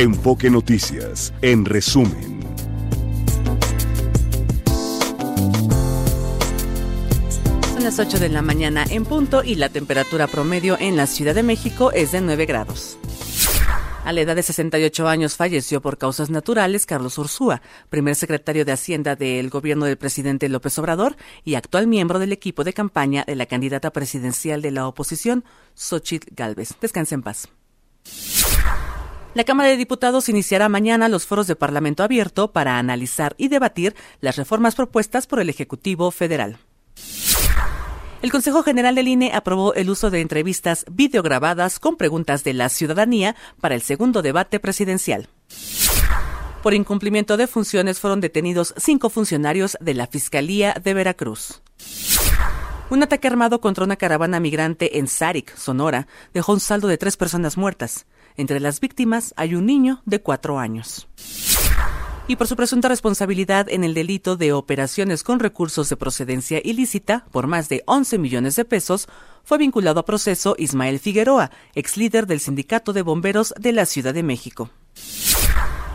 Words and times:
Enfoque 0.00 0.48
Noticias, 0.48 1.34
en 1.42 1.66
resumen. 1.66 2.40
Son 7.74 7.84
las 7.84 7.98
8 7.98 8.18
de 8.18 8.30
la 8.30 8.40
mañana 8.40 8.86
en 8.88 9.04
punto 9.04 9.44
y 9.44 9.56
la 9.56 9.68
temperatura 9.68 10.26
promedio 10.26 10.78
en 10.80 10.96
la 10.96 11.06
Ciudad 11.06 11.34
de 11.34 11.42
México 11.42 11.92
es 11.92 12.12
de 12.12 12.22
9 12.22 12.46
grados. 12.46 12.96
A 14.06 14.14
la 14.14 14.22
edad 14.22 14.34
de 14.34 14.42
68 14.42 15.06
años 15.06 15.36
falleció 15.36 15.82
por 15.82 15.98
causas 15.98 16.30
naturales 16.30 16.86
Carlos 16.86 17.18
Ursúa, 17.18 17.60
primer 17.90 18.14
secretario 18.14 18.64
de 18.64 18.72
Hacienda 18.72 19.16
del 19.16 19.50
gobierno 19.50 19.84
del 19.84 19.98
presidente 19.98 20.48
López 20.48 20.78
Obrador 20.78 21.16
y 21.44 21.56
actual 21.56 21.86
miembro 21.86 22.18
del 22.18 22.32
equipo 22.32 22.64
de 22.64 22.72
campaña 22.72 23.24
de 23.26 23.36
la 23.36 23.44
candidata 23.44 23.90
presidencial 23.90 24.62
de 24.62 24.70
la 24.70 24.86
oposición, 24.86 25.44
Xochitl 25.74 26.34
Galvez. 26.34 26.74
Descanse 26.80 27.14
en 27.14 27.22
paz. 27.22 27.50
La 29.32 29.44
Cámara 29.44 29.68
de 29.68 29.76
Diputados 29.76 30.28
iniciará 30.28 30.68
mañana 30.68 31.08
los 31.08 31.24
foros 31.24 31.46
de 31.46 31.54
Parlamento 31.54 32.02
abierto 32.02 32.50
para 32.50 32.78
analizar 32.78 33.36
y 33.38 33.46
debatir 33.46 33.94
las 34.20 34.34
reformas 34.34 34.74
propuestas 34.74 35.28
por 35.28 35.38
el 35.38 35.48
Ejecutivo 35.48 36.10
Federal. 36.10 36.58
El 38.22 38.32
Consejo 38.32 38.64
General 38.64 38.94
del 38.96 39.06
INE 39.06 39.30
aprobó 39.32 39.72
el 39.74 39.88
uso 39.88 40.10
de 40.10 40.20
entrevistas 40.20 40.84
videograbadas 40.90 41.78
con 41.78 41.96
preguntas 41.96 42.42
de 42.42 42.54
la 42.54 42.68
ciudadanía 42.68 43.36
para 43.60 43.76
el 43.76 43.82
segundo 43.82 44.20
debate 44.20 44.58
presidencial. 44.58 45.28
Por 46.62 46.74
incumplimiento 46.74 47.36
de 47.36 47.46
funciones 47.46 48.00
fueron 48.00 48.20
detenidos 48.20 48.74
cinco 48.76 49.10
funcionarios 49.10 49.78
de 49.80 49.94
la 49.94 50.08
Fiscalía 50.08 50.74
de 50.82 50.92
Veracruz. 50.92 51.62
Un 52.90 53.04
ataque 53.04 53.28
armado 53.28 53.60
contra 53.60 53.84
una 53.84 53.94
caravana 53.94 54.40
migrante 54.40 54.98
en 54.98 55.06
Sarik, 55.06 55.56
Sonora, 55.56 56.08
dejó 56.34 56.52
un 56.52 56.60
saldo 56.60 56.88
de 56.88 56.98
tres 56.98 57.16
personas 57.16 57.56
muertas. 57.56 58.06
Entre 58.40 58.58
las 58.58 58.80
víctimas 58.80 59.34
hay 59.36 59.54
un 59.54 59.66
niño 59.66 60.00
de 60.06 60.22
cuatro 60.22 60.58
años. 60.58 61.06
Y 62.26 62.36
por 62.36 62.46
su 62.46 62.56
presunta 62.56 62.88
responsabilidad 62.88 63.68
en 63.68 63.84
el 63.84 63.92
delito 63.92 64.38
de 64.38 64.54
operaciones 64.54 65.22
con 65.22 65.40
recursos 65.40 65.90
de 65.90 65.98
procedencia 65.98 66.58
ilícita 66.64 67.26
por 67.32 67.46
más 67.46 67.68
de 67.68 67.82
11 67.84 68.16
millones 68.16 68.56
de 68.56 68.64
pesos, 68.64 69.08
fue 69.44 69.58
vinculado 69.58 70.00
a 70.00 70.06
proceso 70.06 70.54
Ismael 70.56 71.00
Figueroa, 71.00 71.50
ex 71.74 71.98
líder 71.98 72.26
del 72.26 72.40
Sindicato 72.40 72.94
de 72.94 73.02
Bomberos 73.02 73.52
de 73.60 73.72
la 73.74 73.84
Ciudad 73.84 74.14
de 74.14 74.22
México. 74.22 74.70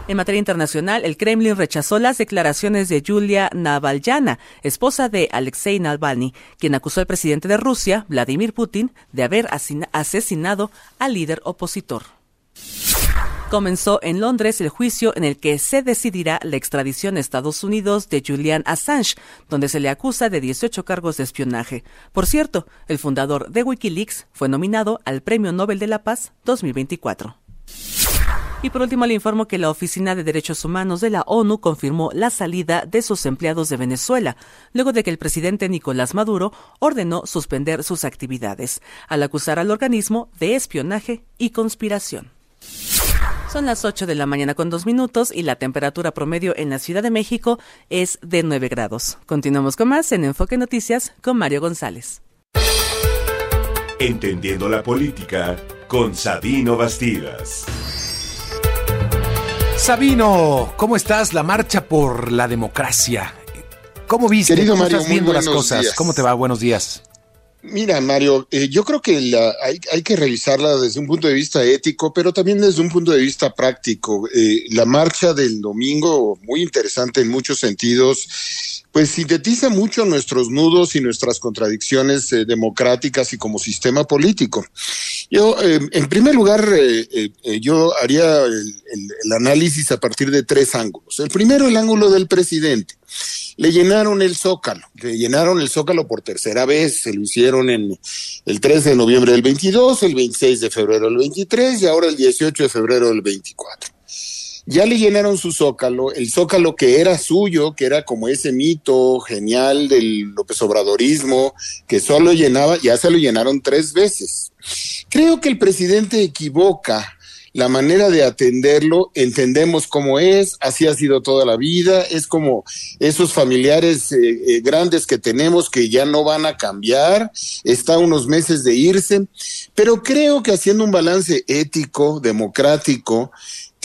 En 0.07 0.17
materia 0.17 0.37
internacional, 0.37 1.03
el 1.03 1.17
Kremlin 1.17 1.55
rechazó 1.55 1.97
las 1.97 2.19
declaraciones 2.19 2.89
de 2.89 3.01
Yulia 3.01 3.49
Navalnyana, 3.55 4.37
esposa 4.61 5.09
de 5.09 5.29
Alexei 5.31 5.79
Navalny, 5.79 6.35
quien 6.59 6.75
acusó 6.75 6.99
al 6.99 7.07
presidente 7.07 7.47
de 7.47 7.57
Rusia, 7.57 8.05
Vladimir 8.07 8.53
Putin, 8.53 8.91
de 9.13 9.23
haber 9.23 9.47
asesinado 9.93 10.69
al 10.99 11.15
líder 11.15 11.41
opositor. 11.43 12.03
Comenzó 13.49 13.99
en 14.01 14.19
Londres 14.19 14.59
el 14.59 14.69
juicio 14.69 15.15
en 15.15 15.23
el 15.23 15.37
que 15.37 15.59
se 15.59 15.83
decidirá 15.83 16.39
la 16.41 16.55
extradición 16.55 17.15
a 17.15 17.19
Estados 17.19 17.63
Unidos 17.63 18.09
de 18.09 18.23
Julian 18.25 18.63
Assange, 18.65 19.15
donde 19.49 19.69
se 19.69 19.79
le 19.79 19.89
acusa 19.89 20.29
de 20.29 20.41
18 20.41 20.83
cargos 20.83 21.17
de 21.17 21.23
espionaje. 21.23 21.83
Por 22.11 22.25
cierto, 22.25 22.65
el 22.87 22.97
fundador 22.97 23.51
de 23.51 23.61
Wikileaks 23.61 24.25
fue 24.33 24.49
nominado 24.49 24.99
al 25.05 25.21
Premio 25.21 25.51
Nobel 25.51 25.77
de 25.77 25.87
la 25.87 26.03
Paz 26.03 26.33
2024. 26.43 27.37
Y 28.63 28.71
por 28.71 28.81
último 28.81 29.05
le 29.05 29.13
informo 29.13 29.47
que 29.47 29.59
la 29.59 29.69
Oficina 29.69 30.15
de 30.15 30.23
Derechos 30.23 30.65
Humanos 30.65 30.99
de 30.99 31.11
la 31.11 31.21
ONU 31.21 31.59
confirmó 31.59 32.09
la 32.13 32.31
salida 32.31 32.83
de 32.87 33.03
sus 33.03 33.27
empleados 33.27 33.69
de 33.69 33.77
Venezuela, 33.77 34.37
luego 34.73 34.91
de 34.91 35.03
que 35.03 35.11
el 35.11 35.19
presidente 35.19 35.69
Nicolás 35.69 36.15
Maduro 36.15 36.51
ordenó 36.79 37.27
suspender 37.27 37.83
sus 37.83 38.05
actividades, 38.05 38.81
al 39.07 39.21
acusar 39.21 39.59
al 39.59 39.69
organismo 39.69 40.29
de 40.39 40.55
espionaje 40.55 41.25
y 41.37 41.51
conspiración. 41.51 42.31
Son 43.51 43.65
las 43.65 43.85
8 43.85 44.05
de 44.05 44.15
la 44.15 44.25
mañana 44.25 44.53
con 44.53 44.69
dos 44.69 44.85
minutos 44.85 45.31
y 45.33 45.43
la 45.43 45.55
temperatura 45.55 46.11
promedio 46.13 46.53
en 46.57 46.69
la 46.69 46.79
Ciudad 46.79 47.01
de 47.03 47.09
México 47.11 47.57
es 47.89 48.19
de 48.21 48.43
9 48.43 48.67
grados. 48.67 49.17
Continuamos 49.25 49.75
con 49.77 49.87
más 49.89 50.11
en 50.11 50.25
Enfoque 50.25 50.57
Noticias 50.57 51.13
con 51.21 51.37
Mario 51.37 51.61
González. 51.61 52.21
Entendiendo 53.99 54.67
la 54.67 54.83
política 54.83 55.55
con 55.87 56.15
Sabino 56.15 56.75
Bastidas. 56.75 57.65
Sabino, 59.77 60.73
¿cómo 60.75 60.95
estás? 60.97 61.33
La 61.33 61.43
marcha 61.43 61.85
por 61.85 62.31
la 62.31 62.47
democracia. 62.49 63.33
¿Cómo 64.07 64.27
viste? 64.27 64.53
Querido 64.55 64.73
¿Cómo 64.73 64.83
Mario, 64.83 64.97
estás 64.97 65.11
viendo 65.11 65.31
las 65.33 65.47
cosas? 65.47 65.81
días. 65.81 65.95
¿Cómo 65.95 66.13
te 66.13 66.21
va? 66.21 66.33
Buenos 66.33 66.59
días. 66.59 67.03
Mira, 67.67 67.99
Mario, 67.99 68.47
eh, 68.51 68.69
yo 68.69 68.83
creo 68.83 69.01
que 69.01 69.19
la- 69.21 69.55
hay, 69.63 70.01
que 70.03 70.15
revisarla 70.15 70.77
desde 70.77 70.99
un 70.99 71.07
punto 71.07 71.27
de 71.27 71.33
vista 71.33 71.63
ético, 71.63 72.13
pero 72.13 72.31
también 72.31 72.61
desde 72.61 72.81
un 72.81 72.89
punto 72.89 73.11
de 73.11 73.19
vista 73.19 73.53
práctico. 73.53 74.27
Eh, 74.33 74.65
la 74.69 74.85
marcha 74.85 75.33
del 75.33 75.61
domingo, 75.61 76.37
muy 76.43 76.61
interesante 76.61 77.21
en 77.21 77.29
muchos 77.29 77.59
sentidos, 77.59 78.84
pues 78.95 79.09
sintetiza 79.09 79.67
mucho 79.67 80.05
nuestros 80.05 80.49
nudos 80.49 80.95
y 80.95 81.01
nuestras 81.01 81.39
contradicciones 81.39 82.31
eh, 82.31 82.45
democráticas 82.45 83.33
y 83.33 83.37
como 83.37 83.59
sistema 83.59 84.05
político. 84.05 84.65
Yo, 85.29 85.57
eh, 85.61 85.81
en 85.91 86.07
primer 86.07 86.33
lugar, 86.33 86.65
eh, 86.73 87.29
yo 87.59 87.91
haría 88.01 88.45
el, 88.45 88.53
el- 88.53 89.09
el 89.25 89.31
análisis 89.33 89.91
a 89.91 89.99
partir 89.99 90.31
de 90.31 90.43
tres 90.43 90.75
ángulos. 90.75 91.19
El 91.19 91.27
primero, 91.27 91.67
el 91.67 91.75
ángulo 91.75 92.09
del 92.09 92.27
presidente. 92.29 92.95
Le 93.57 93.73
llenaron 93.73 94.21
el 94.21 94.33
zócalo, 94.37 94.87
le 94.93 95.17
llenaron 95.17 95.59
el 95.59 95.67
zócalo 95.67 96.07
por 96.07 96.21
tercera 96.21 96.65
vez, 96.65 97.01
se 97.01 97.11
lo 97.13 97.21
hicieron 97.21 97.69
en 97.69 97.99
el 98.45 98.61
13 98.61 98.91
de 98.91 98.95
noviembre 98.95 99.33
del 99.33 99.41
22, 99.41 100.03
el 100.03 100.15
26 100.15 100.61
de 100.61 100.69
febrero 100.69 101.07
del 101.07 101.17
23 101.17 101.81
y 101.81 101.85
ahora 101.87 102.07
el 102.07 102.15
18 102.15 102.63
de 102.63 102.69
febrero 102.69 103.09
del 103.09 103.21
24. 103.21 103.94
Ya 104.67 104.85
le 104.85 104.97
llenaron 104.97 105.37
su 105.37 105.51
zócalo, 105.51 106.11
el 106.13 106.31
zócalo 106.31 106.75
que 106.75 106.99
era 106.99 107.17
suyo, 107.17 107.75
que 107.75 107.85
era 107.85 108.03
como 108.03 108.27
ese 108.27 108.51
mito 108.51 109.19
genial 109.19 109.87
del 109.87 110.31
López 110.33 110.59
Obradorismo, 110.63 111.53
que 111.87 111.99
solo 111.99 112.33
llenaba, 112.33 112.77
ya 112.81 112.97
se 112.97 113.11
lo 113.11 113.17
llenaron 113.17 113.61
tres 113.61 113.93
veces. 113.93 114.51
Creo 115.09 115.39
que 115.39 115.49
el 115.49 115.59
presidente 115.59 116.23
equivoca 116.23 117.15
la 117.55 117.69
manera 117.69 118.09
de 118.09 118.21
atenderlo, 118.21 119.11
entendemos 119.13 119.87
cómo 119.87 120.19
es, 120.19 120.57
así 120.59 120.87
ha 120.87 120.93
sido 120.93 121.21
toda 121.21 121.45
la 121.45 121.55
vida, 121.55 122.01
es 122.01 122.27
como 122.27 122.65
esos 122.99 123.31
familiares 123.31 124.11
eh, 124.11 124.17
eh, 124.17 124.61
grandes 124.61 125.07
que 125.07 125.17
tenemos 125.17 125.69
que 125.69 125.87
ya 125.87 126.05
no 126.05 126.25
van 126.25 126.45
a 126.45 126.57
cambiar, 126.57 127.31
está 127.63 127.97
unos 127.97 128.27
meses 128.27 128.65
de 128.65 128.75
irse, 128.75 129.27
pero 129.73 130.03
creo 130.03 130.43
que 130.43 130.51
haciendo 130.51 130.83
un 130.83 130.91
balance 130.91 131.45
ético, 131.47 132.19
democrático, 132.19 133.31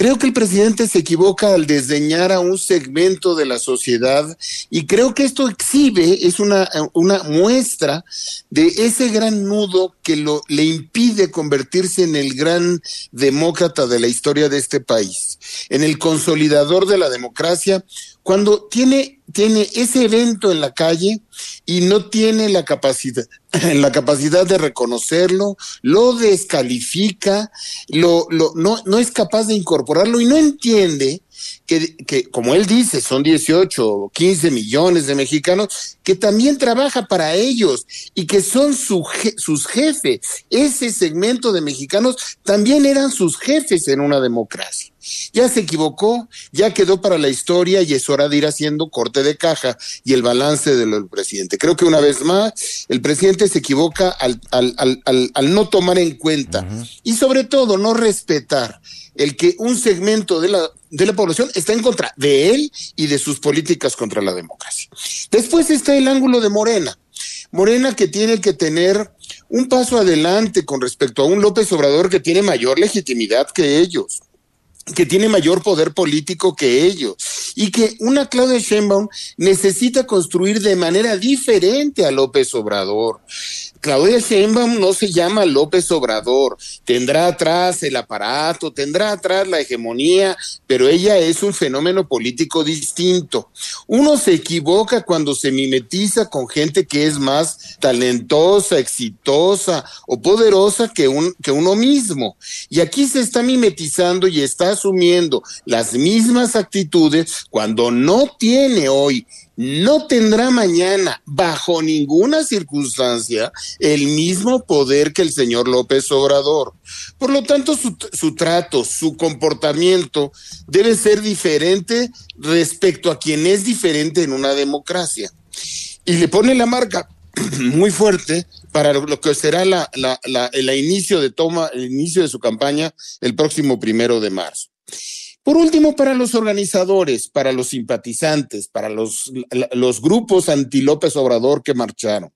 Creo 0.00 0.16
que 0.16 0.28
el 0.28 0.32
presidente 0.32 0.88
se 0.88 1.00
equivoca 1.00 1.52
al 1.52 1.66
desdeñar 1.66 2.32
a 2.32 2.40
un 2.40 2.56
segmento 2.56 3.34
de 3.34 3.44
la 3.44 3.58
sociedad 3.58 4.34
y 4.70 4.86
creo 4.86 5.12
que 5.14 5.24
esto 5.24 5.46
exhibe, 5.46 6.26
es 6.26 6.40
una, 6.40 6.66
una 6.94 7.22
muestra 7.24 8.02
de 8.48 8.66
ese 8.66 9.10
gran 9.10 9.44
nudo 9.44 9.94
que 10.02 10.16
lo, 10.16 10.40
le 10.48 10.64
impide 10.64 11.30
convertirse 11.30 12.04
en 12.04 12.16
el 12.16 12.32
gran 12.32 12.80
demócrata 13.12 13.86
de 13.86 14.00
la 14.00 14.06
historia 14.06 14.48
de 14.48 14.56
este 14.56 14.80
país, 14.80 15.38
en 15.68 15.82
el 15.82 15.98
consolidador 15.98 16.86
de 16.86 16.96
la 16.96 17.10
democracia, 17.10 17.84
cuando 18.22 18.68
tiene, 18.70 19.19
tiene 19.32 19.68
ese 19.74 20.04
evento 20.04 20.50
en 20.50 20.60
la 20.60 20.72
calle 20.72 21.20
y 21.66 21.82
no 21.82 22.06
tiene 22.06 22.48
la 22.48 22.64
capacidad, 22.64 23.24
la 23.74 23.92
capacidad 23.92 24.46
de 24.46 24.58
reconocerlo, 24.58 25.56
lo 25.82 26.14
descalifica, 26.14 27.50
lo, 27.88 28.26
lo, 28.30 28.52
no, 28.54 28.82
no 28.86 28.98
es 28.98 29.10
capaz 29.10 29.46
de 29.46 29.54
incorporarlo 29.54 30.20
y 30.20 30.26
no 30.26 30.36
entiende 30.36 31.22
que, 31.66 31.96
que, 31.96 32.24
como 32.30 32.54
él 32.54 32.66
dice, 32.66 33.00
son 33.00 33.22
18 33.22 33.86
o 33.86 34.10
15 34.10 34.50
millones 34.50 35.06
de 35.06 35.14
mexicanos, 35.14 35.98
que 36.02 36.14
también 36.14 36.58
trabaja 36.58 37.06
para 37.06 37.34
ellos 37.34 37.86
y 38.14 38.26
que 38.26 38.42
son 38.42 38.74
su 38.74 39.02
je 39.04 39.34
sus 39.36 39.66
jefes. 39.66 40.20
Ese 40.50 40.92
segmento 40.92 41.52
de 41.52 41.60
mexicanos 41.60 42.16
también 42.42 42.86
eran 42.86 43.10
sus 43.10 43.38
jefes 43.38 43.88
en 43.88 44.00
una 44.00 44.20
democracia. 44.20 44.92
Ya 45.32 45.48
se 45.48 45.60
equivocó, 45.60 46.28
ya 46.52 46.74
quedó 46.74 47.00
para 47.00 47.16
la 47.18 47.28
historia 47.28 47.82
y 47.82 47.94
es 47.94 48.08
hora 48.10 48.28
de 48.28 48.36
ir 48.36 48.46
haciendo 48.46 48.90
corte 48.90 49.22
de 49.22 49.36
caja 49.36 49.78
y 50.04 50.12
el 50.12 50.22
balance 50.22 50.74
del 50.76 51.08
presidente. 51.08 51.56
Creo 51.56 51.76
que 51.76 51.86
una 51.86 52.00
vez 52.00 52.22
más 52.22 52.52
el 52.88 53.00
presidente 53.00 53.48
se 53.48 53.60
equivoca 53.60 54.10
al, 54.10 54.40
al, 54.50 54.74
al, 54.76 55.02
al, 55.04 55.30
al 55.32 55.54
no 55.54 55.68
tomar 55.68 55.98
en 55.98 56.16
cuenta 56.16 56.60
uh 56.60 56.64
-huh. 56.64 57.00
y 57.02 57.14
sobre 57.14 57.44
todo 57.44 57.78
no 57.78 57.94
respetar 57.94 58.80
el 59.14 59.36
que 59.36 59.54
un 59.58 59.78
segmento 59.78 60.40
de 60.40 60.48
la 60.48 60.70
de 60.90 61.06
la 61.06 61.12
población 61.14 61.50
está 61.54 61.72
en 61.72 61.82
contra 61.82 62.12
de 62.16 62.50
él 62.50 62.72
y 62.96 63.06
de 63.06 63.18
sus 63.18 63.40
políticas 63.40 63.96
contra 63.96 64.22
la 64.22 64.34
democracia. 64.34 64.90
Después 65.30 65.70
está 65.70 65.96
el 65.96 66.08
ángulo 66.08 66.40
de 66.40 66.48
Morena. 66.48 66.98
Morena 67.52 67.94
que 67.94 68.08
tiene 68.08 68.40
que 68.40 68.52
tener 68.52 69.10
un 69.48 69.68
paso 69.68 69.98
adelante 69.98 70.64
con 70.64 70.80
respecto 70.80 71.22
a 71.22 71.26
un 71.26 71.42
López 71.42 71.70
Obrador 71.72 72.08
que 72.08 72.20
tiene 72.20 72.42
mayor 72.42 72.78
legitimidad 72.78 73.50
que 73.50 73.78
ellos 73.78 74.22
que 74.94 75.06
tiene 75.06 75.28
mayor 75.28 75.62
poder 75.62 75.92
político 75.92 76.56
que 76.56 76.84
ellos 76.84 77.52
y 77.54 77.70
que 77.70 77.96
una 78.00 78.28
Claudia 78.28 78.58
Sheinbaum 78.58 79.08
necesita 79.36 80.06
construir 80.06 80.60
de 80.60 80.76
manera 80.76 81.16
diferente 81.16 82.04
a 82.04 82.10
López 82.10 82.54
Obrador. 82.54 83.20
Claudia 83.80 84.18
Sheinbaum 84.18 84.78
no 84.78 84.92
se 84.92 85.10
llama 85.10 85.46
López 85.46 85.90
Obrador, 85.90 86.58
tendrá 86.84 87.26
atrás 87.26 87.82
el 87.82 87.96
aparato, 87.96 88.72
tendrá 88.72 89.12
atrás 89.12 89.48
la 89.48 89.60
hegemonía, 89.60 90.36
pero 90.66 90.86
ella 90.86 91.16
es 91.16 91.42
un 91.42 91.54
fenómeno 91.54 92.06
político 92.06 92.62
distinto. 92.62 93.48
Uno 93.86 94.18
se 94.18 94.34
equivoca 94.34 95.02
cuando 95.02 95.34
se 95.34 95.50
mimetiza 95.50 96.28
con 96.28 96.46
gente 96.46 96.86
que 96.86 97.06
es 97.06 97.18
más 97.18 97.78
talentosa, 97.80 98.78
exitosa 98.78 99.84
o 100.06 100.20
poderosa 100.20 100.88
que, 100.88 101.08
que 101.42 101.50
uno 101.50 101.74
mismo. 101.74 102.36
Y 102.68 102.80
aquí 102.80 103.06
se 103.06 103.20
está 103.20 103.42
mimetizando 103.42 104.28
y 104.28 104.42
está 104.42 104.70
asumiendo 104.70 105.42
las 105.64 105.94
mismas 105.94 106.54
actitudes 106.54 107.46
cuando 107.48 107.90
no 107.90 108.36
tiene 108.38 108.88
hoy 108.88 109.26
no 109.60 110.06
tendrá 110.06 110.48
mañana, 110.48 111.20
bajo 111.26 111.82
ninguna 111.82 112.44
circunstancia, 112.44 113.52
el 113.78 114.06
mismo 114.06 114.64
poder 114.64 115.12
que 115.12 115.20
el 115.20 115.34
señor 115.34 115.68
López 115.68 116.10
Obrador. 116.12 116.72
Por 117.18 117.28
lo 117.28 117.42
tanto, 117.42 117.76
su, 117.76 118.34
trato, 118.34 118.86
su 118.86 119.18
comportamiento 119.18 120.32
debe 120.66 120.94
ser 120.94 121.20
diferente 121.20 122.10
respecto 122.38 123.10
a 123.10 123.18
quien 123.18 123.46
es 123.46 123.64
diferente 123.64 124.22
en 124.22 124.32
una 124.32 124.54
democracia. 124.54 125.30
Y 126.06 126.14
le 126.14 126.28
pone 126.28 126.54
la 126.54 126.64
marca 126.64 127.10
muy 127.60 127.90
fuerte 127.90 128.46
para 128.72 128.94
lo 128.94 129.20
que 129.20 129.34
será 129.34 129.66
la, 129.66 129.90
el 130.54 130.70
inicio 130.70 131.20
de 131.20 131.32
toma, 131.32 131.68
el 131.74 131.84
inicio 131.84 132.22
de 132.22 132.28
su 132.28 132.38
campaña 132.38 132.94
el 133.20 133.34
próximo 133.34 133.78
primero 133.78 134.20
de 134.20 134.30
marzo. 134.30 134.69
Por 135.42 135.56
último, 135.56 135.96
para 135.96 136.14
los 136.14 136.34
organizadores, 136.34 137.28
para 137.28 137.52
los 137.52 137.68
simpatizantes, 137.68 138.68
para 138.68 138.88
los, 138.88 139.32
los 139.72 140.00
grupos 140.02 140.48
anti-López 140.48 141.16
Obrador 141.16 141.62
que 141.62 141.74
marcharon. 141.74 142.32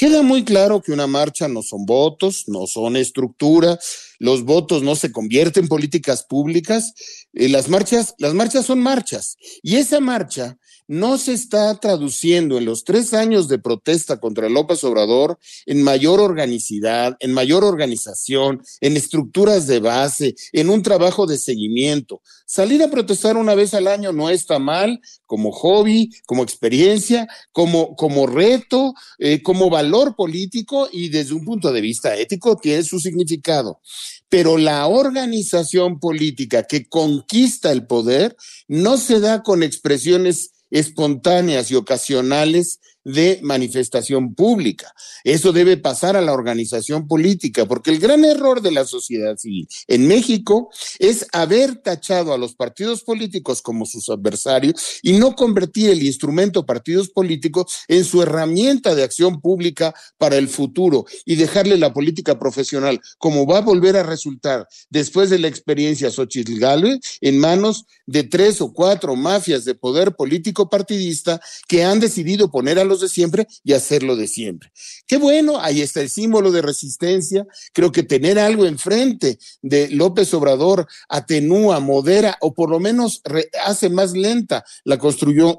Queda 0.00 0.22
muy 0.22 0.44
claro 0.44 0.80
que 0.80 0.92
una 0.92 1.06
marcha 1.06 1.46
no 1.46 1.62
son 1.62 1.84
votos, 1.84 2.44
no 2.46 2.66
son 2.66 2.96
estructura, 2.96 3.78
los 4.18 4.44
votos 4.44 4.82
no 4.82 4.96
se 4.96 5.12
convierten 5.12 5.64
en 5.64 5.68
políticas 5.68 6.22
públicas, 6.22 6.94
eh, 7.34 7.50
las 7.50 7.68
marchas, 7.68 8.14
las 8.16 8.32
marchas 8.32 8.64
son 8.64 8.80
marchas. 8.80 9.36
Y 9.62 9.76
esa 9.76 10.00
marcha 10.00 10.56
no 10.90 11.18
se 11.18 11.34
está 11.34 11.78
traduciendo 11.78 12.58
en 12.58 12.64
los 12.64 12.82
tres 12.82 13.14
años 13.14 13.46
de 13.46 13.60
protesta 13.60 14.18
contra 14.18 14.48
López 14.48 14.82
Obrador 14.82 15.38
en 15.64 15.84
mayor 15.84 16.18
organicidad, 16.18 17.16
en 17.20 17.32
mayor 17.32 17.62
organización, 17.62 18.60
en 18.80 18.96
estructuras 18.96 19.68
de 19.68 19.78
base, 19.78 20.34
en 20.52 20.68
un 20.68 20.82
trabajo 20.82 21.26
de 21.26 21.38
seguimiento. 21.38 22.22
Salir 22.44 22.82
a 22.82 22.90
protestar 22.90 23.36
una 23.36 23.54
vez 23.54 23.72
al 23.72 23.86
año 23.86 24.12
no 24.12 24.30
está 24.30 24.58
mal, 24.58 25.00
como 25.26 25.52
hobby, 25.52 26.10
como 26.26 26.42
experiencia, 26.42 27.28
como, 27.52 27.94
como 27.94 28.26
reto, 28.26 28.92
eh, 29.20 29.44
como 29.44 29.70
valor 29.70 30.16
político 30.16 30.88
y 30.90 31.08
desde 31.08 31.34
un 31.34 31.44
punto 31.44 31.70
de 31.70 31.82
vista 31.82 32.16
ético 32.16 32.56
tiene 32.56 32.82
su 32.82 32.98
significado. 32.98 33.80
Pero 34.28 34.58
la 34.58 34.88
organización 34.88 36.00
política 36.00 36.64
que 36.64 36.88
conquista 36.88 37.70
el 37.70 37.86
poder 37.86 38.36
no 38.66 38.96
se 38.96 39.20
da 39.20 39.44
con 39.44 39.62
expresiones 39.62 40.50
espontáneas 40.70 41.70
y 41.70 41.74
ocasionales 41.74 42.80
de 43.04 43.40
manifestación 43.42 44.34
pública. 44.34 44.92
Eso 45.24 45.52
debe 45.52 45.76
pasar 45.76 46.16
a 46.16 46.20
la 46.20 46.32
organización 46.32 47.06
política, 47.06 47.66
porque 47.66 47.90
el 47.90 47.98
gran 47.98 48.24
error 48.24 48.60
de 48.60 48.72
la 48.72 48.84
sociedad 48.84 49.36
civil 49.36 49.68
en 49.86 50.06
México 50.06 50.70
es 50.98 51.26
haber 51.32 51.76
tachado 51.76 52.32
a 52.32 52.38
los 52.38 52.54
partidos 52.54 53.02
políticos 53.02 53.62
como 53.62 53.86
sus 53.86 54.08
adversarios 54.08 55.00
y 55.02 55.12
no 55.12 55.34
convertir 55.34 55.90
el 55.90 56.02
instrumento 56.02 56.66
partidos 56.66 57.08
políticos 57.08 57.84
en 57.88 58.04
su 58.04 58.22
herramienta 58.22 58.94
de 58.94 59.02
acción 59.02 59.40
pública 59.40 59.94
para 60.18 60.36
el 60.36 60.48
futuro 60.48 61.06
y 61.24 61.36
dejarle 61.36 61.76
la 61.76 61.92
política 61.92 62.38
profesional, 62.38 63.00
como 63.18 63.46
va 63.46 63.58
a 63.58 63.62
volver 63.62 63.96
a 63.96 64.02
resultar 64.02 64.66
después 64.90 65.30
de 65.30 65.38
la 65.38 65.48
experiencia 65.48 66.10
Xochitl 66.10 66.58
Galvez, 66.58 66.98
en 67.20 67.38
manos 67.38 67.86
de 68.06 68.24
tres 68.24 68.60
o 68.60 68.72
cuatro 68.72 69.16
mafias 69.16 69.64
de 69.64 69.74
poder 69.74 70.14
político 70.16 70.68
partidista 70.68 71.40
que 71.68 71.84
han 71.84 72.00
decidido 72.00 72.50
poner 72.50 72.78
a 72.78 72.84
de 72.98 73.08
siempre 73.08 73.46
y 73.62 73.74
hacerlo 73.74 74.16
de 74.16 74.26
siempre. 74.26 74.72
Qué 75.06 75.18
bueno, 75.18 75.60
ahí 75.60 75.80
está 75.82 76.00
el 76.00 76.10
símbolo 76.10 76.50
de 76.50 76.62
resistencia. 76.62 77.46
Creo 77.72 77.92
que 77.92 78.02
tener 78.02 78.38
algo 78.38 78.66
enfrente 78.66 79.38
de 79.62 79.88
López 79.90 80.34
Obrador 80.34 80.88
atenúa, 81.08 81.78
modera 81.78 82.36
o 82.40 82.54
por 82.54 82.70
lo 82.70 82.80
menos 82.80 83.22
hace 83.64 83.90
más 83.90 84.12
lenta 84.12 84.64
la 84.84 84.98
construcción 84.98 85.58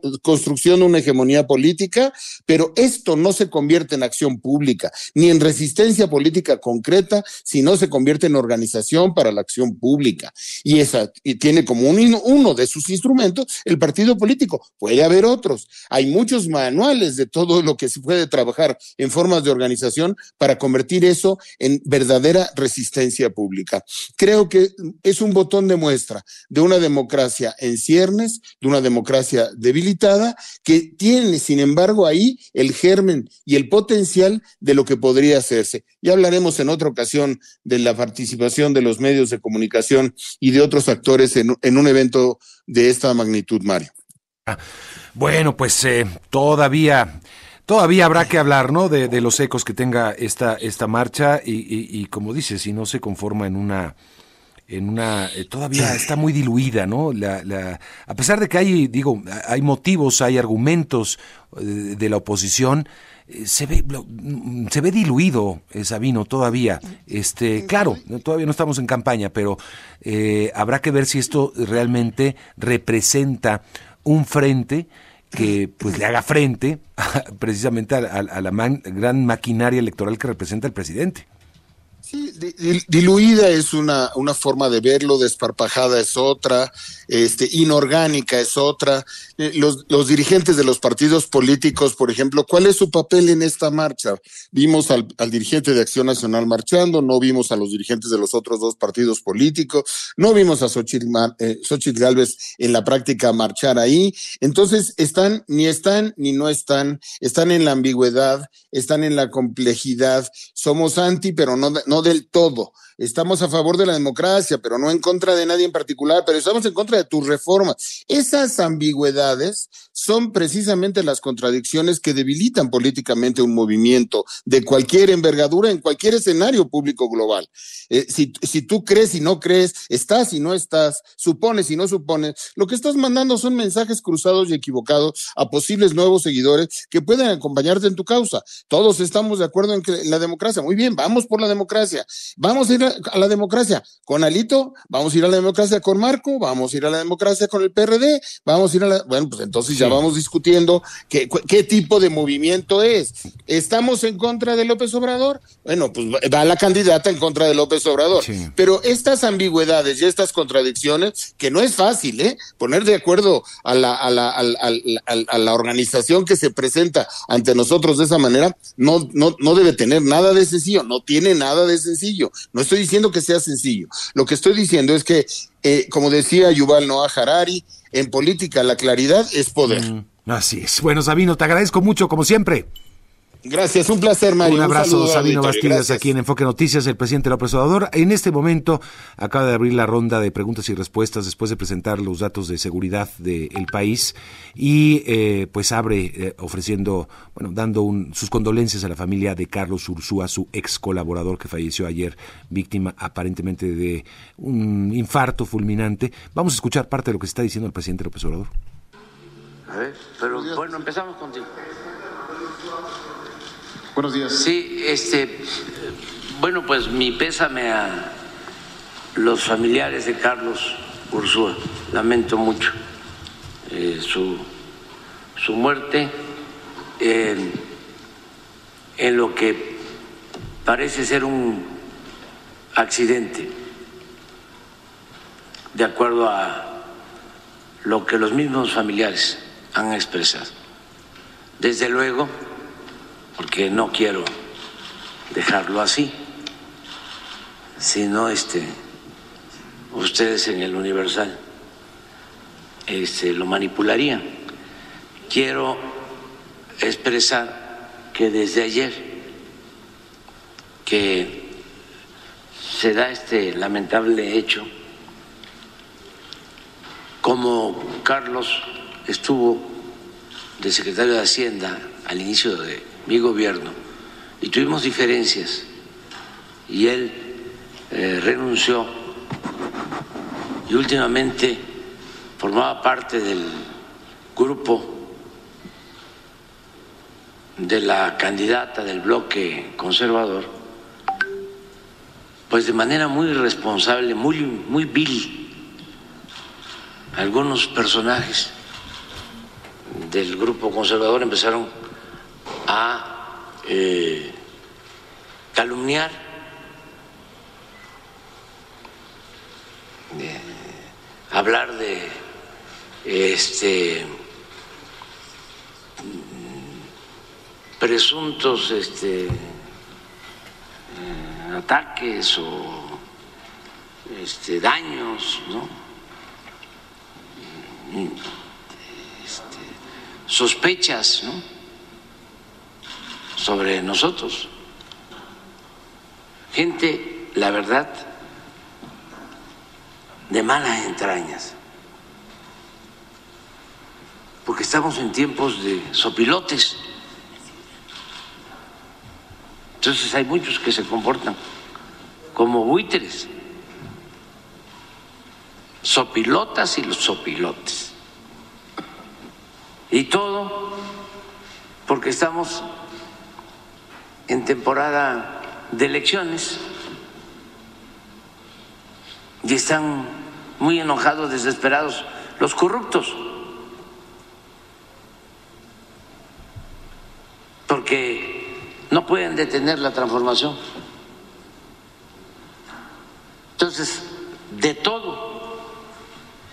de 0.79 0.85
una 0.85 0.97
hegemonía 0.97 1.47
política, 1.47 2.11
pero 2.45 2.73
esto 2.75 3.15
no 3.15 3.31
se 3.31 3.49
convierte 3.49 3.95
en 3.95 4.03
acción 4.03 4.39
pública 4.39 4.91
ni 5.13 5.29
en 5.29 5.39
resistencia 5.39 6.09
política 6.09 6.57
concreta 6.57 7.23
si 7.43 7.61
no 7.61 7.77
se 7.77 7.89
convierte 7.89 8.27
en 8.27 8.35
organización 8.35 9.13
para 9.13 9.31
la 9.31 9.41
acción 9.41 9.77
pública. 9.77 10.33
Y 10.63 10.79
esa 10.79 11.11
y 11.23 11.35
tiene 11.35 11.65
como 11.65 11.89
uno 11.89 12.53
de 12.53 12.67
sus 12.67 12.89
instrumentos 12.89 13.45
el 13.65 13.77
partido 13.77 14.17
político. 14.17 14.65
Puede 14.77 15.03
haber 15.03 15.25
otros. 15.25 15.67
Hay 15.89 16.07
muchos 16.07 16.47
manuales 16.47 17.15
de 17.15 17.20
todo 17.25 17.61
lo 17.61 17.77
que 17.77 17.89
se 17.89 17.99
puede 17.99 18.27
trabajar 18.27 18.77
en 18.97 19.11
formas 19.11 19.43
de 19.43 19.51
organización 19.51 20.15
para 20.37 20.57
convertir 20.57 21.05
eso 21.05 21.37
en 21.59 21.81
verdadera 21.85 22.49
resistencia 22.55 23.29
pública. 23.29 23.83
Creo 24.17 24.49
que 24.49 24.71
es 25.03 25.21
un 25.21 25.33
botón 25.33 25.67
de 25.67 25.75
muestra 25.75 26.23
de 26.49 26.61
una 26.61 26.79
democracia 26.79 27.55
en 27.59 27.77
ciernes, 27.77 28.41
de 28.59 28.67
una 28.67 28.81
democracia 28.81 29.49
debilitada, 29.55 30.35
que 30.63 30.93
tiene, 30.97 31.39
sin 31.39 31.59
embargo, 31.59 32.05
ahí 32.05 32.37
el 32.53 32.73
germen 32.73 33.29
y 33.45 33.55
el 33.55 33.69
potencial 33.69 34.41
de 34.59 34.73
lo 34.73 34.85
que 34.85 34.97
podría 34.97 35.37
hacerse. 35.37 35.85
Ya 36.01 36.13
hablaremos 36.13 36.59
en 36.59 36.69
otra 36.69 36.89
ocasión 36.89 37.39
de 37.63 37.79
la 37.79 37.95
participación 37.95 38.73
de 38.73 38.81
los 38.81 38.99
medios 38.99 39.29
de 39.29 39.39
comunicación 39.39 40.15
y 40.39 40.51
de 40.51 40.61
otros 40.61 40.89
actores 40.89 41.35
en, 41.37 41.55
en 41.61 41.77
un 41.77 41.87
evento 41.87 42.39
de 42.67 42.89
esta 42.89 43.13
magnitud, 43.13 43.61
Mario. 43.63 43.91
Ah, 44.45 44.57
bueno, 45.13 45.55
pues 45.57 45.83
eh, 45.85 46.05
todavía 46.29 47.21
todavía 47.65 48.05
habrá 48.05 48.27
que 48.27 48.37
hablar, 48.37 48.71
¿no? 48.71 48.89
De, 48.89 49.21
los 49.21 49.39
ecos 49.39 49.63
que 49.63 49.73
tenga 49.73 50.11
esta 50.11 50.55
esta 50.55 50.87
marcha 50.87 51.41
y, 51.43 52.05
como 52.07 52.33
dices, 52.33 52.61
si 52.61 52.73
no 52.73 52.85
se 52.85 52.99
conforma 52.99 53.47
en 53.47 53.55
una 53.55 53.95
en 54.67 54.89
una 54.89 55.27
eh, 55.35 55.45
todavía 55.45 55.93
está 55.95 56.15
muy 56.15 56.33
diluida, 56.33 56.85
¿no? 56.85 57.11
La, 57.13 57.43
la, 57.43 57.79
a 58.07 58.15
pesar 58.15 58.39
de 58.39 58.47
que 58.47 58.57
hay 58.57 58.87
digo 58.87 59.21
hay 59.47 59.61
motivos, 59.61 60.21
hay 60.21 60.37
argumentos 60.37 61.19
de, 61.55 61.95
de 61.95 62.09
la 62.09 62.17
oposición 62.17 62.87
eh, 63.27 63.45
se 63.45 63.65
ve 63.65 63.83
se 64.69 64.81
ve 64.81 64.91
diluido 64.91 65.61
Sabino 65.83 66.25
todavía 66.25 66.79
este 67.07 67.65
claro 67.65 67.97
todavía 68.23 68.45
no 68.45 68.51
estamos 68.51 68.77
en 68.79 68.87
campaña 68.87 69.29
pero 69.29 69.57
habrá 70.55 70.79
que 70.79 70.91
ver 70.91 71.05
si 71.05 71.19
esto 71.19 71.53
realmente 71.55 72.35
representa 72.57 73.63
un 74.03 74.25
frente 74.25 74.87
que 75.31 75.69
pues 75.77 75.97
le 75.97 76.05
haga 76.05 76.21
frente 76.21 76.79
precisamente 77.39 77.95
a, 77.95 78.21
la 78.23 78.51
gran 78.83 79.25
maquinaria 79.25 79.79
electoral 79.79 80.17
que 80.17 80.27
representa 80.27 80.67
el 80.67 80.73
presidente. 80.73 81.25
Sí, 82.01 82.33
diluida 82.87 83.49
es 83.49 83.73
una, 83.73 84.11
una 84.15 84.33
forma 84.33 84.69
de 84.69 84.79
verlo, 84.79 85.17
desparpajada 85.17 85.99
es 85.99 86.17
otra, 86.17 86.71
este, 87.07 87.47
inorgánica 87.51 88.39
es 88.39 88.57
otra. 88.57 89.05
Eh, 89.37 89.51
los, 89.55 89.85
los 89.87 90.07
dirigentes 90.07 90.57
de 90.57 90.63
los 90.63 90.79
partidos 90.79 91.27
políticos, 91.27 91.95
por 91.95 92.09
ejemplo, 92.09 92.45
¿cuál 92.45 92.65
es 92.65 92.77
su 92.77 92.89
papel 92.89 93.29
en 93.29 93.41
esta 93.41 93.69
marcha? 93.69 94.15
Vimos 94.51 94.89
al, 94.91 95.07
al 95.17 95.31
dirigente 95.31 95.73
de 95.73 95.81
Acción 95.81 96.07
Nacional 96.07 96.47
marchando, 96.47 97.01
no 97.01 97.19
vimos 97.19 97.51
a 97.51 97.55
los 97.55 97.71
dirigentes 97.71 98.09
de 98.09 98.17
los 98.17 98.33
otros 98.33 98.59
dos 98.59 98.75
partidos 98.75 99.21
políticos, 99.21 99.83
no 100.17 100.33
vimos 100.33 100.61
a 100.63 100.69
Xochitl, 100.69 101.07
eh, 101.39 101.59
Galvez 101.93 102.37
en 102.57 102.73
la 102.73 102.83
práctica 102.83 103.31
marchar 103.33 103.77
ahí. 103.77 104.13
Entonces, 104.39 104.93
están, 104.97 105.43
ni 105.47 105.67
están, 105.67 106.13
ni 106.17 106.31
no 106.31 106.49
están, 106.49 106.99
están 107.19 107.51
en 107.51 107.65
la 107.65 107.71
ambigüedad, 107.71 108.45
están 108.71 109.03
en 109.03 109.15
la 109.15 109.29
complejidad. 109.29 110.27
Somos 110.53 110.97
anti, 110.97 111.31
pero 111.31 111.57
no, 111.57 111.71
no 111.91 112.01
del 112.01 112.29
todo. 112.29 112.71
Estamos 113.05 113.41
a 113.41 113.49
favor 113.49 113.77
de 113.77 113.85
la 113.85 113.93
democracia, 113.93 114.59
pero 114.59 114.77
no 114.77 114.91
en 114.91 114.99
contra 114.99 115.35
de 115.35 115.45
nadie 115.45 115.65
en 115.65 115.71
particular, 115.71 116.23
pero 116.25 116.37
estamos 116.37 116.65
en 116.65 116.73
contra 116.73 116.97
de 116.97 117.03
tus 117.03 117.27
reformas. 117.27 118.03
Esas 118.07 118.59
ambigüedades 118.59 119.69
son 119.91 120.31
precisamente 120.31 121.03
las 121.03 121.19
contradicciones 121.19 121.99
que 121.99 122.13
debilitan 122.13 122.69
políticamente 122.69 123.41
un 123.41 123.53
movimiento 123.53 124.23
de 124.45 124.63
cualquier 124.63 125.09
envergadura 125.09 125.71
en 125.71 125.79
cualquier 125.79 126.15
escenario 126.15 126.69
público 126.69 127.09
global. 127.09 127.49
Eh, 127.89 128.05
si, 128.07 128.33
si 128.41 128.61
tú 128.61 128.85
crees 128.85 129.15
y 129.15 129.21
no 129.21 129.39
crees, 129.39 129.73
estás 129.89 130.33
y 130.33 130.39
no 130.39 130.53
estás, 130.53 131.01
supones 131.17 131.71
y 131.71 131.75
no 131.75 131.87
supones, 131.87 132.35
lo 132.55 132.67
que 132.67 132.75
estás 132.75 132.95
mandando 132.95 133.37
son 133.37 133.55
mensajes 133.55 134.01
cruzados 134.01 134.49
y 134.49 134.53
equivocados 134.53 135.27
a 135.35 135.49
posibles 135.49 135.93
nuevos 135.93 136.23
seguidores 136.23 136.87
que 136.89 137.01
pueden 137.01 137.27
acompañarte 137.27 137.87
en 137.87 137.95
tu 137.95 138.05
causa. 138.05 138.43
Todos 138.67 138.99
estamos 138.99 139.39
de 139.39 139.45
acuerdo 139.45 139.73
en 139.73 139.81
que 139.81 140.03
la 140.05 140.19
democracia, 140.19 140.61
muy 140.61 140.75
bien, 140.75 140.95
vamos 140.95 141.25
por 141.25 141.41
la 141.41 141.47
democracia, 141.47 142.05
vamos 142.37 142.69
a 142.69 142.73
ir 142.73 142.83
a, 142.83 142.90
la 143.15 143.27
democracia 143.27 143.83
con 144.05 144.23
Alito, 144.23 144.73
vamos 144.89 145.13
a 145.13 145.17
ir 145.17 145.25
a 145.25 145.27
la 145.27 145.37
democracia 145.37 145.79
con 145.79 145.97
Marco, 145.97 146.39
vamos 146.39 146.73
a 146.73 146.77
ir 146.77 146.85
a 146.85 146.89
la 146.89 146.97
democracia 146.97 147.47
con 147.47 147.61
el 147.63 147.71
PRD, 147.71 148.21
vamos 148.45 148.73
a 148.73 148.77
ir 148.77 148.83
a 148.83 148.87
la, 148.87 149.03
bueno, 149.03 149.29
pues 149.29 149.41
entonces 149.41 149.77
ya 149.77 149.87
vamos 149.87 150.15
discutiendo 150.15 150.83
qué, 151.09 151.29
qué 151.47 151.63
tipo 151.63 151.99
de 151.99 152.09
movimiento 152.09 152.81
es. 152.83 153.13
¿Estamos 153.47 154.03
en 154.03 154.17
contra 154.17 154.55
de 154.55 154.65
López 154.65 154.93
Obrador? 154.93 155.41
Bueno, 155.63 155.91
pues 155.93 156.07
va 156.33 156.45
la 156.45 156.57
candidata 156.57 157.09
en 157.09 157.17
contra 157.17 157.47
de 157.47 157.55
López 157.55 157.85
Obrador. 157.85 158.23
Pero 158.55 158.81
estas 158.83 159.23
ambigüedades 159.23 160.01
y 160.01 160.05
estas 160.05 160.33
contradicciones, 160.33 161.35
que 161.37 161.51
no 161.51 161.61
es 161.61 161.75
fácil, 161.75 162.21
¿eh? 162.21 162.37
Poner 162.57 162.83
de 162.83 162.95
acuerdo 162.95 163.43
a 163.63 163.75
la, 163.75 163.95
a 163.95 164.09
la, 164.09 164.29
a 164.31 165.37
la 165.37 165.53
organización 165.53 166.25
que 166.25 166.35
se 166.35 166.51
presenta 166.51 167.07
ante 167.27 167.55
nosotros 167.55 167.97
de 167.97 168.05
esa 168.05 168.17
manera, 168.17 168.55
no, 168.77 169.09
no, 169.13 169.35
no 169.39 169.55
debe 169.55 169.73
tener 169.73 170.01
nada 170.01 170.33
de 170.33 170.45
sencillo, 170.45 170.83
no 170.83 171.01
tiene 171.01 171.35
nada 171.35 171.65
de 171.65 171.77
sencillo. 171.77 172.31
No 172.53 172.61
estoy 172.71 172.83
diciendo 172.83 173.11
que 173.11 173.19
sea 173.19 173.41
sencillo. 173.41 173.87
Lo 174.13 174.25
que 174.25 174.33
estoy 174.33 174.53
diciendo 174.53 174.95
es 174.95 175.03
que, 175.03 175.25
eh, 175.61 175.87
como 175.89 176.09
decía 176.09 176.51
Yuval 176.51 176.87
Noah 176.87 177.11
Harari, 177.13 177.65
en 177.91 178.09
política 178.09 178.63
la 178.63 178.77
claridad 178.77 179.27
es 179.33 179.49
poder. 179.49 179.83
Mm, 179.83 180.05
así 180.27 180.61
es. 180.61 180.79
Bueno, 180.81 181.01
Sabino, 181.01 181.35
te 181.35 181.43
agradezco 181.43 181.81
mucho, 181.81 182.07
como 182.07 182.23
siempre. 182.23 182.65
Gracias, 183.43 183.89
un 183.89 183.99
placer, 183.99 184.35
Mario. 184.35 184.57
Un 184.57 184.61
abrazo, 184.61 185.07
Sabino 185.07 185.41
Bastidas, 185.41 185.89
aquí 185.89 186.11
en 186.11 186.19
Enfoque 186.19 186.43
Noticias, 186.43 186.85
el 186.85 186.95
presidente 186.95 187.29
López 187.29 187.51
Obrador. 187.55 187.89
En 187.91 188.11
este 188.11 188.31
momento 188.31 188.81
acaba 189.17 189.45
de 189.45 189.55
abrir 189.55 189.73
la 189.73 189.87
ronda 189.87 190.19
de 190.19 190.31
preguntas 190.31 190.69
y 190.69 190.75
respuestas 190.75 191.25
después 191.25 191.49
de 191.49 191.57
presentar 191.57 191.99
los 191.99 192.19
datos 192.19 192.47
de 192.47 192.59
seguridad 192.59 193.09
del 193.17 193.65
país 193.71 194.15
y 194.53 195.01
eh, 195.07 195.47
pues 195.51 195.71
abre 195.71 196.11
eh, 196.13 196.35
ofreciendo, 196.37 197.09
bueno, 197.33 197.51
dando 197.51 197.81
un, 197.81 198.13
sus 198.13 198.29
condolencias 198.29 198.83
a 198.83 198.89
la 198.89 198.95
familia 198.95 199.33
de 199.33 199.47
Carlos 199.47 199.89
Ursúa, 199.89 200.27
su 200.27 200.47
ex 200.53 200.77
colaborador 200.77 201.39
que 201.39 201.47
falleció 201.47 201.87
ayer, 201.87 202.15
víctima 202.51 202.93
aparentemente 202.95 203.71
de 203.73 204.05
un 204.37 204.93
infarto 204.93 205.45
fulminante. 205.45 206.13
Vamos 206.35 206.53
a 206.53 206.55
escuchar 206.57 206.89
parte 206.89 207.09
de 207.09 207.13
lo 207.13 207.19
que 207.19 207.25
está 207.25 207.41
diciendo 207.41 207.65
el 207.65 207.73
presidente 207.73 208.03
López 208.03 208.23
Obrador. 208.23 208.47
A 209.67 209.77
ver, 209.77 209.95
pero 210.19 210.43
bueno, 210.55 210.77
empezamos 210.77 211.15
contigo. 211.15 211.45
Buenos 213.93 214.13
días. 214.13 214.31
Sí, 214.31 214.85
este, 214.87 215.39
bueno, 216.39 216.65
pues 216.65 216.87
mi 216.87 217.11
pésame 217.11 217.73
a 217.73 218.13
los 219.15 219.43
familiares 219.43 220.05
de 220.05 220.17
Carlos 220.17 220.77
Ursúa. 221.11 221.57
Lamento 221.91 222.37
mucho 222.37 222.71
eh, 223.69 223.99
su, 224.01 224.37
su, 225.35 225.51
muerte 225.53 226.09
en 227.01 227.51
lo 229.17 229.35
que 229.35 229.75
parece 230.63 231.05
ser 231.05 231.25
un 231.25 231.65
accidente, 232.75 233.51
de 235.73 235.83
acuerdo 235.83 236.29
a 236.29 236.83
lo 237.83 238.05
que 238.05 238.17
los 238.17 238.31
mismos 238.31 238.71
familiares 238.71 239.37
han 239.73 239.91
expresado. 239.91 240.49
Desde 241.59 241.89
luego, 241.89 242.29
porque 243.41 243.71
no 243.71 243.91
quiero 243.91 244.23
dejarlo 245.33 245.81
así, 245.81 246.11
sino 247.79 248.29
este, 248.29 248.63
ustedes 249.93 250.47
en 250.49 250.61
el 250.61 250.75
Universal 250.75 251.39
este, 252.85 253.33
lo 253.33 253.47
manipularían. 253.47 254.21
Quiero 255.27 255.75
expresar 256.81 258.11
que 258.13 258.29
desde 258.29 258.61
ayer 258.61 258.93
que 260.85 261.49
se 262.79 262.93
da 262.93 263.09
este 263.09 263.55
lamentable 263.55 264.37
hecho, 264.37 264.63
como 267.21 268.01
Carlos 268.03 268.61
estuvo 269.07 269.59
de 270.59 270.71
secretario 270.71 271.13
de 271.13 271.21
Hacienda 271.21 271.79
al 272.05 272.21
inicio 272.21 272.55
de 272.55 272.90
mi 273.11 273.19
gobierno 273.19 273.71
y 274.39 274.47
tuvimos 274.47 274.83
diferencias 274.83 275.63
y 276.69 276.87
él 276.87 277.11
eh, 277.91 278.21
renunció 278.23 278.85
y 280.69 280.75
últimamente 280.75 281.57
formaba 282.37 282.81
parte 282.81 283.19
del 283.19 283.43
grupo 284.33 285.09
de 287.57 287.81
la 287.81 288.15
candidata 288.17 288.81
del 288.81 289.01
bloque 289.01 289.73
conservador, 289.75 290.45
pues 292.49 292.65
de 292.65 292.71
manera 292.71 293.09
muy 293.09 293.27
irresponsable, 293.27 294.15
muy, 294.15 294.39
muy 294.39 294.85
vil, 294.85 295.49
algunos 297.17 297.67
personajes 297.67 298.51
del 300.09 300.37
grupo 300.37 300.71
conservador 300.71 301.21
empezaron 301.23 301.80
a 302.67 303.51
eh, 303.67 304.33
calumniar, 305.53 306.11
hablar 311.31 311.73
de 311.77 312.09
este 313.05 314.05
presuntos 317.79 318.69
este, 318.69 319.25
eh, 319.25 319.29
ataques 321.57 322.37
o 322.37 322.99
este, 324.21 324.59
daños, 324.59 325.41
¿no? 325.49 325.67
Este, 329.25 329.57
sospechas, 330.27 331.23
¿no? 331.23 331.50
Sobre 333.41 333.81
nosotros. 333.81 334.47
Gente, 336.53 337.29
la 337.35 337.49
verdad, 337.49 337.89
de 340.29 340.43
malas 340.43 340.85
entrañas. 340.85 341.53
Porque 344.45 344.63
estamos 344.63 344.97
en 344.99 345.11
tiempos 345.11 345.63
de 345.63 345.81
sopilotes. 345.91 346.77
Entonces 349.75 350.13
hay 350.13 350.25
muchos 350.25 350.59
que 350.59 350.71
se 350.71 350.83
comportan 350.83 351.35
como 352.33 352.63
buitres. 352.63 353.27
Sopilotas 355.81 356.77
y 356.77 356.83
los 356.83 356.97
sopilotes. 356.97 357.93
Y 359.89 360.03
todo 360.03 360.77
porque 361.87 362.09
estamos 362.09 362.63
en 364.27 364.45
temporada 364.45 365.41
de 365.71 365.85
elecciones 365.85 366.59
y 369.43 369.55
están 369.55 370.07
muy 370.59 370.79
enojados, 370.79 371.31
desesperados 371.31 372.05
los 372.39 372.53
corruptos, 372.55 373.15
porque 377.67 378.85
no 378.91 379.05
pueden 379.05 379.35
detener 379.35 379.79
la 379.79 379.91
transformación. 379.91 380.57
Entonces, 383.53 384.03
de 384.51 384.73
todo 384.73 385.41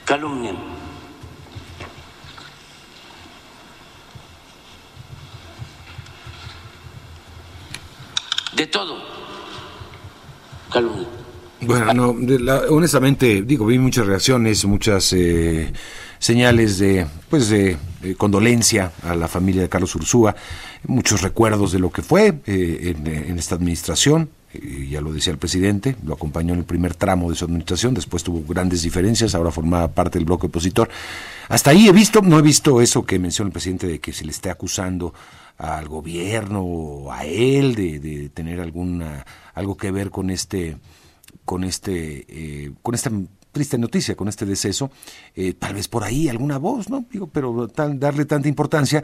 calumnian. 0.05 0.78
Todo. 8.79 8.97
Bueno, 11.61 11.93
no, 11.93 12.55
honestamente, 12.71 13.43
digo, 13.43 13.67
vi 13.67 13.79
muchas 13.79 14.07
reacciones, 14.07 14.65
muchas 14.65 15.13
eh, 15.13 15.73
señales 16.21 16.79
de, 16.79 17.07
pues, 17.29 17.49
de, 17.49 17.77
condolencia 18.17 18.93
a 19.03 19.17
la 19.17 19.27
familia 19.27 19.63
de 19.63 19.69
Carlos 19.69 19.95
Ursúa, 19.97 20.37
muchos 20.87 21.23
recuerdos 21.23 21.73
de 21.73 21.81
lo 21.81 21.91
que 21.91 22.03
fue 22.03 22.39
eh, 22.47 22.95
en, 22.97 23.39
esta 23.39 23.57
administración, 23.57 24.31
ya 24.89 25.01
lo 25.01 25.13
decía 25.13 25.33
el 25.33 25.39
presidente, 25.39 25.97
lo 26.05 26.15
acompañó 26.15 26.55
en 26.55 26.61
el 26.61 26.65
primer 26.65 26.95
tramo 26.95 27.29
de 27.29 27.37
su 27.37 27.45
administración, 27.45 27.93
después 27.95 28.23
tuvo 28.23 28.45
grandes 28.47 28.83
diferencias, 28.83 29.35
ahora 29.35 29.51
formaba 29.51 29.89
parte 29.89 30.19
del 30.19 30.27
bloque 30.27 30.47
opositor. 30.47 30.89
Hasta 31.49 31.71
ahí 31.71 31.89
he 31.89 31.93
visto, 31.93 32.23
no 32.23 32.39
he 32.39 32.43
visto 32.43 32.81
eso 32.81 33.05
que 33.05 33.19
menciona 33.19 33.49
el 33.49 33.53
presidente 33.53 33.89
de 33.89 33.99
que 33.99 34.13
se 34.13 34.25
le 34.25 34.31
esté 34.31 34.49
acusando 34.49 35.13
al 35.59 35.89
gobierno 35.89 36.63
o 36.63 37.13
a 37.13 37.25
él 37.25 37.75
de, 37.75 37.99
de 37.99 38.29
tener 38.31 38.61
alguna 38.61 39.27
algo 39.55 39.77
que 39.77 39.91
ver 39.91 40.11
con 40.11 40.31
este 40.31 40.79
con 41.45 41.65
este 41.65 42.25
eh, 42.29 42.73
con 42.83 42.95
esta 42.95 43.11
triste 43.53 43.79
noticia 43.79 44.15
con 44.15 44.29
este 44.29 44.47
deceso, 44.47 44.91
eh, 45.35 45.53
tal 45.53 45.75
vez 45.75 45.89
por 45.89 46.05
ahí 46.05 46.29
alguna 46.29 46.59
voz, 46.59 46.89
¿no? 46.89 47.05
Digo, 47.11 47.29
pero 47.29 47.67
darle 47.67 48.25
tanta 48.25 48.49
importancia, 48.49 49.03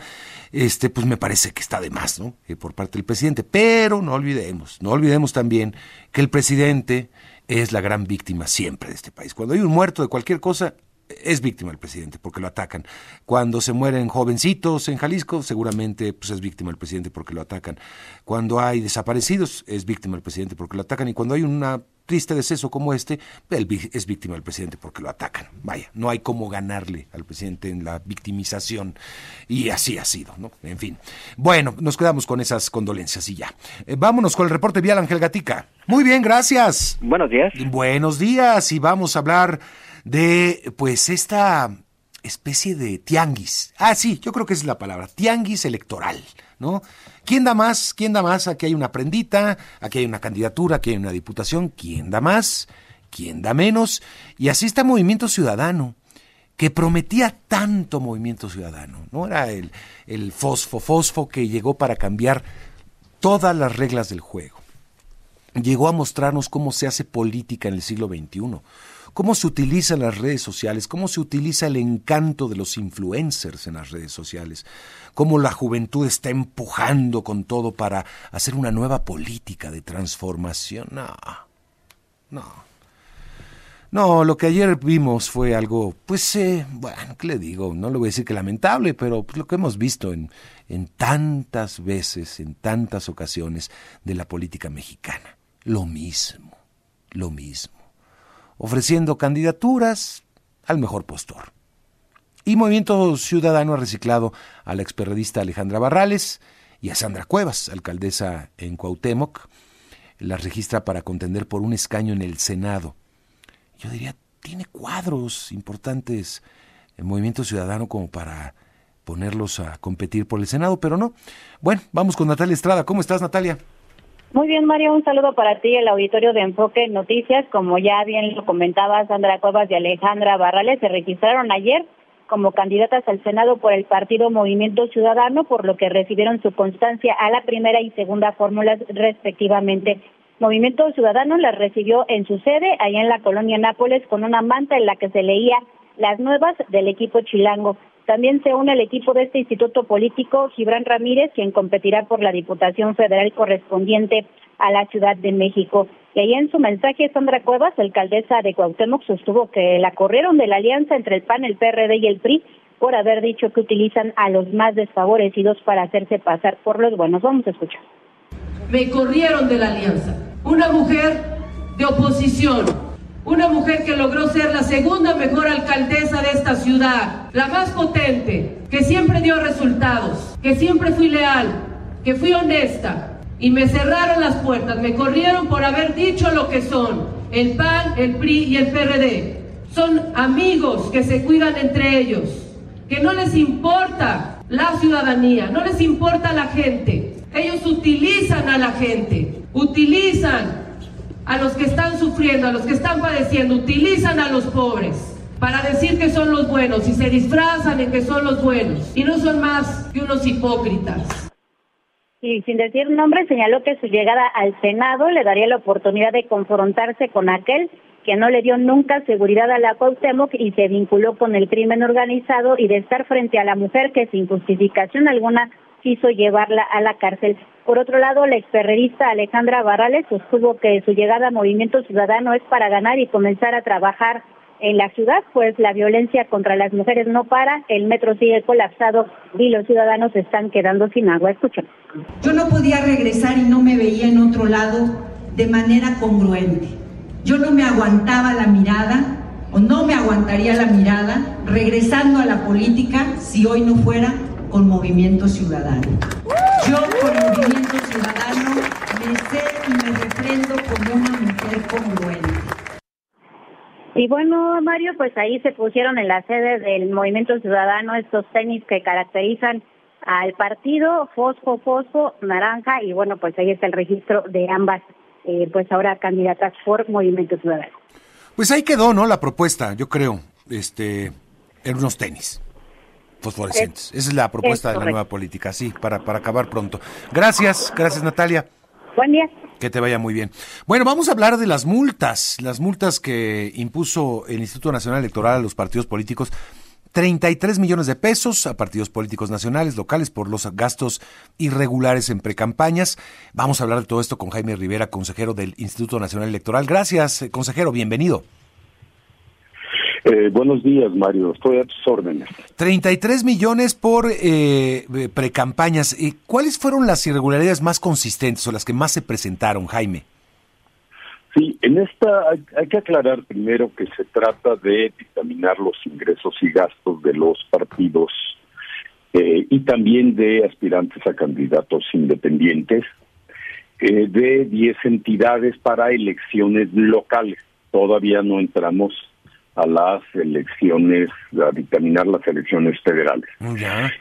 este, 0.52 0.90
pues 0.90 1.06
me 1.06 1.16
parece 1.16 1.52
que 1.52 1.60
está 1.60 1.80
de 1.80 1.90
más, 1.90 2.20
¿no? 2.20 2.36
Eh, 2.46 2.54
por 2.54 2.74
parte 2.74 2.98
del 2.98 3.04
presidente. 3.04 3.42
Pero 3.42 4.00
no 4.02 4.12
olvidemos, 4.12 4.80
no 4.80 4.90
olvidemos 4.90 5.32
también 5.32 5.74
que 6.12 6.20
el 6.20 6.30
presidente 6.30 7.10
es 7.48 7.72
la 7.72 7.80
gran 7.80 8.04
víctima 8.04 8.46
siempre 8.46 8.90
de 8.90 8.94
este 8.94 9.10
país. 9.10 9.34
Cuando 9.34 9.54
hay 9.54 9.60
un 9.60 9.72
muerto 9.72 10.02
de 10.02 10.08
cualquier 10.08 10.40
cosa, 10.40 10.74
es 11.08 11.40
víctima 11.40 11.70
el 11.70 11.78
presidente 11.78 12.18
porque 12.18 12.40
lo 12.40 12.46
atacan. 12.46 12.84
Cuando 13.24 13.60
se 13.60 13.72
mueren 13.72 14.08
jovencitos 14.08 14.88
en 14.88 14.96
Jalisco, 14.96 15.42
seguramente 15.42 16.12
pues, 16.12 16.30
es 16.30 16.40
víctima 16.40 16.70
el 16.70 16.76
presidente 16.76 17.10
porque 17.10 17.34
lo 17.34 17.40
atacan. 17.40 17.78
Cuando 18.24 18.60
hay 18.60 18.80
desaparecidos, 18.80 19.64
es 19.66 19.84
víctima 19.84 20.16
el 20.16 20.22
presidente 20.22 20.56
porque 20.56 20.76
lo 20.76 20.82
atacan. 20.82 21.08
Y 21.08 21.14
cuando 21.14 21.34
hay 21.34 21.42
un 21.42 21.62
triste 22.06 22.34
deceso 22.34 22.70
como 22.70 22.92
este, 22.92 23.18
es 23.50 24.06
víctima 24.06 24.34
del 24.34 24.42
presidente 24.42 24.76
porque 24.76 25.02
lo 25.02 25.08
atacan. 25.08 25.48
Vaya, 25.62 25.90
no 25.94 26.10
hay 26.10 26.18
cómo 26.18 26.48
ganarle 26.48 27.08
al 27.12 27.24
presidente 27.24 27.70
en 27.70 27.84
la 27.84 28.00
victimización. 28.04 28.94
Y 29.48 29.70
así 29.70 29.98
ha 29.98 30.04
sido, 30.04 30.34
¿no? 30.36 30.50
En 30.62 30.78
fin. 30.78 30.98
Bueno, 31.36 31.74
nos 31.80 31.96
quedamos 31.96 32.26
con 32.26 32.40
esas 32.40 32.70
condolencias 32.70 33.28
y 33.28 33.34
ya. 33.34 33.54
Eh, 33.86 33.96
vámonos 33.98 34.36
con 34.36 34.44
el 34.44 34.50
reporte 34.50 34.80
vial 34.80 34.98
Ángel 34.98 35.18
Gatica. 35.18 35.68
Muy 35.86 36.04
bien, 36.04 36.22
gracias. 36.22 36.98
Buenos 37.00 37.30
días. 37.30 37.52
Buenos 37.70 38.18
días 38.18 38.72
y 38.72 38.78
vamos 38.78 39.16
a 39.16 39.20
hablar 39.20 39.60
de 40.04 40.72
pues 40.76 41.08
esta 41.08 41.76
especie 42.22 42.74
de 42.74 42.98
tianguis. 42.98 43.74
Ah, 43.78 43.94
sí, 43.94 44.18
yo 44.18 44.32
creo 44.32 44.46
que 44.46 44.54
es 44.54 44.64
la 44.64 44.78
palabra, 44.78 45.08
tianguis 45.08 45.64
electoral, 45.64 46.22
¿no? 46.58 46.82
¿Quién 47.24 47.44
da 47.44 47.54
más? 47.54 47.94
¿Quién 47.94 48.12
da 48.12 48.22
más? 48.22 48.48
Aquí 48.48 48.66
hay 48.66 48.74
una 48.74 48.92
prendita, 48.92 49.58
aquí 49.80 49.98
hay 49.98 50.04
una 50.04 50.20
candidatura, 50.20 50.76
aquí 50.76 50.90
hay 50.90 50.96
una 50.96 51.10
diputación. 51.10 51.68
¿Quién 51.68 52.10
da 52.10 52.20
más? 52.20 52.68
¿Quién 53.10 53.42
da 53.42 53.54
menos? 53.54 54.02
Y 54.38 54.48
así 54.48 54.66
está 54.66 54.84
Movimiento 54.84 55.28
Ciudadano, 55.28 55.94
que 56.56 56.70
prometía 56.70 57.38
tanto 57.48 58.00
Movimiento 58.00 58.48
Ciudadano, 58.48 59.06
¿no? 59.10 59.26
Era 59.26 59.50
el, 59.50 59.70
el 60.06 60.32
fosfo, 60.32 60.80
fosfo 60.80 61.28
que 61.28 61.48
llegó 61.48 61.78
para 61.78 61.96
cambiar 61.96 62.42
todas 63.20 63.54
las 63.56 63.76
reglas 63.76 64.08
del 64.08 64.20
juego. 64.20 64.58
Llegó 65.54 65.88
a 65.88 65.92
mostrarnos 65.92 66.48
cómo 66.48 66.72
se 66.72 66.86
hace 66.86 67.04
política 67.04 67.68
en 67.68 67.74
el 67.74 67.82
siglo 67.82 68.08
XXI 68.08 68.60
cómo 69.14 69.36
se 69.36 69.46
utilizan 69.46 70.00
las 70.00 70.18
redes 70.18 70.42
sociales, 70.42 70.88
cómo 70.88 71.08
se 71.08 71.20
utiliza 71.20 71.68
el 71.68 71.76
encanto 71.76 72.48
de 72.48 72.56
los 72.56 72.76
influencers 72.76 73.66
en 73.68 73.74
las 73.74 73.90
redes 73.90 74.12
sociales, 74.12 74.66
cómo 75.14 75.38
la 75.38 75.52
juventud 75.52 76.06
está 76.06 76.30
empujando 76.30 77.22
con 77.22 77.44
todo 77.44 77.72
para 77.72 78.04
hacer 78.32 78.54
una 78.56 78.72
nueva 78.72 79.04
política 79.04 79.70
de 79.70 79.80
transformación. 79.80 80.88
No, 80.90 81.06
no. 82.30 82.74
No, 83.92 84.24
lo 84.24 84.36
que 84.36 84.46
ayer 84.46 84.74
vimos 84.74 85.30
fue 85.30 85.54
algo, 85.54 85.94
pues, 86.04 86.34
eh, 86.34 86.66
bueno, 86.68 87.16
¿qué 87.16 87.28
le 87.28 87.38
digo? 87.38 87.72
No 87.74 87.90
le 87.90 87.98
voy 87.98 88.08
a 88.08 88.10
decir 88.10 88.24
que 88.24 88.34
lamentable, 88.34 88.92
pero 88.92 89.22
pues, 89.22 89.36
lo 89.38 89.46
que 89.46 89.54
hemos 89.54 89.78
visto 89.78 90.12
en, 90.12 90.32
en 90.68 90.88
tantas 90.88 91.84
veces, 91.84 92.40
en 92.40 92.56
tantas 92.56 93.08
ocasiones 93.08 93.70
de 94.02 94.16
la 94.16 94.26
política 94.26 94.68
mexicana. 94.68 95.38
Lo 95.62 95.86
mismo, 95.86 96.58
lo 97.12 97.30
mismo 97.30 97.83
ofreciendo 98.58 99.18
candidaturas 99.18 100.22
al 100.64 100.78
mejor 100.78 101.04
postor. 101.04 101.52
Y 102.44 102.56
Movimiento 102.56 103.16
Ciudadano 103.16 103.74
ha 103.74 103.78
reciclado 103.78 104.32
a 104.64 104.74
la 104.74 104.82
experredista 104.82 105.40
Alejandra 105.40 105.78
Barrales 105.78 106.40
y 106.80 106.90
a 106.90 106.94
Sandra 106.94 107.24
Cuevas, 107.24 107.70
alcaldesa 107.70 108.50
en 108.58 108.76
Cuauhtémoc. 108.76 109.48
La 110.18 110.36
registra 110.36 110.84
para 110.84 111.02
contender 111.02 111.48
por 111.48 111.62
un 111.62 111.72
escaño 111.72 112.12
en 112.12 112.22
el 112.22 112.38
Senado. 112.38 112.94
Yo 113.78 113.90
diría, 113.90 114.14
tiene 114.40 114.66
cuadros 114.66 115.52
importantes 115.52 116.42
en 116.96 117.06
Movimiento 117.06 117.44
Ciudadano 117.44 117.88
como 117.88 118.08
para 118.08 118.54
ponerlos 119.04 119.60
a 119.60 119.78
competir 119.78 120.26
por 120.26 120.40
el 120.40 120.46
Senado, 120.46 120.78
pero 120.80 120.96
no. 120.96 121.14
Bueno, 121.60 121.80
vamos 121.92 122.16
con 122.16 122.28
Natalia 122.28 122.54
Estrada. 122.54 122.84
¿Cómo 122.84 123.00
estás, 123.00 123.22
Natalia? 123.22 123.58
Muy 124.34 124.48
bien, 124.48 124.64
Mario, 124.64 124.92
un 124.92 125.04
saludo 125.04 125.32
para 125.34 125.60
ti, 125.60 125.76
el 125.76 125.86
auditorio 125.86 126.32
de 126.32 126.40
Enfoque 126.40 126.88
Noticias. 126.88 127.46
Como 127.52 127.78
ya 127.78 128.02
bien 128.02 128.34
lo 128.34 128.44
comentaba 128.44 129.06
Sandra 129.06 129.38
Cuevas 129.38 129.70
y 129.70 129.74
Alejandra 129.74 130.36
Barrales, 130.36 130.80
se 130.80 130.88
registraron 130.88 131.52
ayer 131.52 131.84
como 132.26 132.50
candidatas 132.50 133.06
al 133.06 133.22
Senado 133.22 133.58
por 133.58 133.72
el 133.72 133.84
partido 133.84 134.30
Movimiento 134.30 134.88
Ciudadano, 134.88 135.44
por 135.44 135.64
lo 135.64 135.76
que 135.76 135.88
recibieron 135.88 136.42
su 136.42 136.50
constancia 136.50 137.14
a 137.14 137.30
la 137.30 137.42
primera 137.42 137.80
y 137.80 137.90
segunda 137.90 138.32
fórmulas 138.32 138.80
respectivamente. 138.88 140.00
Movimiento 140.40 140.90
Ciudadano 140.94 141.36
las 141.36 141.56
recibió 141.56 142.04
en 142.08 142.26
su 142.26 142.40
sede, 142.40 142.76
allá 142.80 143.02
en 143.02 143.10
la 143.10 143.20
colonia 143.20 143.56
Nápoles, 143.56 144.04
con 144.08 144.24
una 144.24 144.42
manta 144.42 144.76
en 144.76 144.86
la 144.86 144.96
que 144.96 145.10
se 145.10 145.22
leía 145.22 145.58
las 145.96 146.18
nuevas 146.18 146.56
del 146.70 146.88
equipo 146.88 147.20
chilango. 147.20 147.76
También 148.06 148.42
se 148.42 148.54
une 148.54 148.72
el 148.72 148.80
equipo 148.80 149.14
de 149.14 149.22
este 149.22 149.38
instituto 149.38 149.84
político 149.84 150.50
Gibran 150.50 150.84
Ramírez, 150.84 151.32
quien 151.34 151.52
competirá 151.52 152.04
por 152.04 152.22
la 152.22 152.32
Diputación 152.32 152.94
Federal 152.94 153.32
correspondiente 153.32 154.26
a 154.58 154.70
la 154.70 154.86
Ciudad 154.86 155.16
de 155.16 155.32
México. 155.32 155.88
Y 156.14 156.20
ahí 156.20 156.34
en 156.34 156.50
su 156.50 156.58
mensaje, 156.58 157.10
Sandra 157.12 157.42
Cuevas, 157.42 157.72
alcaldesa 157.78 158.42
de 158.42 158.54
Cuauhtémoc, 158.54 159.02
sostuvo 159.04 159.50
que 159.50 159.78
la 159.78 159.92
corrieron 159.92 160.36
de 160.36 160.46
la 160.46 160.56
alianza 160.56 160.96
entre 160.96 161.16
el 161.16 161.22
PAN, 161.22 161.44
el 161.44 161.56
PRD 161.56 161.96
y 161.96 162.06
el 162.06 162.18
PRI 162.18 162.42
por 162.78 162.94
haber 162.94 163.22
dicho 163.22 163.50
que 163.50 163.60
utilizan 163.60 164.12
a 164.16 164.28
los 164.28 164.52
más 164.52 164.74
desfavorecidos 164.74 165.56
para 165.64 165.84
hacerse 165.84 166.18
pasar 166.18 166.58
por 166.62 166.78
los 166.78 166.96
buenos. 166.96 167.22
Vamos 167.22 167.46
a 167.46 167.50
escuchar. 167.50 167.80
Me 168.70 168.90
corrieron 168.90 169.48
de 169.48 169.56
la 169.56 169.68
alianza. 169.68 170.38
Una 170.44 170.70
mujer 170.70 171.12
de 171.78 171.84
oposición 171.86 172.66
una 173.24 173.48
mujer 173.48 173.84
que 173.84 173.96
logró 173.96 174.28
ser 174.28 174.52
la 174.52 174.62
segunda 174.62 175.14
mejor 175.14 175.48
alcaldesa 175.48 176.20
de 176.20 176.30
esta 176.32 176.56
ciudad, 176.56 177.30
la 177.32 177.48
más 177.48 177.70
potente, 177.70 178.58
que 178.70 178.84
siempre 178.84 179.20
dio 179.22 179.36
resultados, 179.40 180.36
que 180.42 180.56
siempre 180.56 180.92
fui 180.92 181.08
leal, 181.08 181.48
que 182.04 182.14
fui 182.14 182.34
honesta 182.34 183.18
y 183.38 183.50
me 183.50 183.66
cerraron 183.68 184.20
las 184.20 184.36
puertas, 184.36 184.78
me 184.78 184.94
corrieron 184.94 185.48
por 185.48 185.64
haber 185.64 185.94
dicho 185.94 186.30
lo 186.32 186.48
que 186.48 186.62
son 186.62 187.08
el 187.32 187.52
PAN, 187.52 187.94
el 187.96 188.16
PRI 188.16 188.44
y 188.44 188.56
el 188.58 188.68
PRD. 188.68 189.40
Son 189.74 190.00
amigos 190.14 190.90
que 190.92 191.02
se 191.02 191.24
cuidan 191.24 191.56
entre 191.56 191.98
ellos, 191.98 192.28
que 192.88 193.00
no 193.00 193.12
les 193.12 193.34
importa 193.34 194.38
la 194.48 194.76
ciudadanía, 194.78 195.48
no 195.50 195.64
les 195.64 195.80
importa 195.80 196.32
la 196.32 196.44
gente. 196.48 197.16
Ellos 197.34 197.66
utilizan 197.66 198.48
a 198.48 198.58
la 198.58 198.72
gente, 198.72 199.42
utilizan 199.52 200.63
a 201.26 201.38
los 201.38 201.56
que 201.56 201.64
están 201.64 201.98
sufriendo, 201.98 202.48
a 202.48 202.52
los 202.52 202.62
que 202.62 202.74
están 202.74 203.00
padeciendo, 203.00 203.54
utilizan 203.54 204.20
a 204.20 204.30
los 204.30 204.44
pobres 204.46 205.10
para 205.40 205.62
decir 205.62 205.98
que 205.98 206.10
son 206.10 206.30
los 206.30 206.48
buenos 206.48 206.88
y 206.88 206.92
se 206.92 207.10
disfrazan 207.10 207.80
en 207.80 207.90
que 207.90 208.00
son 208.00 208.24
los 208.24 208.42
buenos 208.42 208.96
y 208.96 209.04
no 209.04 209.14
son 209.14 209.40
más 209.40 209.90
que 209.92 210.00
unos 210.00 210.26
hipócritas. 210.26 211.30
Y 212.20 212.40
sin 212.42 212.56
decir 212.56 212.88
nombre, 212.88 213.26
señaló 213.26 213.62
que 213.62 213.76
su 213.80 213.86
llegada 213.86 214.26
al 214.34 214.58
Senado 214.62 215.10
le 215.10 215.24
daría 215.24 215.46
la 215.46 215.56
oportunidad 215.56 216.12
de 216.12 216.26
confrontarse 216.26 217.10
con 217.10 217.28
aquel 217.28 217.68
que 218.04 218.16
no 218.16 218.30
le 218.30 218.42
dio 218.42 218.56
nunca 218.56 219.04
seguridad 219.04 219.50
a 219.50 219.58
la 219.58 219.74
Cuauhtémoc 219.74 220.32
y 220.34 220.52
se 220.52 220.68
vinculó 220.68 221.16
con 221.16 221.34
el 221.34 221.48
crimen 221.48 221.82
organizado 221.82 222.54
y 222.56 222.68
de 222.68 222.78
estar 222.78 223.06
frente 223.06 223.38
a 223.38 223.44
la 223.44 223.56
mujer 223.56 223.92
que 223.92 224.06
sin 224.06 224.26
justificación 224.26 225.08
alguna 225.08 225.50
quiso 225.84 226.08
llevarla 226.08 226.62
a 226.62 226.80
la 226.80 226.94
cárcel. 226.94 227.36
Por 227.66 227.78
otro 227.78 227.98
lado, 227.98 228.26
la 228.26 228.36
experredista 228.36 229.10
Alejandra 229.10 229.62
Barrales 229.62 230.06
sostuvo 230.08 230.56
que 230.56 230.82
su 230.84 230.92
llegada 230.92 231.28
a 231.28 231.30
Movimiento 231.30 231.82
Ciudadano 231.82 232.32
es 232.32 232.42
para 232.48 232.68
ganar 232.70 232.98
y 232.98 233.06
comenzar 233.06 233.54
a 233.54 233.62
trabajar 233.62 234.22
en 234.60 234.78
la 234.78 234.88
ciudad, 234.90 235.22
pues 235.34 235.58
la 235.58 235.74
violencia 235.74 236.24
contra 236.28 236.56
las 236.56 236.72
mujeres 236.72 237.06
no 237.06 237.24
para, 237.24 237.64
el 237.68 237.84
metro 237.84 238.14
sigue 238.14 238.42
colapsado 238.42 239.06
y 239.38 239.50
los 239.50 239.66
ciudadanos 239.66 240.14
están 240.16 240.50
quedando 240.50 240.88
sin 240.88 241.10
agua. 241.10 241.32
Escuchen. 241.32 241.66
Yo 242.22 242.32
no 242.32 242.48
podía 242.48 242.80
regresar 242.80 243.36
y 243.36 243.42
no 243.42 243.60
me 243.60 243.76
veía 243.76 244.06
en 244.06 244.18
otro 244.18 244.46
lado 244.46 244.86
de 245.36 245.46
manera 245.46 245.88
congruente. 246.00 246.68
Yo 247.24 247.36
no 247.36 247.50
me 247.50 247.62
aguantaba 247.62 248.32
la 248.32 248.46
mirada 248.46 249.20
o 249.52 249.58
no 249.58 249.84
me 249.84 249.92
aguantaría 249.92 250.54
la 250.54 250.66
mirada 250.66 251.16
regresando 251.44 252.20
a 252.20 252.24
la 252.24 252.46
política 252.46 253.04
si 253.18 253.44
hoy 253.44 253.60
no 253.60 253.74
fuera 253.76 254.14
con 254.54 254.68
Movimiento 254.68 255.26
Ciudadano. 255.26 255.98
Yo 256.68 256.76
con 257.00 257.12
Movimiento 257.12 257.76
Ciudadano 257.90 258.54
me 259.00 259.16
sé 259.28 259.42
y 259.66 259.70
me 259.72 259.98
refrendo 259.98 260.54
como 260.68 260.94
una 260.94 261.10
mujer 261.10 261.62
congruente. 261.68 262.28
Y 263.96 264.06
bueno, 264.06 264.62
Mario, 264.62 264.92
pues 264.96 265.10
ahí 265.18 265.40
se 265.40 265.50
pusieron 265.50 265.98
en 265.98 266.06
la 266.06 266.22
sede 266.28 266.60
del 266.60 266.90
Movimiento 266.90 267.36
Ciudadano 267.40 267.96
estos 267.96 268.24
tenis 268.32 268.62
que 268.68 268.80
caracterizan 268.80 269.64
al 270.06 270.34
partido, 270.34 271.10
fosfo, 271.16 271.58
fosfo, 271.58 272.14
naranja, 272.20 272.80
y 272.84 272.92
bueno, 272.92 273.16
pues 273.16 273.36
ahí 273.36 273.50
está 273.50 273.66
el 273.66 273.72
registro 273.72 274.22
de 274.28 274.48
ambas 274.48 274.82
eh, 275.24 275.48
pues 275.52 275.66
ahora 275.72 275.96
candidatas 275.96 276.52
por 276.64 276.88
Movimiento 276.88 277.36
Ciudadano. 277.38 277.76
Pues 278.36 278.52
ahí 278.52 278.62
quedó, 278.62 278.94
¿no? 278.94 279.04
La 279.06 279.18
propuesta, 279.18 279.74
yo 279.74 279.88
creo, 279.88 280.20
este, 280.48 281.06
en 281.64 281.76
unos 281.76 281.98
tenis 281.98 282.43
fosforescentes. 283.24 283.90
Esa 283.92 284.10
es 284.10 284.14
la 284.14 284.30
propuesta 284.30 284.72
de 284.72 284.78
la 284.78 284.84
nueva 284.84 285.04
política, 285.04 285.52
sí, 285.52 285.72
para, 285.80 286.04
para 286.04 286.18
acabar 286.18 286.48
pronto. 286.48 286.80
Gracias, 287.12 287.72
gracias 287.76 288.04
Natalia. 288.04 288.46
Buen 288.96 289.12
día. 289.12 289.24
Que 289.58 289.70
te 289.70 289.80
vaya 289.80 289.98
muy 289.98 290.14
bien. 290.14 290.30
Bueno, 290.66 290.84
vamos 290.84 291.08
a 291.08 291.12
hablar 291.12 291.36
de 291.36 291.46
las 291.46 291.64
multas, 291.64 292.36
las 292.40 292.60
multas 292.60 293.00
que 293.00 293.50
impuso 293.54 294.24
el 294.28 294.40
Instituto 294.40 294.70
Nacional 294.70 295.00
Electoral 295.00 295.38
a 295.38 295.42
los 295.42 295.54
partidos 295.54 295.86
políticos. 295.86 296.30
33 296.92 297.58
millones 297.58 297.88
de 297.88 297.96
pesos 297.96 298.46
a 298.46 298.56
partidos 298.56 298.88
políticos 298.88 299.28
nacionales, 299.28 299.76
locales, 299.76 300.10
por 300.10 300.28
los 300.28 300.48
gastos 300.54 301.00
irregulares 301.38 302.08
en 302.08 302.20
precampañas. 302.20 302.98
Vamos 303.32 303.60
a 303.60 303.64
hablar 303.64 303.80
de 303.80 303.86
todo 303.86 304.00
esto 304.00 304.16
con 304.16 304.30
Jaime 304.30 304.54
Rivera, 304.54 304.90
consejero 304.90 305.34
del 305.34 305.54
Instituto 305.56 305.98
Nacional 305.98 306.28
Electoral. 306.28 306.66
Gracias, 306.66 307.22
eh, 307.22 307.30
consejero, 307.30 307.72
bienvenido. 307.72 308.22
Eh, 310.04 310.28
buenos 310.30 310.62
días, 310.62 310.94
Mario. 310.94 311.32
Estoy 311.32 311.58
a 311.58 311.64
tus 311.64 311.88
órdenes. 311.88 312.28
33 312.56 313.24
millones 313.24 313.74
por 313.74 314.06
eh, 314.10 314.84
precampañas. 315.14 315.94
Eh, 315.98 316.12
¿Cuáles 316.26 316.58
fueron 316.58 316.86
las 316.86 317.06
irregularidades 317.06 317.62
más 317.62 317.80
consistentes 317.80 318.46
o 318.46 318.52
las 318.52 318.64
que 318.64 318.74
más 318.74 318.92
se 318.92 319.00
presentaron, 319.00 319.66
Jaime? 319.66 320.04
Sí, 321.34 321.58
en 321.62 321.78
esta 321.78 322.30
hay, 322.30 322.68
que 322.68 322.78
aclarar 322.78 323.24
primero 323.24 323.70
que 323.74 323.86
se 323.96 324.04
trata 324.04 324.54
de 324.56 324.92
dictaminar 324.96 325.58
los 325.58 325.76
ingresos 325.84 326.34
y 326.40 326.50
gastos 326.50 327.02
de 327.02 327.12
los 327.12 327.38
partidos 327.50 328.12
eh, 329.12 329.44
y 329.50 329.60
también 329.60 330.14
de 330.14 330.44
aspirantes 330.44 331.04
a 331.06 331.14
candidatos 331.14 331.84
independientes 331.92 332.84
eh, 333.80 334.06
de 334.08 334.44
10 334.44 334.76
entidades 334.84 335.58
para 335.58 335.90
elecciones 335.90 336.68
locales. 336.72 337.38
Todavía 337.72 338.22
no 338.22 338.38
entramos 338.38 338.94
a 339.54 339.66
las 339.66 340.02
elecciones, 340.14 341.08
a 341.40 341.50
dictaminar 341.52 342.06
las 342.06 342.26
elecciones 342.26 342.78
federales. 342.82 343.28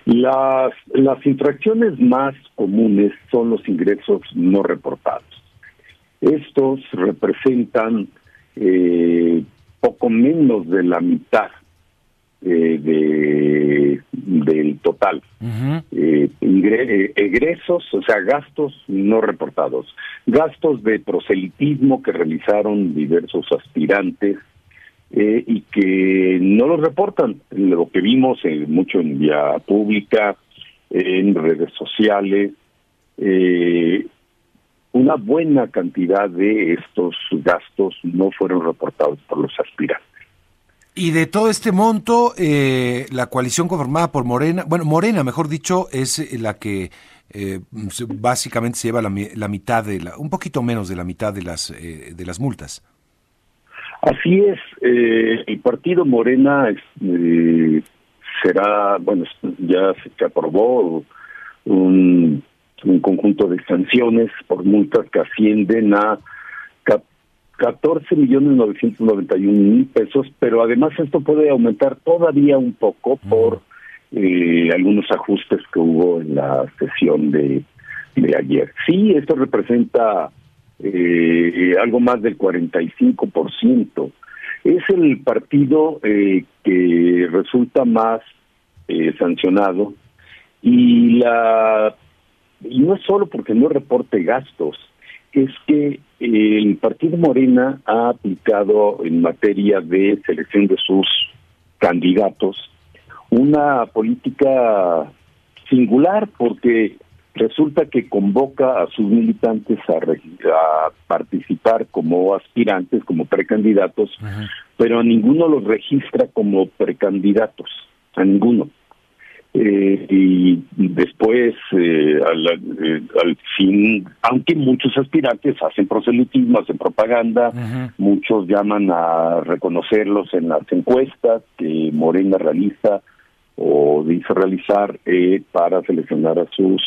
Las, 0.06 0.74
las 0.94 1.26
infracciones 1.26 2.00
más 2.00 2.34
comunes 2.56 3.12
son 3.32 3.52
los 3.52 3.68
ingresos 3.68 4.22
no 4.34 4.64
reportados. 4.64 5.24
Estos 6.22 6.80
representan 6.94 8.08
eh, 8.56 9.44
poco 9.80 10.10
menos 10.10 10.68
de 10.70 10.84
la 10.84 11.00
mitad 11.02 11.50
eh, 12.42 12.80
de, 12.82 14.02
del 14.12 14.80
total. 14.80 15.22
Eh, 15.92 16.30
egresos, 17.16 17.84
o 17.94 18.02
sea, 18.02 18.22
gastos 18.22 18.74
no 18.88 19.22
reportados. 19.22 19.94
Gastos 20.26 20.84
de 20.84 21.00
proselitismo 21.00 22.02
que 22.02 22.12
realizaron 22.12 22.96
diversos 22.96 23.46
aspirantes 23.52 24.38
y 25.16 25.62
que 25.72 26.40
no 26.42 26.68
los 26.68 26.82
reportan. 26.82 27.42
Lo 27.52 27.88
que 27.90 28.02
vimos 28.02 28.40
mucho 28.68 29.00
en 29.00 29.20
vía 29.20 29.60
pública, 29.66 30.36
en 30.90 31.36
redes 31.36 31.72
sociales, 31.74 32.52
eh, 33.18 34.08
una 34.94 35.16
buena 35.16 35.68
cantidad 35.70 36.30
de 36.30 36.74
estos 36.74 37.16
gastos 37.32 37.96
no 38.04 38.30
fueron 38.38 38.64
reportados 38.64 39.20
por 39.28 39.40
los 39.40 39.52
aspirantes. 39.60 40.08
Y 40.96 41.10
de 41.10 41.26
todo 41.26 41.50
este 41.50 41.72
monto, 41.72 42.34
eh, 42.38 43.08
la 43.12 43.26
coalición 43.28 43.68
conformada 43.68 44.12
por 44.12 44.26
Morena, 44.26 44.64
bueno, 44.68 44.86
Morena, 44.86 45.24
mejor 45.24 45.48
dicho, 45.48 45.88
es 45.92 46.20
eh, 46.20 46.38
la 46.38 46.60
que 46.60 46.92
eh, 47.32 47.62
básicamente 48.08 48.78
se 48.78 48.90
lleva 48.90 49.02
la, 49.02 49.10
mitad 49.10 49.84
de 49.84 50.00
la, 50.00 50.18
un 50.18 50.30
poquito 50.30 50.62
menos 50.62 50.88
de 50.88 50.96
la 50.96 51.04
mitad 51.04 51.34
de 51.34 51.42
las 51.42 51.70
de 51.74 52.26
las 52.26 52.40
multas. 52.40 52.84
Así 54.04 54.40
es, 54.40 54.60
el 54.82 55.60
partido 55.62 56.06
Morena 56.06 56.68
será, 58.42 58.98
bueno, 59.00 59.24
ya 59.60 59.94
se 60.18 60.26
aprobó 60.26 61.04
un 61.66 62.44
un 62.86 63.00
conjunto 63.00 63.48
de 63.48 63.64
sanciones 63.66 64.30
por 64.48 64.64
multas 64.64 65.10
que 65.12 65.20
ascienden 65.20 65.94
a 65.94 66.20
14 67.56 68.16
millones 68.16 68.58
991 68.58 69.52
mil 69.52 69.86
pesos, 69.86 70.28
pero 70.40 70.64
además 70.64 70.92
esto 70.98 71.22
puede 71.22 71.50
aumentar 71.50 71.96
todavía 71.98 72.58
un 72.58 72.74
poco 72.74 73.18
por 73.18 73.62
eh, 74.12 74.70
algunos 74.74 75.06
ajustes 75.12 75.62
que 75.72 75.80
hubo 75.80 76.20
en 76.20 76.36
la 76.36 76.66
sesión 76.80 77.32
de, 77.32 77.64
de 78.16 78.36
ayer. 78.36 78.74
Sí, 78.86 79.14
esto 79.16 79.36
representa 79.36 80.32
eh, 80.80 81.74
algo 81.82 82.00
más 82.00 82.22
del 82.22 82.38
45%. 82.38 84.12
Es 84.64 84.84
el 84.90 85.22
partido 85.22 86.00
eh, 86.04 86.46
que 86.64 87.28
resulta 87.32 87.86
más 87.86 88.22
sancionado 89.18 89.94
y 90.62 91.18
la 91.20 91.96
y 92.64 92.80
no 92.80 92.96
es 92.96 93.02
solo 93.04 93.28
porque 93.28 93.54
no 93.54 93.70
reporte 93.70 94.24
gastos, 94.24 94.78
es 95.34 95.50
que 95.68 96.00
el 96.20 96.78
Partido 96.78 97.18
Morena 97.18 97.82
ha 97.86 98.10
aplicado 98.10 99.04
en 99.04 99.22
materia 99.22 99.82
de 99.82 100.22
selección 100.26 100.68
de 100.68 100.78
sus 100.78 101.08
candidatos 101.80 102.56
una 103.30 103.86
política 103.88 105.12
singular 105.70 106.30
porque 106.38 106.98
resulta 107.36 107.86
que 107.86 108.08
convoca 108.08 108.82
a 108.82 108.88
sus 108.88 109.06
militantes 109.08 109.80
a, 109.88 109.94
a 109.96 110.92
participar 111.08 111.88
como 111.88 112.36
aspirantes, 112.36 113.04
como 113.04 113.26
precandidatos, 113.26 114.18
pero 114.78 115.00
a 115.00 115.04
ninguno 115.04 115.48
los 115.48 115.64
registra 115.64 116.28
como 116.34 116.68
precandidatos, 116.68 117.70
a 118.16 118.24
ninguno. 118.24 118.70
Eh, 119.56 120.08
y 120.10 120.64
después, 120.72 121.54
eh, 121.74 122.18
eh, 122.18 123.02
al, 123.24 123.38
fin, 123.56 124.04
aunque 124.24 124.56
muchos 124.56 124.98
aspirantes 124.98 125.56
hacen 125.62 125.88
proselitismo, 125.88 126.60
hacen 126.60 126.80
propaganda, 126.80 127.52
muchos 128.00 128.48
llaman 128.48 128.90
a 128.90 129.42
reconocerlos 129.42 130.34
en 130.34 130.50
las 130.50 130.64
encuestas 130.72 131.44
que 131.58 131.92
Morena 131.94 132.40
realiza 132.40 133.02
o 133.56 134.04
dice 134.08 134.34
realizar 134.34 134.98
para 135.52 135.84
seleccionar 135.84 136.40
a 136.40 136.48
sus 136.56 136.82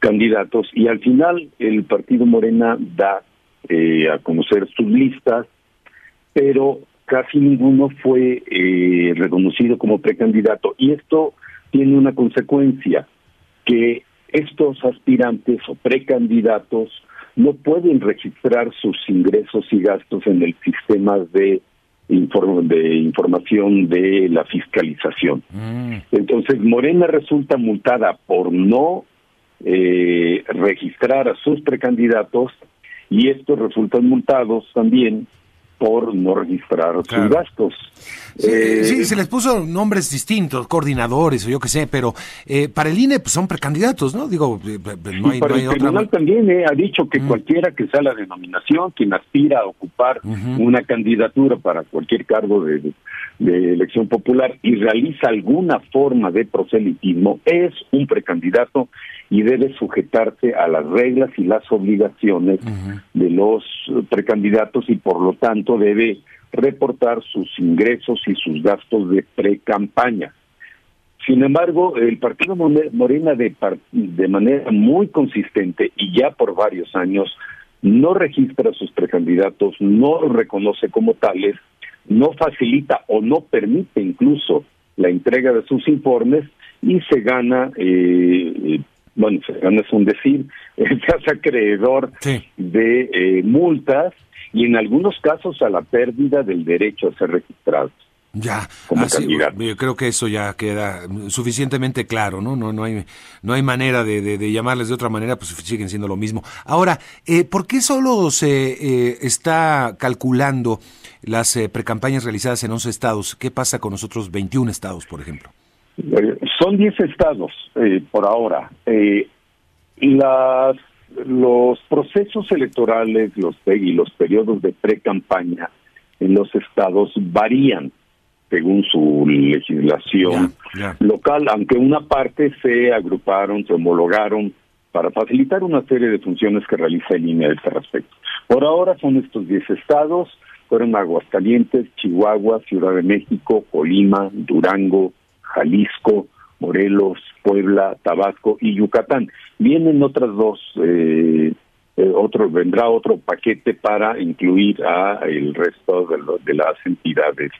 candidatos 0.00 0.68
y 0.74 0.88
al 0.88 0.98
final 0.98 1.48
el 1.58 1.84
partido 1.84 2.26
Morena 2.26 2.76
da 2.96 3.22
a 4.12 4.18
conocer 4.18 4.66
sus 4.76 4.86
listas, 4.86 5.46
pero 6.32 6.80
casi 7.04 7.38
ninguno 7.38 7.88
fue 8.02 8.42
reconocido 9.14 9.78
como 9.78 9.98
precandidato 9.98 10.74
y 10.76 10.92
esto 10.92 11.34
tiene 11.70 11.96
una 11.96 12.14
consecuencia, 12.14 13.06
que 13.64 14.02
estos 14.32 14.84
aspirantes 14.84 15.60
o 15.68 15.74
precandidatos 15.74 16.90
no 17.36 17.52
pueden 17.54 18.00
registrar 18.00 18.70
sus 18.80 18.96
ingresos 19.08 19.66
y 19.70 19.80
gastos 19.80 20.26
en 20.26 20.42
el 20.42 20.54
sistema 20.64 21.18
de, 21.18 21.62
de 22.08 22.94
información 22.96 23.88
de 23.88 24.28
la 24.28 24.44
fiscalización. 24.44 25.42
Mm. 25.50 25.96
Entonces, 26.12 26.58
Morena 26.60 27.06
resulta 27.06 27.56
multada 27.56 28.18
por 28.26 28.52
no 28.52 29.04
eh, 29.64 30.44
registrar 30.48 31.28
a 31.28 31.34
sus 31.36 31.60
precandidatos 31.60 32.52
y 33.10 33.28
estos 33.28 33.58
resultan 33.58 34.08
multados 34.08 34.64
también 34.72 35.26
por 35.80 36.14
no 36.14 36.34
registrar 36.34 36.94
sus 37.08 37.28
gastos. 37.30 37.74
Eh, 38.38 38.84
sí, 38.84 39.04
se 39.06 39.16
les 39.16 39.26
puso 39.28 39.64
nombres 39.64 40.10
distintos, 40.10 40.68
coordinadores 40.68 41.46
o 41.46 41.50
yo 41.50 41.58
qué 41.58 41.68
sé, 41.68 41.86
pero 41.86 42.14
eh, 42.46 42.68
para 42.68 42.90
el 42.90 42.98
INE 42.98 43.18
pues, 43.18 43.32
son 43.32 43.48
precandidatos, 43.48 44.14
¿no? 44.14 44.28
Digo, 44.28 44.60
eh, 44.66 44.78
no 45.18 45.30
hay, 45.30 45.40
para 45.40 45.56
el 45.56 45.68
tribunal 45.70 46.08
también 46.10 46.50
ha 46.68 46.74
dicho 46.74 47.08
que 47.08 47.18
mm. 47.18 47.28
cualquiera 47.28 47.70
que 47.72 47.86
sea 47.86 48.02
la 48.02 48.14
denominación, 48.14 48.90
quien 48.90 49.14
aspira 49.14 49.60
a 49.60 49.66
ocupar 49.66 50.20
una 50.58 50.82
candidatura 50.82 51.56
para 51.56 51.82
cualquier 51.84 52.26
cargo 52.26 52.62
de, 52.62 52.92
de 53.38 53.72
elección 53.72 54.06
popular 54.06 54.58
y 54.62 54.74
realiza 54.76 55.28
alguna 55.28 55.80
forma 55.90 56.30
de 56.30 56.44
proselitismo 56.44 57.40
es 57.46 57.72
un 57.90 58.06
precandidato 58.06 58.88
y 59.30 59.42
debe 59.42 59.72
sujetarse 59.78 60.54
a 60.54 60.68
las 60.68 60.84
reglas 60.86 61.30
y 61.38 61.44
las 61.44 61.62
obligaciones 61.72 62.60
de 63.14 63.30
los 63.30 63.64
precandidatos 64.10 64.84
y 64.88 64.96
por 64.96 65.20
lo 65.20 65.32
tanto 65.34 65.69
debe 65.78 66.18
reportar 66.52 67.22
sus 67.22 67.48
ingresos 67.58 68.20
y 68.26 68.34
sus 68.34 68.62
gastos 68.62 69.10
de 69.10 69.24
pre-campaña. 69.34 70.34
Sin 71.26 71.44
embargo, 71.44 71.96
el 71.96 72.18
Partido 72.18 72.56
Morena 72.56 73.34
de, 73.34 74.28
manera 74.28 74.70
muy 74.70 75.08
consistente 75.08 75.92
y 75.96 76.18
ya 76.18 76.30
por 76.30 76.54
varios 76.54 76.94
años 76.96 77.36
no 77.82 78.14
registra 78.14 78.70
a 78.70 78.74
sus 78.74 78.90
precandidatos, 78.90 79.76
no 79.80 80.20
reconoce 80.28 80.88
como 80.88 81.14
tales, 81.14 81.56
no 82.08 82.32
facilita 82.32 83.04
o 83.06 83.20
no 83.20 83.42
permite 83.42 84.00
incluso 84.00 84.64
la 84.96 85.08
entrega 85.08 85.52
de 85.52 85.62
sus 85.62 85.86
informes 85.88 86.44
y 86.82 87.00
se 87.02 87.20
gana 87.20 87.70
eh, 87.76 88.80
bueno, 89.14 89.40
gana 89.62 89.80
es 89.80 89.92
un 89.92 90.04
decir, 90.04 90.46
se 90.76 91.16
hace 91.16 91.30
acreedor 91.30 92.12
de 92.56 93.10
eh, 93.12 93.42
multas 93.42 94.14
y 94.52 94.64
en 94.66 94.76
algunos 94.76 95.18
casos 95.20 95.60
a 95.62 95.68
la 95.68 95.82
pérdida 95.82 96.42
del 96.42 96.64
derecho 96.64 97.08
a 97.08 97.18
ser 97.18 97.30
registrados. 97.30 97.92
Ya, 98.32 98.68
yo 99.58 99.76
creo 99.76 99.96
que 99.96 100.06
eso 100.06 100.28
ya 100.28 100.54
queda 100.54 101.00
suficientemente 101.28 102.06
claro, 102.06 102.40
¿no? 102.40 102.54
No, 102.54 102.72
no 102.72 102.84
hay, 102.84 103.04
no 103.42 103.54
hay 103.54 103.62
manera 103.62 104.04
de, 104.04 104.52
llamarles 104.52 104.86
de 104.86 104.94
otra 104.94 105.08
manera, 105.08 105.34
pues 105.36 105.50
siguen 105.50 105.88
siendo 105.88 106.06
lo 106.06 106.14
mismo. 106.14 106.44
Ahora, 106.64 107.00
eh, 107.26 107.42
¿por 107.42 107.66
qué 107.66 107.80
solo 107.80 108.30
se 108.30 108.72
eh, 109.08 109.18
está 109.22 109.96
calculando 109.98 110.78
las 111.22 111.56
eh, 111.56 111.68
precampañas 111.68 112.22
realizadas 112.22 112.62
en 112.62 112.70
11 112.70 112.90
estados? 112.90 113.34
¿Qué 113.34 113.50
pasa 113.50 113.80
con 113.80 113.90
los 113.90 114.04
otros 114.04 114.30
21 114.30 114.70
estados, 114.70 115.06
por 115.06 115.20
ejemplo? 115.20 115.50
Son 116.60 116.76
10 116.76 117.00
estados 117.00 117.52
por 118.10 118.26
ahora. 118.26 118.70
las, 119.96 120.76
los 121.26 121.78
procesos 121.88 122.50
electorales 122.52 123.32
los, 123.36 123.56
y 123.66 123.92
los 123.92 124.10
periodos 124.10 124.62
de 124.62 124.72
precampaña 124.72 125.70
en 126.20 126.34
los 126.34 126.54
estados 126.54 127.12
varían 127.16 127.92
según 128.50 128.82
su 128.84 129.24
legislación 129.26 130.52
local, 130.98 131.46
aunque 131.48 131.78
una 131.78 132.00
parte 132.00 132.52
se 132.60 132.92
agruparon, 132.92 133.64
se 133.64 133.72
homologaron 133.72 134.52
para 134.90 135.10
facilitar 135.12 135.62
una 135.62 135.82
serie 135.82 136.08
de 136.08 136.18
funciones 136.18 136.66
que 136.66 136.76
realiza 136.76 137.14
el 137.14 137.28
INE 137.28 137.46
a 137.46 137.52
este 137.52 137.70
respecto. 137.70 138.14
Por 138.48 138.64
ahora 138.64 138.98
son 138.98 139.18
estos 139.18 139.46
10 139.46 139.70
estados, 139.70 140.28
fueron 140.68 140.96
Aguascalientes, 140.96 141.86
Chihuahua, 141.96 142.60
Ciudad 142.68 142.92
de 142.94 143.02
México, 143.02 143.64
Colima, 143.70 144.28
Durango, 144.32 145.12
Jalisco, 145.42 146.26
Morelos, 146.60 147.18
Puebla, 147.42 147.96
Tabasco 148.02 148.56
y 148.60 148.74
Yucatán. 148.74 149.28
Vienen 149.58 150.02
otras 150.02 150.30
dos, 150.36 150.60
eh, 150.76 151.52
eh, 151.96 152.12
otro 152.14 152.48
vendrá 152.50 152.88
otro 152.88 153.18
paquete 153.18 153.74
para 153.74 154.20
incluir 154.20 154.82
a 154.84 155.20
el 155.26 155.54
resto 155.54 156.06
de, 156.06 156.18
de 156.44 156.54
las 156.54 156.74
entidades 156.84 157.50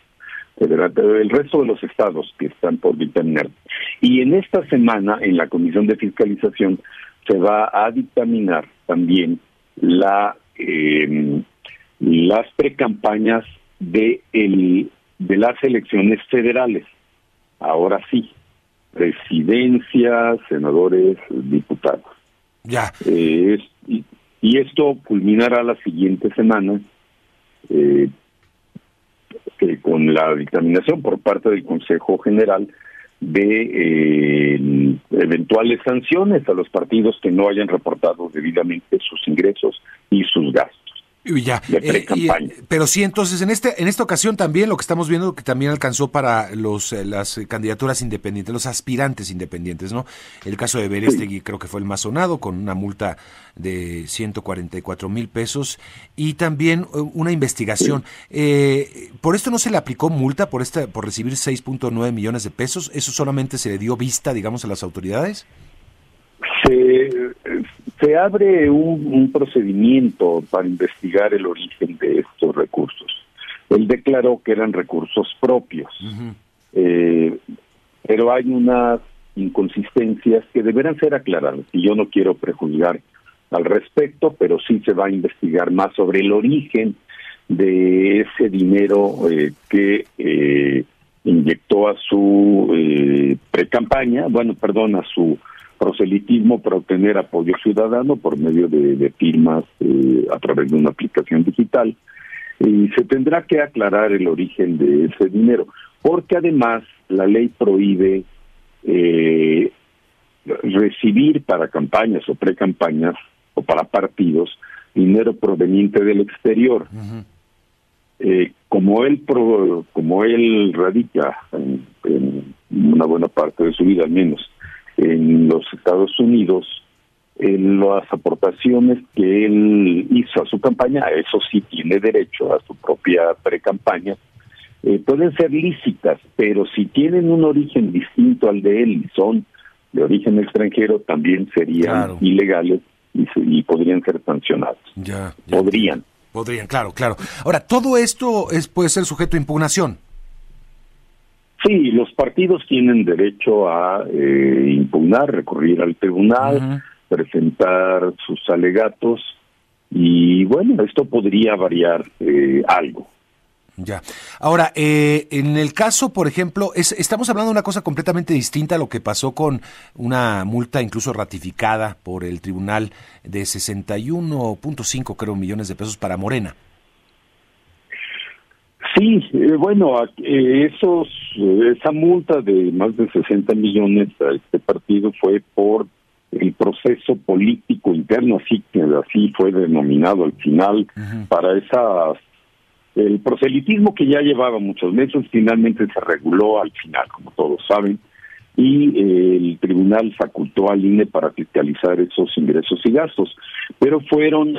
el 0.60 1.30
resto 1.30 1.60
de 1.60 1.66
los 1.66 1.82
estados 1.82 2.34
que 2.38 2.46
están 2.46 2.76
por 2.76 2.96
determinar. 2.96 3.48
Y 4.00 4.20
en 4.20 4.34
esta 4.34 4.66
semana, 4.68 5.18
en 5.20 5.36
la 5.36 5.48
Comisión 5.48 5.86
de 5.86 5.96
Fiscalización, 5.96 6.80
se 7.26 7.38
va 7.38 7.70
a 7.72 7.90
dictaminar 7.90 8.66
también 8.86 9.40
la 9.76 10.36
eh, 10.56 11.42
las 12.00 12.46
precampañas 12.56 13.44
de 13.78 14.22
el, 14.32 14.90
de 15.18 15.36
las 15.36 15.62
elecciones 15.62 16.20
federales. 16.30 16.84
Ahora 17.58 18.00
sí, 18.10 18.30
presidencias, 18.92 20.38
senadores, 20.48 21.16
diputados. 21.30 22.04
Ya. 22.64 22.92
Eh, 23.06 23.58
y, 23.86 24.04
esto 24.58 24.98
culminará 25.04 25.62
la 25.62 25.76
siguiente 25.76 26.32
semana. 26.34 26.80
Eh, 27.68 28.08
con 29.82 30.12
la 30.12 30.34
dictaminación 30.34 31.02
por 31.02 31.18
parte 31.20 31.50
del 31.50 31.64
Consejo 31.64 32.18
General 32.18 32.66
de 33.20 34.54
eh, 34.54 34.98
eventuales 35.10 35.80
sanciones 35.84 36.48
a 36.48 36.54
los 36.54 36.68
partidos 36.70 37.18
que 37.22 37.30
no 37.30 37.48
hayan 37.48 37.68
reportado 37.68 38.30
debidamente 38.32 38.98
sus 38.98 39.20
ingresos 39.28 39.80
y 40.08 40.24
sus 40.24 40.52
gastos. 40.52 40.79
Ya, 41.22 41.60
eh, 41.70 42.06
eh, 42.16 42.28
pero 42.66 42.86
sí, 42.86 43.02
entonces 43.02 43.42
en 43.42 43.50
este 43.50 43.82
en 43.82 43.88
esta 43.88 44.02
ocasión 44.02 44.38
también 44.38 44.70
lo 44.70 44.76
que 44.78 44.80
estamos 44.80 45.06
viendo 45.06 45.34
que 45.34 45.42
también 45.42 45.70
alcanzó 45.70 46.08
para 46.08 46.54
los 46.56 46.94
eh, 46.94 47.04
las 47.04 47.38
candidaturas 47.46 48.00
independientes, 48.00 48.54
los 48.54 48.64
aspirantes 48.64 49.30
independientes, 49.30 49.92
¿no? 49.92 50.06
El 50.46 50.56
caso 50.56 50.78
de 50.78 50.88
Berestegui 50.88 51.42
creo 51.42 51.58
que 51.58 51.68
fue 51.68 51.80
el 51.80 51.86
más 51.86 52.00
sonado 52.00 52.38
con 52.38 52.56
una 52.56 52.72
multa 52.72 53.18
de 53.54 54.04
144 54.06 55.10
mil 55.10 55.28
pesos 55.28 55.78
y 56.16 56.34
también 56.34 56.86
una 56.92 57.32
investigación. 57.32 58.02
por 59.20 59.36
esto 59.36 59.50
no 59.50 59.58
se 59.58 59.70
le 59.70 59.76
aplicó 59.76 60.08
multa 60.08 60.48
por 60.48 60.62
esta 60.62 60.86
por 60.86 61.04
recibir 61.04 61.34
6.9 61.34 62.12
millones 62.12 62.44
de 62.44 62.50
pesos. 62.50 62.90
Eso 62.94 63.12
solamente 63.12 63.58
se 63.58 63.68
le 63.68 63.78
dio 63.78 63.94
vista, 63.94 64.32
digamos, 64.32 64.64
a 64.64 64.68
las 64.68 64.82
autoridades. 64.82 65.46
Se 66.64 67.10
se 68.00 68.16
abre 68.16 68.70
un, 68.70 69.30
procedimiento 69.32 70.42
para 70.50 70.66
investigar 70.66 71.34
el 71.34 71.46
origen 71.46 71.98
de 71.98 72.20
estos 72.20 72.54
recursos. 72.56 73.08
Él 73.68 73.86
declaró 73.86 74.40
que 74.44 74.52
eran 74.52 74.72
recursos 74.72 75.36
propios, 75.40 75.92
eh, 76.72 77.36
pero 78.06 78.32
hay 78.32 78.50
unas 78.50 79.00
inconsistencias 79.36 80.44
que 80.52 80.62
deberán 80.62 80.98
ser 80.98 81.14
aclaradas 81.14 81.66
y 81.72 81.86
yo 81.86 81.94
no 81.94 82.08
quiero 82.08 82.34
prejuzgar 82.34 83.00
al 83.50 83.64
respecto, 83.64 84.34
pero 84.38 84.58
sí 84.60 84.80
se 84.84 84.92
va 84.92 85.06
a 85.06 85.10
investigar 85.10 85.70
más 85.70 85.94
sobre 85.94 86.20
el 86.20 86.32
origen 86.32 86.96
de 87.48 88.20
ese 88.20 88.48
dinero 88.48 89.28
eh, 89.28 89.52
que 89.68 90.04
eh, 90.18 90.84
inyectó 91.24 91.88
a 91.88 91.96
su 91.96 92.70
eh, 92.72 93.36
pre-campaña, 93.50 94.26
bueno, 94.28 94.54
perdón, 94.54 94.94
a 94.94 95.02
su 95.02 95.36
proselitismo 95.80 96.60
para 96.60 96.76
obtener 96.76 97.16
apoyo 97.16 97.54
ciudadano 97.62 98.16
por 98.16 98.38
medio 98.38 98.68
de, 98.68 99.10
firmas 99.16 99.64
eh, 99.80 100.26
a 100.30 100.38
través 100.38 100.70
de 100.70 100.76
una 100.76 100.90
aplicación 100.90 101.42
digital. 101.42 101.96
Y 102.58 102.88
se 102.88 103.04
tendrá 103.06 103.42
que 103.46 103.62
aclarar 103.62 104.12
el 104.12 104.28
origen 104.28 104.76
de 104.76 105.06
ese 105.06 105.30
dinero, 105.30 105.68
porque 106.02 106.36
además 106.36 106.82
la 107.08 107.26
ley 107.26 107.48
prohíbe 107.48 108.24
eh, 108.84 109.72
recibir 110.44 111.42
para 111.44 111.68
campañas 111.68 112.28
o 112.28 112.34
pre-campañas 112.34 113.14
o 113.54 113.62
para 113.62 113.84
partidos 113.84 114.50
dinero 114.94 115.32
proveniente 115.34 116.04
del 116.04 116.20
exterior. 116.20 116.88
Eh, 118.18 118.52
como 118.68 119.04
él 119.06 119.22
como 119.94 120.24
él 120.24 120.74
radica 120.74 121.38
en, 121.52 121.86
una 122.70 123.06
buena 123.06 123.28
parte 123.28 123.64
de 123.64 123.72
su 123.72 123.82
vida 123.82 124.04
al 124.04 124.10
menos 124.10 124.50
en 125.00 125.48
los 125.48 125.64
Estados 125.72 126.18
Unidos, 126.18 126.66
en 127.36 127.80
las 127.80 128.04
aportaciones 128.12 128.98
que 129.14 129.46
él 129.46 130.06
hizo 130.10 130.42
a 130.42 130.46
su 130.46 130.60
campaña, 130.60 131.04
eso 131.08 131.38
sí 131.50 131.62
tiene 131.62 131.98
derecho 131.98 132.54
a 132.54 132.60
su 132.66 132.74
propia 132.74 133.34
pre-campaña, 133.42 134.16
eh, 134.82 134.98
pueden 135.04 135.34
ser 135.36 135.50
lícitas, 135.50 136.18
pero 136.36 136.64
si 136.74 136.86
tienen 136.86 137.30
un 137.30 137.44
origen 137.44 137.92
distinto 137.92 138.48
al 138.48 138.62
de 138.62 138.82
él 138.82 138.90
y 139.04 139.08
son 139.14 139.44
de 139.92 140.04
origen 140.04 140.38
extranjero, 140.38 141.00
también 141.00 141.50
serían 141.54 142.16
ilegales 142.20 142.80
y, 143.12 143.62
podrían 143.62 144.02
ser 144.02 144.20
sancionados. 144.24 144.78
Ya, 144.94 145.34
Podrían. 145.48 146.04
Podrían, 146.32 146.66
claro, 146.66 146.92
claro. 146.92 147.16
Ahora, 147.44 147.60
todo 147.60 147.96
esto 147.96 148.50
es, 148.52 148.68
puede 148.68 148.88
ser 148.88 149.04
sujeto 149.04 149.36
a 149.36 149.40
impugnación. 149.40 149.98
Sí, 151.64 151.90
los 151.90 152.10
partidos 152.12 152.64
tienen 152.66 153.04
derecho 153.04 153.68
a 153.68 154.04
eh, 154.10 154.72
impugnar, 154.76 155.30
recurrir 155.30 155.82
al 155.82 155.94
tribunal, 155.96 156.82
presentar 157.08 158.14
sus 158.26 158.40
alegatos 158.48 159.20
y 159.90 160.44
bueno, 160.44 160.82
esto 160.84 161.04
podría 161.04 161.56
variar 161.56 162.04
eh, 162.20 162.62
algo. 162.66 163.08
Ya. 163.76 164.02
Ahora, 164.38 164.72
eh, 164.74 165.28
en 165.30 165.56
el 165.56 165.72
caso, 165.72 166.12
por 166.12 166.28
ejemplo, 166.28 166.72
es, 166.74 166.92
estamos 166.92 167.28
hablando 167.30 167.48
de 167.48 167.52
una 167.52 167.62
cosa 167.62 167.82
completamente 167.82 168.34
distinta 168.34 168.74
a 168.74 168.78
lo 168.78 168.88
que 168.88 169.00
pasó 169.00 169.32
con 169.32 169.60
una 169.94 170.44
multa 170.44 170.82
incluso 170.82 171.12
ratificada 171.12 171.96
por 172.02 172.24
el 172.24 172.40
tribunal 172.40 172.92
de 173.22 173.42
61.5, 173.42 175.16
creo, 175.16 175.36
millones 175.36 175.68
de 175.68 175.74
pesos 175.74 175.96
para 175.96 176.16
Morena. 176.16 176.54
Sí, 178.96 179.22
eh, 179.32 179.54
bueno, 179.56 180.02
eh, 180.18 180.70
esos, 180.72 181.08
esa 181.76 181.92
multa 181.92 182.40
de 182.40 182.72
más 182.72 182.96
de 182.96 183.08
60 183.10 183.54
millones 183.54 184.08
a 184.20 184.34
este 184.34 184.58
partido 184.58 185.12
fue 185.20 185.42
por 185.54 185.86
el 186.32 186.52
proceso 186.52 187.16
político 187.16 187.94
interno, 187.94 188.38
así 188.44 188.62
que 188.72 188.82
así 188.82 189.32
fue 189.36 189.52
denominado 189.52 190.24
al 190.24 190.32
final, 190.32 190.86
para 191.28 191.58
esas 191.58 192.18
el 192.96 193.20
proselitismo 193.20 193.94
que 193.94 194.06
ya 194.06 194.20
llevaba 194.20 194.58
muchos 194.58 194.92
meses 194.92 195.24
finalmente 195.30 195.86
se 195.86 196.00
reguló 196.00 196.60
al 196.60 196.72
final, 196.72 197.06
como 197.08 197.30
todos 197.32 197.60
saben, 197.66 197.98
y 198.56 198.88
eh, 198.98 199.36
el 199.36 199.58
tribunal 199.60 200.12
facultó 200.18 200.70
al 200.70 200.84
INE 200.84 201.06
para 201.06 201.30
fiscalizar 201.30 202.00
esos 202.00 202.36
ingresos 202.36 202.80
y 202.84 202.92
gastos. 202.92 203.34
Pero 203.78 204.00
fueron 204.00 204.54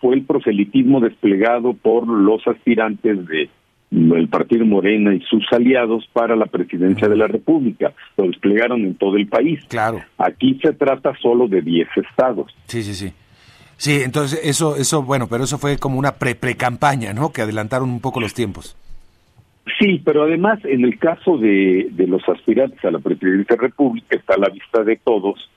fue 0.00 0.16
el 0.16 0.22
proselitismo 0.24 1.00
desplegado 1.00 1.74
por 1.74 2.08
los 2.08 2.46
aspirantes 2.46 3.26
de 3.26 3.50
el 3.90 4.28
Partido 4.28 4.66
Morena 4.66 5.14
y 5.14 5.20
sus 5.22 5.44
aliados 5.52 6.08
para 6.12 6.36
la 6.36 6.46
presidencia 6.46 7.08
de 7.08 7.16
la 7.16 7.26
República. 7.26 7.92
Lo 8.16 8.26
desplegaron 8.26 8.80
en 8.82 8.94
todo 8.94 9.16
el 9.16 9.26
país. 9.26 9.64
Claro. 9.68 10.00
Aquí 10.18 10.58
se 10.62 10.72
trata 10.72 11.14
solo 11.20 11.48
de 11.48 11.62
10 11.62 11.88
estados. 11.96 12.54
Sí, 12.66 12.82
sí, 12.82 12.94
sí. 12.94 13.12
Sí, 13.76 14.00
entonces 14.02 14.40
eso, 14.42 14.76
eso, 14.76 15.02
bueno, 15.02 15.28
pero 15.28 15.44
eso 15.44 15.56
fue 15.56 15.78
como 15.78 15.98
una 15.98 16.16
pre-pre-campaña, 16.16 17.12
¿no? 17.12 17.32
Que 17.32 17.42
adelantaron 17.42 17.88
un 17.88 18.00
poco 18.00 18.20
los 18.20 18.34
tiempos. 18.34 18.76
Sí, 19.78 20.02
pero 20.04 20.24
además 20.24 20.58
en 20.64 20.84
el 20.84 20.98
caso 20.98 21.38
de, 21.38 21.88
de 21.92 22.06
los 22.06 22.26
aspirantes 22.28 22.84
a 22.84 22.90
la 22.90 22.98
presidencia 22.98 23.54
de 23.54 23.62
la 23.62 23.68
República 23.68 24.16
está 24.16 24.34
a 24.34 24.38
la 24.38 24.48
vista 24.48 24.82
de 24.82 24.96
todos 24.96 25.48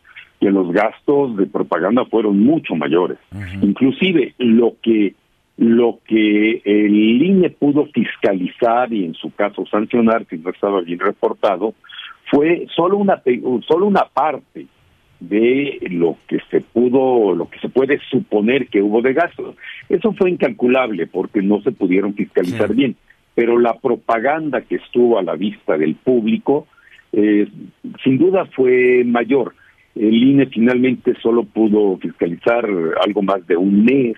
que 0.42 0.50
los 0.50 0.72
gastos 0.72 1.38
de 1.38 1.46
propaganda 1.46 2.04
fueron 2.06 2.40
mucho 2.40 2.76
mayores. 2.76 3.20
Inclusive 3.62 4.34
lo 4.40 4.74
que 4.82 5.14
lo 5.62 6.00
que 6.08 6.60
el 6.66 7.22
INE 7.22 7.52
pudo 7.52 7.86
fiscalizar 7.86 8.92
y 8.92 9.06
en 9.06 9.14
su 9.14 9.30
caso 9.30 9.64
sancionar, 9.68 10.26
si 10.28 10.40
no 10.40 10.50
estaba 10.50 10.82
bien 10.82 10.98
reportado, 10.98 11.76
fue 12.32 12.66
solo 12.76 12.98
una 12.98 13.22
solo 13.68 13.86
una 13.86 14.06
parte 14.06 14.66
de 15.20 15.78
lo 15.92 16.18
que 16.28 16.40
se 16.50 16.62
pudo, 16.62 17.36
lo 17.36 17.48
que 17.48 17.60
se 17.60 17.70
puede 17.70 18.00
suponer 18.10 18.70
que 18.70 18.82
hubo 18.82 19.04
de 19.04 19.14
gastos. 19.14 19.56
Eso 19.88 20.14
fue 20.14 20.32
incalculable 20.32 21.06
porque 21.06 21.44
no 21.44 21.62
se 21.62 21.72
pudieron 21.72 22.16
fiscalizar 22.16 22.74
bien, 22.74 22.96
pero 23.36 23.60
la 23.60 23.76
propaganda 23.76 24.62
que 24.62 24.78
estuvo 24.78 25.20
a 25.20 25.24
la 25.24 25.36
vista 25.36 25.78
del 25.78 25.94
público, 25.94 26.66
eh, 27.14 27.48
sin 28.04 28.18
duda 28.18 28.46
fue 28.56 29.04
mayor. 29.06 29.54
El 29.94 30.24
INE 30.24 30.48
finalmente 30.48 31.14
solo 31.22 31.44
pudo 31.44 31.98
fiscalizar 31.98 32.68
algo 33.06 33.22
más 33.22 33.46
de 33.46 33.58
un 33.58 33.86
mes 33.86 34.16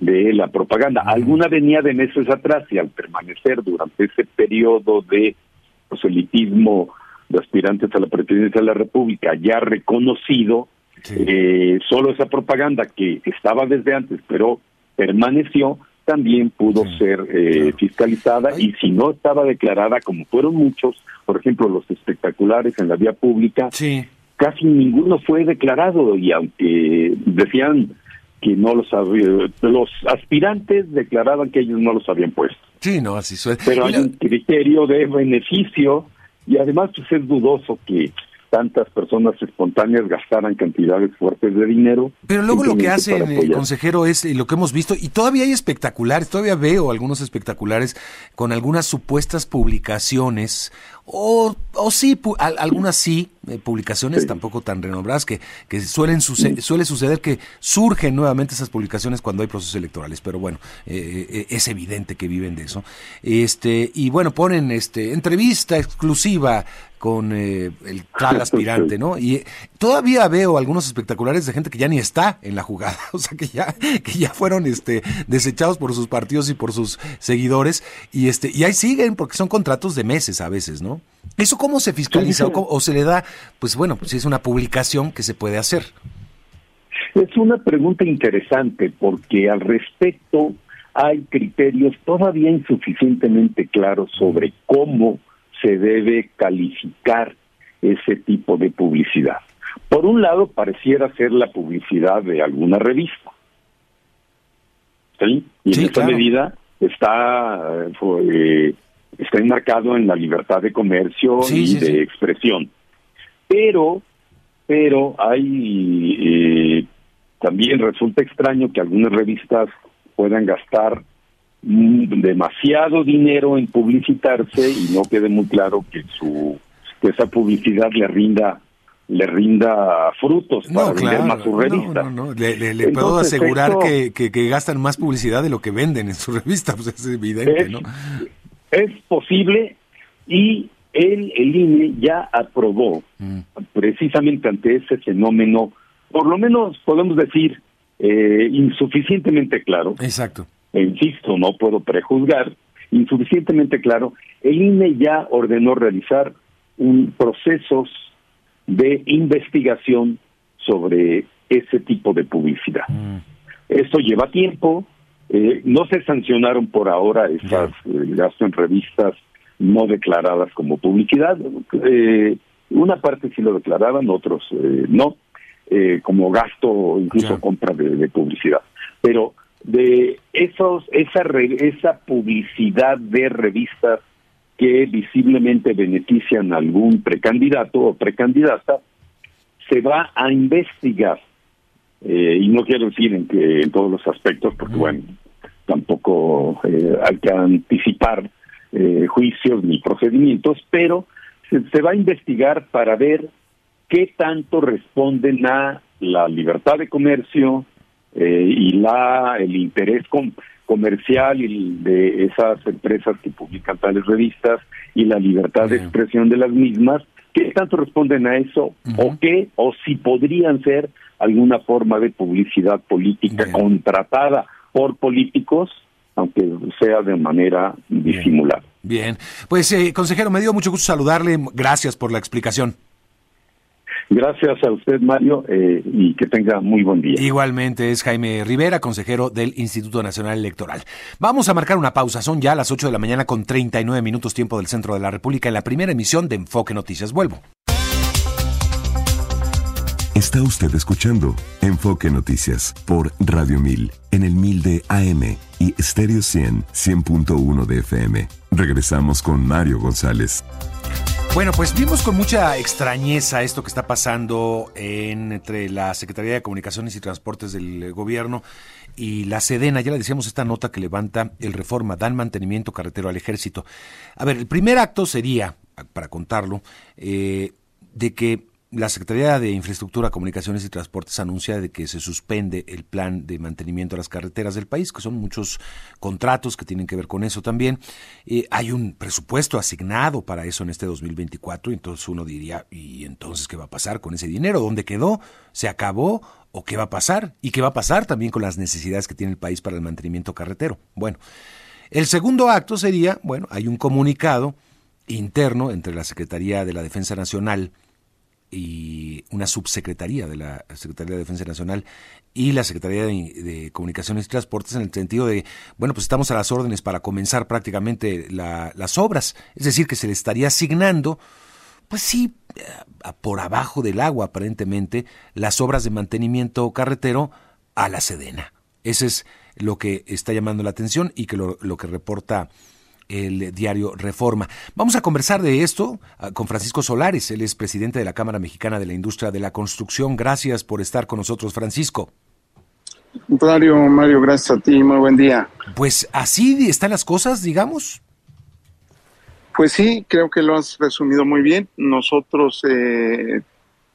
de 0.00 0.32
la 0.32 0.48
propaganda. 0.48 1.02
Alguna 1.06 1.46
venía 1.48 1.82
de 1.82 1.94
meses 1.94 2.28
atrás 2.28 2.64
y 2.70 2.78
al 2.78 2.88
permanecer 2.88 3.62
durante 3.62 4.04
ese 4.04 4.24
periodo 4.24 5.02
de 5.02 5.36
proselitismo 5.88 6.94
de 7.28 7.38
aspirantes 7.38 7.94
a 7.94 8.00
la 8.00 8.06
presidencia 8.06 8.60
de 8.60 8.66
la 8.66 8.74
República 8.74 9.34
ya 9.40 9.60
reconocido, 9.60 10.68
eh, 11.10 11.78
solo 11.88 12.10
esa 12.10 12.26
propaganda 12.26 12.84
que 12.86 13.20
estaba 13.24 13.66
desde 13.66 13.94
antes, 13.94 14.20
pero 14.26 14.60
permaneció, 14.96 15.78
también 16.04 16.50
pudo 16.50 16.84
ser 16.98 17.24
eh, 17.32 17.72
fiscalizada 17.78 18.58
y 18.58 18.72
si 18.80 18.90
no 18.90 19.12
estaba 19.12 19.44
declarada, 19.44 20.00
como 20.00 20.24
fueron 20.24 20.56
muchos, 20.56 20.96
por 21.24 21.38
ejemplo, 21.38 21.68
los 21.68 21.88
espectaculares 21.88 22.76
en 22.78 22.88
la 22.88 22.96
vía 22.96 23.12
pública, 23.12 23.68
casi 24.36 24.64
ninguno 24.64 25.20
fue 25.20 25.44
declarado 25.44 26.16
y 26.16 26.32
aunque 26.32 27.14
decían 27.26 27.90
que 28.40 28.56
no 28.56 28.74
los 28.74 28.88
los 29.60 29.90
aspirantes 30.06 30.90
declaraban 30.92 31.50
que 31.50 31.60
ellos 31.60 31.78
no 31.78 31.92
los 31.92 32.08
habían 32.08 32.32
puesto. 32.32 32.58
Sí, 32.80 33.00
no, 33.00 33.16
así 33.16 33.36
suele. 33.36 33.58
Pero 33.64 33.86
hay 33.86 33.96
un 33.96 34.10
criterio 34.10 34.86
de 34.86 35.06
beneficio 35.06 36.06
y 36.46 36.56
además 36.58 36.90
pues 36.94 37.10
es 37.12 37.28
dudoso 37.28 37.78
que 37.86 38.12
tantas 38.50 38.90
personas 38.90 39.40
espontáneas 39.40 40.08
gastaran 40.08 40.54
cantidades 40.54 41.16
fuertes 41.16 41.54
de 41.54 41.66
dinero. 41.66 42.10
Pero 42.26 42.42
luego 42.42 42.64
lo 42.64 42.76
que 42.76 42.88
hace 42.88 43.16
el 43.16 43.52
consejero 43.52 44.06
es 44.06 44.24
lo 44.36 44.46
que 44.46 44.56
hemos 44.56 44.72
visto, 44.72 44.94
y 45.00 45.08
todavía 45.08 45.44
hay 45.44 45.52
espectaculares, 45.52 46.28
todavía 46.28 46.56
veo 46.56 46.90
algunos 46.90 47.20
espectaculares 47.20 47.96
con 48.34 48.52
algunas 48.52 48.86
supuestas 48.86 49.46
publicaciones, 49.46 50.72
o, 51.12 51.56
o 51.74 51.90
sí, 51.90 52.20
algunas 52.38 52.96
sí, 52.96 53.30
eh, 53.48 53.58
publicaciones 53.58 54.26
tampoco 54.26 54.60
tan 54.60 54.80
renombradas, 54.80 55.26
que, 55.26 55.40
que 55.68 55.80
suelen 55.80 56.20
suele 56.20 56.84
suceder 56.84 57.20
que 57.20 57.38
surgen 57.58 58.14
nuevamente 58.14 58.54
esas 58.54 58.68
publicaciones 58.68 59.20
cuando 59.20 59.42
hay 59.42 59.48
procesos 59.48 59.74
electorales, 59.74 60.20
pero 60.20 60.38
bueno, 60.38 60.60
eh, 60.86 61.26
eh, 61.28 61.46
es 61.50 61.66
evidente 61.66 62.14
que 62.14 62.28
viven 62.28 62.54
de 62.54 62.62
eso. 62.64 62.84
Este, 63.22 63.90
y 63.92 64.10
bueno, 64.10 64.32
ponen 64.32 64.70
este 64.70 65.12
entrevista 65.12 65.78
exclusiva 65.78 66.64
con 66.98 67.32
el 67.32 68.04
tal 68.18 68.40
aspirante, 68.42 68.98
¿no? 68.98 69.18
Y 69.18 69.44
todavía 69.78 70.28
veo 70.28 70.58
algunos 70.58 70.86
espectaculares 70.86 71.46
de 71.46 71.54
gente 71.54 71.70
que 71.70 71.78
ya 71.78 71.88
ni 71.88 71.98
está 71.98 72.38
en 72.42 72.54
la 72.54 72.62
jugada, 72.62 72.98
o 73.12 73.18
sea 73.18 73.36
que 73.36 73.48
ya 73.48 73.72
que 73.72 74.12
ya 74.12 74.32
fueron 74.34 74.66
este 74.66 75.02
desechados 75.26 75.78
por 75.78 75.94
sus 75.94 76.06
partidos 76.06 76.50
y 76.50 76.54
por 76.54 76.72
sus 76.72 77.00
seguidores 77.18 77.82
y 78.12 78.28
este 78.28 78.50
y 78.54 78.64
ahí 78.64 78.74
siguen 78.74 79.16
porque 79.16 79.36
son 79.36 79.48
contratos 79.48 79.94
de 79.94 80.04
meses 80.04 80.40
a 80.40 80.48
veces, 80.50 80.82
¿no? 80.82 80.99
¿Eso 81.36 81.56
cómo 81.56 81.80
se 81.80 81.92
fiscaliza 81.92 82.46
o, 82.46 82.80
se 82.80 82.92
le 82.92 83.04
da, 83.04 83.24
pues 83.58 83.76
bueno, 83.76 83.98
si 84.02 84.16
es 84.16 84.24
una 84.24 84.42
publicación 84.42 85.12
que 85.12 85.22
se 85.22 85.34
puede 85.34 85.58
hacer? 85.58 85.82
Es 87.14 87.36
una 87.36 87.56
pregunta 87.58 88.04
interesante 88.04 88.92
porque 88.98 89.48
al 89.48 89.60
respecto 89.60 90.54
hay 90.94 91.22
criterios 91.22 91.96
todavía 92.04 92.50
insuficientemente 92.50 93.66
claros 93.66 94.10
sobre 94.18 94.52
cómo 94.66 95.18
se 95.62 95.78
debe 95.78 96.30
calificar 96.36 97.34
ese 97.80 98.16
tipo 98.16 98.56
de 98.56 98.70
publicidad. 98.70 99.38
Por 99.88 100.04
un 100.04 100.22
lado, 100.22 100.46
pareciera 100.46 101.12
ser 101.14 101.32
la 101.32 101.48
publicidad 101.48 102.22
de 102.22 102.42
alguna 102.42 102.78
revista. 102.78 103.30
¿Sí? 105.18 105.44
Y 105.64 105.78
en 105.78 105.84
esa 105.86 106.06
medida 106.06 106.54
está 106.80 107.84
eh, 108.22 108.74
está 109.18 109.38
enmarcado 109.38 109.96
en 109.96 110.06
la 110.06 110.16
libertad 110.16 110.62
de 110.62 110.72
comercio 110.72 111.40
y 111.50 111.74
de 111.76 112.02
expresión. 112.02 112.70
Pero, 113.48 114.02
pero 114.66 115.14
hay 115.18 116.16
eh, 116.20 116.86
también 117.40 117.78
resulta 117.80 118.22
extraño 118.22 118.72
que 118.72 118.80
algunas 118.80 119.12
revistas 119.12 119.68
puedan 120.14 120.46
gastar 120.46 121.02
mm, 121.62 122.20
demasiado 122.20 123.02
dinero 123.02 123.58
en 123.58 123.66
publicitarse 123.66 124.70
y 124.70 124.94
no 124.94 125.02
quede 125.02 125.28
muy 125.28 125.46
claro 125.46 125.84
que 125.90 126.02
su 126.18 126.58
que 127.00 127.08
esa 127.08 127.26
publicidad 127.26 127.88
le 127.92 128.06
rinda 128.06 128.60
le 129.08 129.26
rinda 129.26 130.12
frutos 130.20 130.66
para 130.72 130.92
vender 130.92 131.24
más 131.24 131.42
su 131.42 131.58
revista. 131.58 132.04
No, 132.04 132.32
Le, 132.32 132.88
puedo 132.92 133.18
asegurar 133.18 133.78
que, 133.80 134.12
que, 134.12 134.48
gastan 134.48 134.80
más 134.80 134.96
publicidad 134.96 135.42
de 135.42 135.50
lo 135.50 135.60
que 135.60 135.72
venden 135.72 136.06
en 136.08 136.14
su 136.14 136.30
revista, 136.38 136.76
pues 136.76 136.88
es 136.88 137.06
evidente, 137.06 137.68
¿no? 137.68 137.80
Es 138.70 138.90
posible 139.08 139.76
y 140.26 140.70
el, 140.92 141.32
el 141.36 141.56
INE 141.56 141.94
ya 141.98 142.28
aprobó 142.32 143.02
mm. 143.18 143.40
precisamente 143.72 144.48
ante 144.48 144.76
ese 144.76 144.98
fenómeno, 144.98 145.72
por 146.10 146.26
lo 146.26 146.38
menos 146.38 146.78
podemos 146.84 147.16
decir, 147.16 147.60
eh, 147.98 148.48
insuficientemente 148.50 149.62
claro. 149.62 149.94
Exacto. 150.00 150.46
E 150.72 150.82
insisto, 150.82 151.36
no 151.36 151.56
puedo 151.58 151.80
prejuzgar, 151.80 152.52
insuficientemente 152.90 153.80
claro, 153.80 154.14
el 154.42 154.60
INE 154.60 154.96
ya 154.96 155.26
ordenó 155.30 155.74
realizar 155.74 156.32
un 156.78 157.12
procesos 157.16 157.88
de 158.66 159.02
investigación 159.06 160.18
sobre 160.58 161.26
ese 161.48 161.80
tipo 161.80 162.12
de 162.14 162.24
publicidad. 162.24 162.88
Mm. 162.88 163.18
Esto 163.68 163.98
lleva 163.98 164.30
tiempo, 164.30 164.84
eh, 165.32 165.62
no 165.64 165.86
se 165.86 166.02
sancionaron 166.02 166.66
por 166.66 166.88
ahora 166.88 167.28
esas 167.28 167.70
eh, 167.84 168.04
gastos 168.08 168.40
en 168.40 168.52
revistas 168.52 169.14
no 169.60 169.86
declaradas 169.86 170.52
como 170.54 170.78
publicidad. 170.78 171.38
Eh, 171.84 172.36
una 172.70 172.96
parte 172.96 173.30
sí 173.36 173.40
lo 173.40 173.54
declaraban, 173.54 174.10
otros 174.10 174.42
no, 174.88 175.16
como 176.02 176.30
gasto, 176.30 176.98
incluso 176.98 177.40
compra 177.40 177.74
de, 177.74 178.08
publicidad. 178.08 178.60
Pero 179.00 179.34
de 179.62 180.18
esos, 180.32 180.84
esa, 180.92 181.22
esa 181.58 181.98
publicidad 181.98 182.98
de 182.98 183.28
revistas 183.28 184.00
que 184.56 184.86
visiblemente 184.86 185.74
benefician 185.74 186.52
a 186.52 186.56
algún 186.56 187.02
precandidato 187.02 187.80
o 187.80 187.94
precandidata, 187.94 188.78
se 189.68 189.80
va 189.80 190.10
a 190.14 190.32
investigar 190.32 191.20
eh, 192.02 192.38
y 192.40 192.48
no 192.48 192.64
quiero 192.64 192.86
decir 192.86 193.14
en 193.14 193.26
que 193.26 193.60
en 193.60 193.70
todos 193.70 193.90
los 193.90 194.06
aspectos, 194.06 194.54
porque 194.54 194.76
bueno, 194.76 195.00
tampoco 195.70 196.60
eh, 196.64 196.98
hay 197.08 197.18
que 197.18 197.32
anticipar 197.32 198.28
eh, 198.72 199.06
juicios 199.06 199.62
ni 199.62 199.78
procedimientos, 199.78 200.58
pero 200.68 201.06
se, 201.48 201.80
va 201.80 201.92
a 201.92 201.94
investigar 201.94 202.66
para 202.72 202.96
ver 202.96 203.28
qué 203.88 204.12
tanto 204.16 204.60
responden 204.60 205.46
a 205.46 205.80
la 206.00 206.26
libertad 206.28 206.78
de 206.78 206.88
comercio 206.88 207.64
y 208.12 208.72
la 208.72 209.36
el 209.38 209.54
interés 209.54 210.04
comercial 210.66 211.40
y 211.40 211.76
de 211.80 212.24
esas 212.24 212.66
empresas 212.66 213.16
que 213.22 213.30
publican 213.30 213.78
tales 213.78 214.04
revistas 214.04 214.60
y 214.96 215.04
la 215.04 215.20
libertad 215.20 215.68
de 215.68 215.76
expresión 215.76 216.28
de 216.28 216.36
las 216.36 216.50
mismas, 216.50 217.02
qué 217.32 217.52
tanto 217.52 217.76
responden 217.76 218.26
a 218.26 218.36
eso 218.36 218.74
o 218.96 219.16
qué 219.20 219.48
o 219.54 219.72
si 219.84 219.94
podrían 219.94 220.60
ser 220.62 220.90
alguna 221.20 221.60
forma 221.60 222.00
de 222.00 222.10
publicidad 222.10 222.80
política 222.80 223.50
contratada 223.52 224.46
por 224.72 224.96
políticos, 224.96 225.70
aunque 226.16 226.42
sea 226.78 227.02
de 227.02 227.16
manera 227.16 227.74
disimulada. 227.88 228.62
Bien, 228.82 229.16
pues 229.48 229.70
eh, 229.72 229.92
consejero, 229.92 230.30
me 230.30 230.40
dio 230.40 230.52
mucho 230.52 230.70
gusto 230.70 230.86
saludarle, 230.86 231.38
gracias 231.54 231.96
por 231.96 232.12
la 232.12 232.18
explicación. 232.18 232.74
Gracias 234.12 234.58
a 234.66 234.72
usted, 234.72 235.00
Mario, 235.00 235.44
eh, 235.48 235.82
y 235.84 236.14
que 236.14 236.26
tenga 236.26 236.60
muy 236.60 236.82
buen 236.82 237.00
día. 237.00 237.14
Igualmente 237.20 237.92
es 237.92 238.02
Jaime 238.02 238.42
Rivera, 238.44 238.80
consejero 238.80 239.30
del 239.30 239.54
Instituto 239.56 240.02
Nacional 240.02 240.36
Electoral. 240.36 240.82
Vamos 241.20 241.48
a 241.48 241.54
marcar 241.54 241.76
una 241.76 241.92
pausa, 241.92 242.20
son 242.20 242.40
ya 242.40 242.56
las 242.56 242.72
8 242.72 242.88
de 242.88 242.92
la 242.92 242.98
mañana 242.98 243.24
con 243.24 243.44
39 243.44 244.02
minutos 244.02 244.34
tiempo 244.34 244.56
del 244.56 244.66
centro 244.66 244.94
de 244.94 245.00
la 245.00 245.12
República 245.12 245.48
en 245.48 245.54
la 245.54 245.62
primera 245.62 245.92
emisión 245.92 246.28
de 246.28 246.34
Enfoque 246.34 246.74
Noticias. 246.74 247.12
Vuelvo. 247.12 247.40
Está 250.20 250.42
usted 250.42 250.74
escuchando 250.74 251.34
Enfoque 251.62 252.10
Noticias 252.10 252.74
por 252.84 253.10
Radio 253.20 253.58
1000 253.58 253.90
en 254.10 254.22
el 254.22 254.34
1000 254.34 254.62
de 254.62 254.84
AM 254.88 255.38
y 255.58 255.74
Stereo 255.82 256.20
100 256.20 256.66
100.1 256.66 257.64
de 257.64 257.78
FM. 257.78 258.28
Regresamos 258.50 259.22
con 259.22 259.46
Mario 259.48 259.78
González. 259.80 260.44
Bueno, 261.32 261.52
pues 261.52 261.74
vimos 261.74 262.02
con 262.02 262.16
mucha 262.16 262.58
extrañeza 262.58 263.42
esto 263.42 263.62
que 263.62 263.68
está 263.68 263.86
pasando 263.86 264.70
entre 264.74 265.70
la 265.70 265.94
Secretaría 265.94 266.34
de 266.34 266.42
Comunicaciones 266.42 266.94
y 266.96 267.00
Transportes 267.00 267.52
del 267.52 267.90
gobierno 267.94 268.42
y 268.96 269.24
la 269.24 269.40
Sedena. 269.40 269.80
Ya 269.80 269.90
le 269.90 269.96
decíamos 269.96 270.26
esta 270.26 270.44
nota 270.44 270.70
que 270.70 270.80
levanta 270.80 271.32
el 271.38 271.54
Reforma, 271.54 271.96
dan 271.96 272.14
mantenimiento 272.14 272.72
carretero 272.72 273.08
al 273.08 273.16
ejército. 273.16 273.64
A 274.16 274.26
ver, 274.26 274.36
el 274.36 274.46
primer 274.46 274.76
acto 274.76 275.06
sería, 275.06 275.56
para 275.94 276.08
contarlo, 276.08 276.60
eh, 276.98 277.54
de 277.94 278.12
que 278.12 278.49
la 278.72 278.88
Secretaría 278.88 279.40
de 279.40 279.50
Infraestructura, 279.50 280.10
Comunicaciones 280.10 280.64
y 280.64 280.68
Transportes 280.68 281.18
anuncia 281.18 281.60
de 281.60 281.72
que 281.72 281.88
se 281.88 281.98
suspende 281.98 282.64
el 282.68 282.84
plan 282.84 283.26
de 283.26 283.40
mantenimiento 283.40 283.96
de 283.96 283.98
las 283.98 284.08
carreteras 284.08 284.54
del 284.54 284.68
país, 284.68 284.92
que 284.92 285.00
son 285.00 285.14
muchos 285.14 285.58
contratos 285.98 286.56
que 286.56 286.64
tienen 286.64 286.86
que 286.86 286.94
ver 286.94 287.08
con 287.08 287.24
eso 287.24 287.42
también. 287.42 287.80
Eh, 288.26 288.46
hay 288.48 288.70
un 288.70 288.92
presupuesto 288.92 289.58
asignado 289.58 290.22
para 290.22 290.44
eso 290.44 290.62
en 290.62 290.70
este 290.70 290.86
2024, 290.86 291.72
entonces 291.72 292.08
uno 292.08 292.24
diría, 292.24 292.66
¿y 292.70 293.04
entonces 293.06 293.48
qué 293.48 293.56
va 293.56 293.64
a 293.64 293.70
pasar 293.70 294.00
con 294.00 294.14
ese 294.14 294.28
dinero? 294.28 294.60
¿Dónde 294.60 294.84
quedó? 294.84 295.20
¿Se 295.50 295.68
acabó? 295.68 296.22
¿O 296.52 296.64
qué 296.64 296.76
va 296.76 296.84
a 296.84 296.90
pasar? 296.90 297.34
¿Y 297.42 297.50
qué 297.50 297.62
va 297.62 297.68
a 297.68 297.72
pasar 297.72 298.06
también 298.06 298.30
con 298.30 298.42
las 298.42 298.56
necesidades 298.56 299.08
que 299.08 299.14
tiene 299.16 299.32
el 299.32 299.38
país 299.38 299.60
para 299.62 299.74
el 299.74 299.82
mantenimiento 299.82 300.32
carretero? 300.32 300.78
Bueno, 300.94 301.18
el 301.90 302.06
segundo 302.06 302.48
acto 302.48 302.76
sería, 302.76 303.18
bueno, 303.24 303.48
hay 303.50 303.66
un 303.66 303.76
comunicado 303.76 304.54
interno 305.08 305.72
entre 305.72 305.92
la 305.92 306.04
Secretaría 306.04 306.64
de 306.64 306.72
la 306.72 306.84
Defensa 306.84 307.16
Nacional, 307.16 307.72
y 308.50 309.24
una 309.30 309.46
subsecretaría 309.46 310.26
de 310.26 310.36
la 310.36 310.64
Secretaría 310.74 311.14
de 311.14 311.20
Defensa 311.20 311.44
Nacional 311.44 311.84
y 312.34 312.52
la 312.52 312.64
Secretaría 312.64 313.06
de, 313.06 313.70
Comunicaciones 313.72 314.26
y 314.26 314.28
Transportes 314.28 314.74
en 314.74 314.82
el 314.82 314.92
sentido 314.92 315.26
de, 315.26 315.44
bueno, 315.76 315.94
pues 315.94 316.04
estamos 316.04 316.30
a 316.30 316.34
las 316.34 316.50
órdenes 316.52 316.82
para 316.82 317.00
comenzar 317.00 317.46
prácticamente 317.46 318.28
las 318.30 318.98
obras, 318.98 319.36
es 319.54 319.64
decir, 319.64 319.86
que 319.86 319.96
se 319.96 320.06
le 320.06 320.12
estaría 320.12 320.48
asignando, 320.48 321.18
pues 321.88 322.02
sí, 322.02 322.34
eh, 322.56 322.62
por 323.20 323.40
abajo 323.40 323.82
del 323.82 324.00
agua 324.00 324.26
aparentemente, 324.26 325.06
las 325.34 325.60
obras 325.60 325.84
de 325.84 325.90
mantenimiento 325.90 326.70
carretero 326.72 327.30
a 327.74 327.88
la 327.88 328.00
Sedena. 328.00 328.52
Ese 328.82 329.06
es 329.06 329.26
lo 329.56 329.78
que 329.78 330.04
está 330.06 330.32
llamando 330.32 330.62
la 330.62 330.70
atención 330.70 331.12
y 331.14 331.26
que 331.26 331.36
lo, 331.36 331.58
lo 331.60 331.76
que 331.76 331.86
reporta 331.86 332.48
el 333.10 333.52
diario 333.52 333.92
Reforma. 333.96 334.48
Vamos 334.74 334.96
a 334.96 335.02
conversar 335.02 335.42
de 335.42 335.62
esto 335.62 335.98
ah, 336.18 336.30
con 336.32 336.46
Francisco 336.46 336.82
Solares, 336.82 337.30
él 337.30 337.42
es 337.42 337.54
presidente 337.54 337.98
de 337.98 338.04
la 338.04 338.12
Cámara 338.12 338.38
Mexicana 338.38 338.78
de 338.78 338.86
la 338.86 338.94
Industria 338.94 339.30
de 339.30 339.40
la 339.40 339.52
Construcción. 339.52 340.16
Gracias 340.16 340.64
por 340.64 340.80
estar 340.80 341.06
con 341.06 341.18
nosotros, 341.18 341.52
Francisco. 341.52 342.12
Mario, 343.26 343.76
Mario, 343.76 344.20
gracias 344.20 344.56
a 344.56 344.60
ti, 344.60 344.82
muy 344.82 344.98
buen 344.98 345.16
día. 345.16 345.48
Pues 345.74 346.08
así 346.12 346.68
están 346.68 346.90
las 346.90 347.04
cosas, 347.04 347.42
digamos. 347.42 348.00
Pues 349.56 349.72
sí, 349.72 350.06
creo 350.08 350.30
que 350.30 350.42
lo 350.42 350.56
has 350.56 350.78
resumido 350.78 351.24
muy 351.24 351.42
bien. 351.42 351.68
Nosotros 351.76 352.62
eh, 352.68 353.42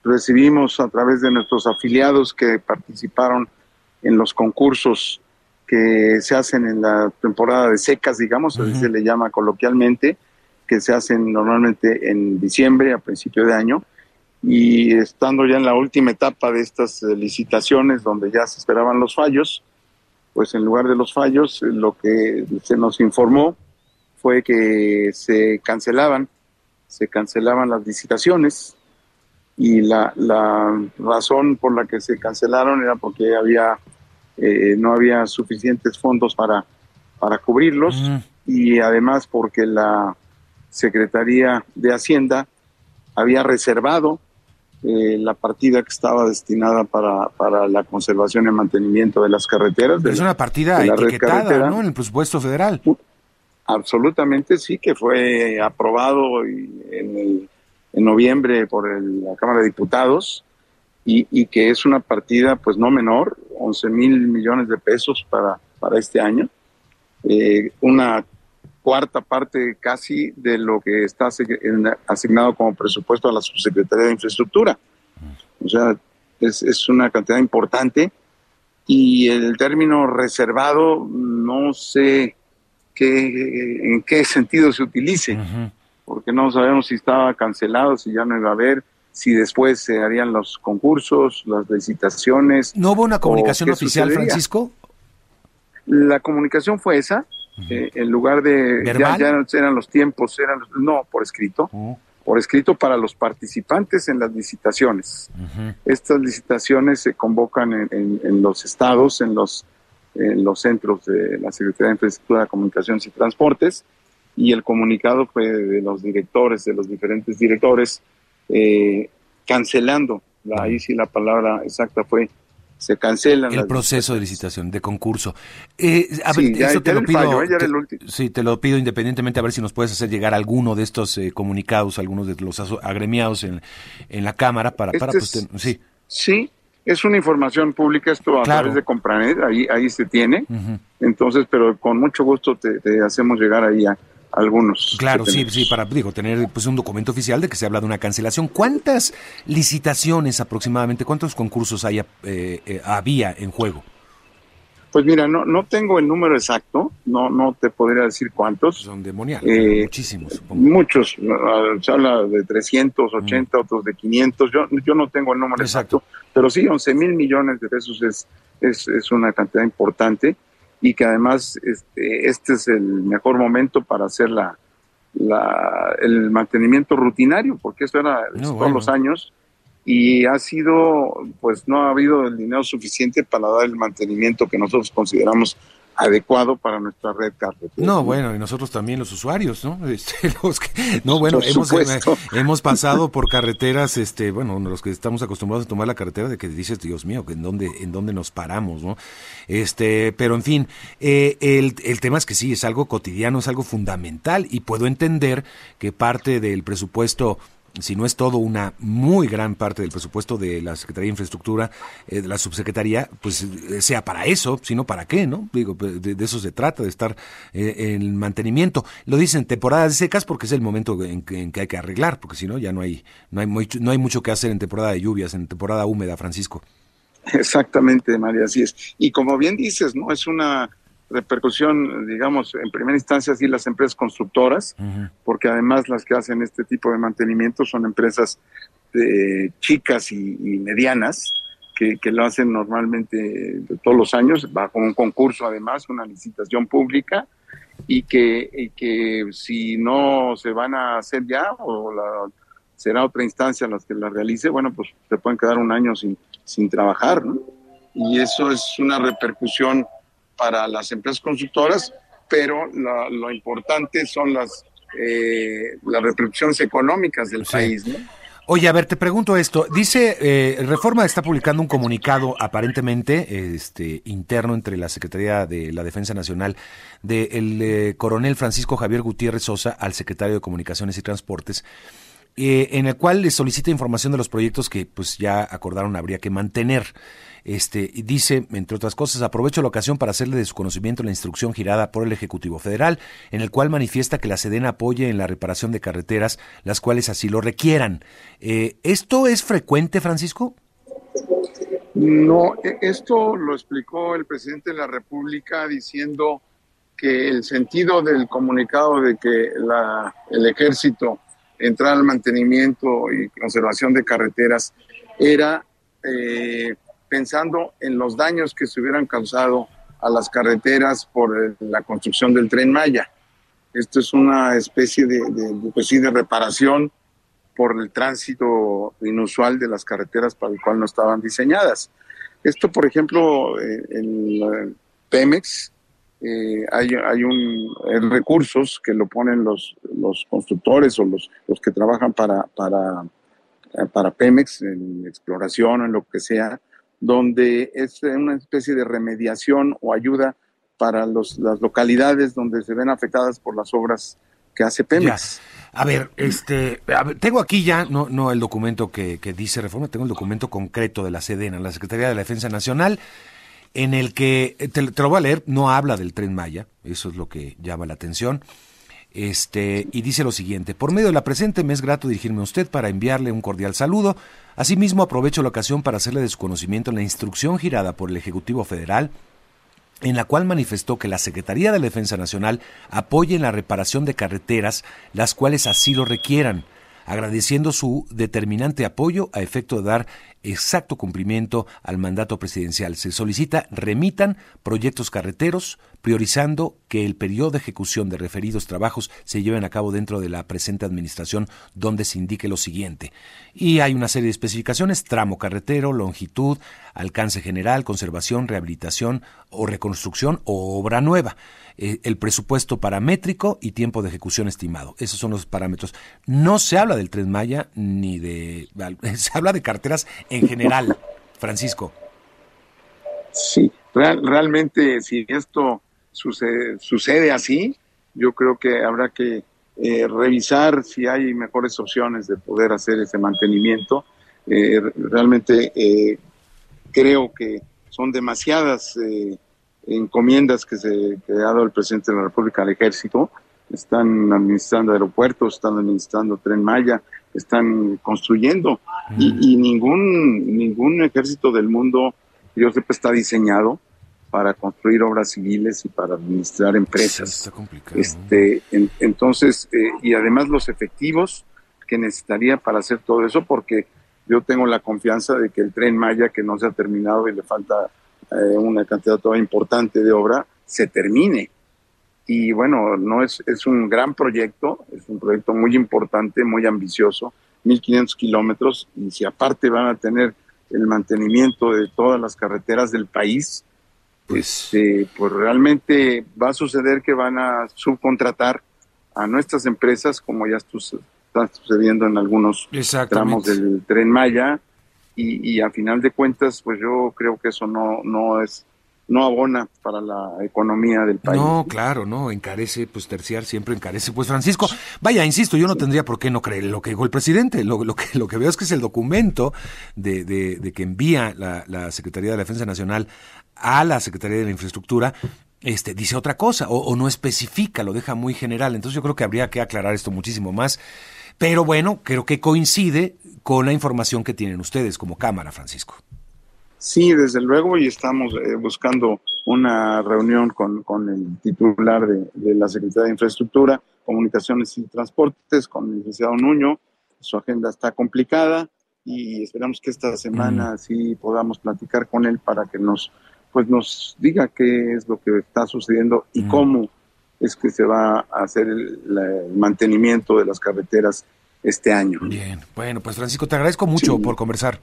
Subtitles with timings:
[0.04, 3.48] recibimos a través de nuestros afiliados que participaron
[4.04, 5.22] en los concursos
[5.68, 10.18] que se hacen en la temporada de secas, digamos, así se le llama coloquialmente,
[10.68, 13.84] que se hacen normalmente en diciembre, a principio de año,
[14.42, 19.16] y estando ya en la última etapa de estas licitaciones donde ya se esperaban los
[19.16, 19.64] fallos,
[20.34, 23.56] pues en lugar de los fallos, lo que se nos informó
[24.22, 26.28] fue que se cancelaban,
[26.88, 28.76] se cancelaban las licitaciones.
[29.58, 33.80] Y la, la razón por la que se cancelaron era porque había
[34.38, 36.66] eh, no había suficientes fondos para,
[37.20, 38.12] para cubrirlos
[38.46, 40.16] y además porque la
[40.70, 42.48] Secretaría de Hacienda
[43.16, 44.20] había reservado
[44.84, 50.04] eh, la partida que estaba destinada para, para la conservación y mantenimiento de las carreteras.
[50.06, 51.80] es una partida etiquetada ¿no?
[51.80, 52.82] en el presupuesto federal.
[53.66, 57.50] Absolutamente sí, que fue aprobado en,
[57.94, 60.45] en noviembre por la Cámara de Diputados
[61.06, 65.60] y, y, que es una partida pues no menor, 11 mil millones de pesos para,
[65.80, 66.50] para este año,
[67.24, 68.26] eh, una
[68.82, 71.30] cuarta parte casi de lo que está
[72.08, 74.78] asignado como presupuesto a la Subsecretaría de Infraestructura.
[75.64, 75.96] O sea,
[76.40, 78.12] es, es una cantidad importante.
[78.88, 82.36] Y el término reservado no sé
[82.94, 85.38] qué, en qué sentido se utilice,
[86.06, 88.84] porque no sabemos si estaba cancelado, si ya no iba a haber,
[89.16, 92.76] si después se harían los concursos, las licitaciones.
[92.76, 94.74] ¿No hubo una comunicación oficial, Francisco?
[95.86, 97.26] La comunicación fue esa,
[97.70, 98.84] eh, en lugar de...
[98.84, 101.70] Ya, eran los tiempos, eran no, por escrito,
[102.26, 105.32] por escrito para los participantes en las licitaciones.
[105.86, 109.64] Estas licitaciones se convocan en, los estados, en los,
[110.14, 113.86] en los centros de la Secretaría de Infraestructura, Comunicaciones y Transportes,
[114.36, 118.02] y el comunicado fue de los directores, de los diferentes directores,
[118.50, 119.10] eh,
[119.48, 120.22] cancelando,
[120.58, 122.30] ahí sí la palabra exacta fue
[122.78, 125.34] se cancela el proceso de licitación de concurso.
[125.78, 127.42] Eh, a ver, eso te lo pido
[128.08, 131.18] sí te lo pido independientemente a ver si nos puedes hacer llegar alguno de estos
[131.18, 133.62] eh, comunicados algunos de los agremiados en,
[134.10, 135.80] en la cámara para, para pues, sí.
[136.08, 136.50] Sí
[136.84, 140.46] es una información pública esto a través de Compranet ahí ahí se tiene.
[141.00, 143.98] Entonces pero con mucho gusto te, te hacemos llegar ahí a
[144.36, 144.96] algunos.
[145.00, 147.86] Claro, sí, sí, para digo, tener pues un documento oficial de que se habla de
[147.86, 148.48] una cancelación.
[148.48, 149.14] ¿Cuántas
[149.46, 153.84] licitaciones aproximadamente, cuántos concursos haya, eh, eh, había en juego?
[154.92, 158.78] Pues mira, no, no tengo el número exacto, no, no te podría decir cuántos.
[158.78, 160.42] Son demoniales, eh, muchísimos.
[160.48, 161.18] Muchos,
[161.82, 166.50] se habla de 380, otros de 500, yo, yo no tengo el número exacto, pero
[166.50, 168.26] sí, 11 mil millones de pesos es,
[168.62, 170.38] es, es una cantidad importante
[170.86, 174.56] y que además este, este es el mejor momento para hacer la,
[176.00, 179.34] el mantenimiento rutinario, porque esto era todos los años
[179.84, 184.60] y ha sido, pues no ha habido el dinero suficiente para dar el mantenimiento que
[184.60, 185.58] nosotros consideramos
[185.96, 187.72] adecuado para nuestra red carretera.
[187.78, 189.80] No, bueno, y nosotros también los usuarios, ¿no?
[189.96, 192.00] Este, los que, no, bueno, hemos, eh,
[192.34, 196.38] hemos pasado por carreteras, este, bueno, los que estamos acostumbrados a tomar la carretera de
[196.38, 198.98] que dices, Dios mío, ¿en dónde, en dónde nos paramos, no?
[199.48, 200.68] Este, pero en fin,
[201.00, 204.88] eh, el, el tema es que sí, es algo cotidiano, es algo fundamental y puedo
[204.88, 205.46] entender
[205.78, 207.38] que parte del presupuesto
[207.80, 211.72] si no es todo, una muy gran parte del presupuesto de la Secretaría de Infraestructura,
[212.08, 215.50] eh, de la subsecretaría, pues eh, sea para eso, sino para qué, ¿no?
[215.54, 217.16] Digo, de, eso se trata, de estar
[217.54, 218.86] eh, en mantenimiento.
[219.06, 222.48] Lo dicen temporadas secas porque es el momento en que, hay que arreglar, porque si
[222.48, 225.34] no, ya no hay, no, hay no hay mucho que hacer en temporada de lluvias,
[225.34, 226.64] en temporada húmeda, Francisco.
[227.34, 228.76] Exactamente, María, así es.
[228.98, 230.12] Y como bien dices, ¿no?
[230.12, 230.70] Es una
[231.10, 234.76] repercusión, digamos, en primera instancia sí las empresas constructoras,
[235.24, 238.40] porque además las que hacen este tipo de mantenimiento son empresas
[238.94, 241.34] eh, chicas y, medianas,
[241.76, 247.28] que, lo hacen normalmente todos los años, bajo un concurso además, una licitación pública,
[247.88, 252.32] y que, que si no se van a hacer ya, o la,
[252.76, 256.18] será otra instancia las que la realice, bueno, pues se pueden quedar un año sin,
[256.44, 257.40] sin trabajar, ¿no?
[257.94, 259.86] Y eso es una repercusión
[260.38, 261.94] para las empresas constructoras,
[262.30, 264.66] pero lo, importante son las,
[265.00, 267.86] eh, las repercusiones económicas del país.
[267.86, 267.98] ¿no?
[268.48, 269.66] Oye, a ver, te pregunto esto.
[269.74, 275.84] Dice, eh, Reforma está publicando un comunicado aparentemente este, interno entre la Secretaría de la
[275.84, 276.56] Defensa Nacional
[277.02, 281.66] del eh, coronel Francisco Javier Gutiérrez Sosa al secretario de Comunicaciones y Transportes,
[282.36, 286.20] eh, en el cual le solicita información de los proyectos que pues ya acordaron habría
[286.20, 286.94] que mantener.
[287.46, 291.54] Este, dice, entre otras cosas, aprovecho la ocasión para hacerle de su conocimiento la instrucción
[291.54, 292.98] girada por el Ejecutivo Federal,
[293.30, 297.08] en el cual manifiesta que la SEDEN apoye en la reparación de carreteras, las cuales
[297.08, 298.04] así lo requieran.
[298.40, 300.56] Eh, ¿Esto es frecuente, Francisco?
[301.94, 306.42] No, e, esto lo explicó el presidente de la República diciendo
[306.98, 309.52] que el sentido del comunicado de que
[310.32, 311.20] el ejército
[311.60, 314.74] entrara al mantenimiento y conservación de carreteras
[315.20, 315.64] era
[316.04, 316.76] eh,
[317.16, 319.70] pensando en los daños que se hubieran causado
[320.02, 323.10] a las carreteras por la construcción del tren Maya.
[323.74, 325.22] Esto es una especie de,
[325.74, 326.92] pues de reparación
[327.56, 331.90] por el tránsito inusual de las carreteras para el cual no estaban diseñadas.
[332.44, 334.76] Esto, por ejemplo, en,
[335.10, 335.72] Pemex
[336.20, 341.72] eh, hay, hay, un, recursos que lo ponen los, los constructores o los, los que
[341.72, 343.06] trabajan para, para,
[343.94, 346.60] para Pemex en exploración o en lo que sea,
[347.00, 350.36] donde es una especie de remediación o ayuda
[350.78, 354.18] para los, las localidades donde se ven afectadas por las obras
[354.56, 355.42] que hace Pemex.
[355.74, 356.82] A ver, este,
[357.20, 361.12] tengo aquí ya no, no el documento que, dice reforma, tengo el documento concreto de
[361.12, 363.00] la SEDENA, la Secretaría de la Defensa Nacional,
[363.74, 367.10] en el que, te, te lo voy a leer, no habla del tren Maya, eso
[367.10, 368.42] es lo que llama la atención.
[369.16, 372.44] Este, y dice lo siguiente, por medio de la presente me es grato dirigirme a
[372.44, 374.18] usted para enviarle un cordial saludo.
[374.58, 379.10] Asimismo aprovecho la ocasión para hacerle desconocimiento en la instrucción girada por el Ejecutivo Federal
[380.02, 382.60] en la cual manifestó que la Secretaría de la Defensa Nacional
[382.90, 386.66] apoye en la reparación de carreteras, las cuales así lo requieran,
[387.06, 390.08] agradeciendo su determinante apoyo a efecto de dar
[390.44, 392.96] exacto cumplimiento al mandato presidencial.
[392.96, 399.42] Se solicita remitan proyectos carreteros, priorizando que el periodo de ejecución de referidos trabajos se
[399.42, 403.12] lleven a cabo dentro de la presente administración, donde se indique lo siguiente.
[403.54, 406.60] Y hay una serie de especificaciones, tramo carretero, longitud,
[406.94, 411.38] alcance general, conservación, rehabilitación o reconstrucción o obra nueva.
[411.78, 414.96] Eh, el presupuesto paramétrico y tiempo de ejecución estimado.
[414.98, 415.94] Esos son los parámetros.
[416.26, 418.70] No se habla del Tren Maya ni de...
[419.16, 420.98] Se habla de carteras en general,
[421.38, 421.92] Francisco.
[423.32, 427.76] Sí, realmente si esto sucede, así,
[428.14, 429.44] yo creo que habrá que
[429.78, 434.06] eh, revisar si hay mejores opciones de poder hacer ese mantenimiento.
[434.48, 436.18] Eh, realmente eh,
[436.92, 438.98] creo que son demasiadas
[439.88, 443.30] encomiendas que se que ha dado el presidente de la República al ejército.
[443.72, 447.02] Están administrando aeropuertos, están administrando tren Maya,
[447.34, 448.80] están construyendo
[449.18, 452.14] y, ningún, ningún ejército del mundo,
[452.56, 453.80] yo sepa, está diseñado
[454.30, 457.52] para construir obras civiles y para administrar empresas.
[457.96, 458.62] este,
[459.00, 461.46] entonces, eh, y además los efectivos
[461.88, 463.88] que necesitaría para hacer todo eso, porque
[464.28, 467.34] yo tengo la confianza de que el tren Maya, que no se ha terminado y
[467.34, 467.90] le falta
[468.32, 471.50] eh, una cantidad toda importante de obra, se termine.
[472.28, 477.34] Y bueno, no es, es un gran proyecto, es un proyecto muy importante, muy ambicioso,
[477.66, 480.34] 1.500 kilómetros, y si aparte van a tener
[480.72, 483.64] el mantenimiento de todas las carreteras del país,
[484.28, 488.62] pues, este, pues realmente va a suceder que van a subcontratar
[489.14, 492.68] a nuestras empresas, como ya está sucediendo en algunos
[493.10, 494.60] tramos del tren Maya,
[495.16, 498.66] y, y a final de cuentas, pues yo creo que eso no, no es
[499.08, 501.40] no abona para la economía del país.
[501.40, 504.12] No, claro, no, encarece, pues terciar siempre encarece.
[504.12, 504.68] Pues Francisco,
[505.02, 507.64] vaya, insisto, yo no tendría por qué no creer lo que dijo el presidente.
[507.64, 509.54] Lo, lo, que, lo que veo es que es el documento
[509.96, 513.08] de, de, que envía la, la, Secretaría de la Defensa Nacional
[513.56, 515.14] a la Secretaría de la Infraestructura.
[515.62, 518.76] Este, dice otra cosa o, o no especifica, lo deja muy general.
[518.76, 520.80] Entonces yo creo que habría que aclarar esto muchísimo más.
[521.38, 525.96] Pero bueno, creo que coincide con la información que tienen ustedes como Cámara, Francisco.
[526.78, 532.56] Sí, desde luego, y estamos eh, buscando una reunión con, con el titular de, de,
[532.56, 536.80] la Secretaría de Infraestructura, Comunicaciones y Transportes, con el licenciado Nuño.
[537.20, 538.70] Su agenda está complicada
[539.04, 540.78] y esperamos que esta semana mm.
[540.78, 543.12] sí podamos platicar con él para que nos,
[543.52, 546.48] pues nos diga qué es lo que está sucediendo y mm.
[546.50, 546.90] cómo
[547.40, 551.26] es que se va a hacer el, el, mantenimiento de las carreteras
[551.64, 552.20] este año.
[552.22, 554.80] Bien, bueno, pues Francisco, te agradezco mucho por conversar.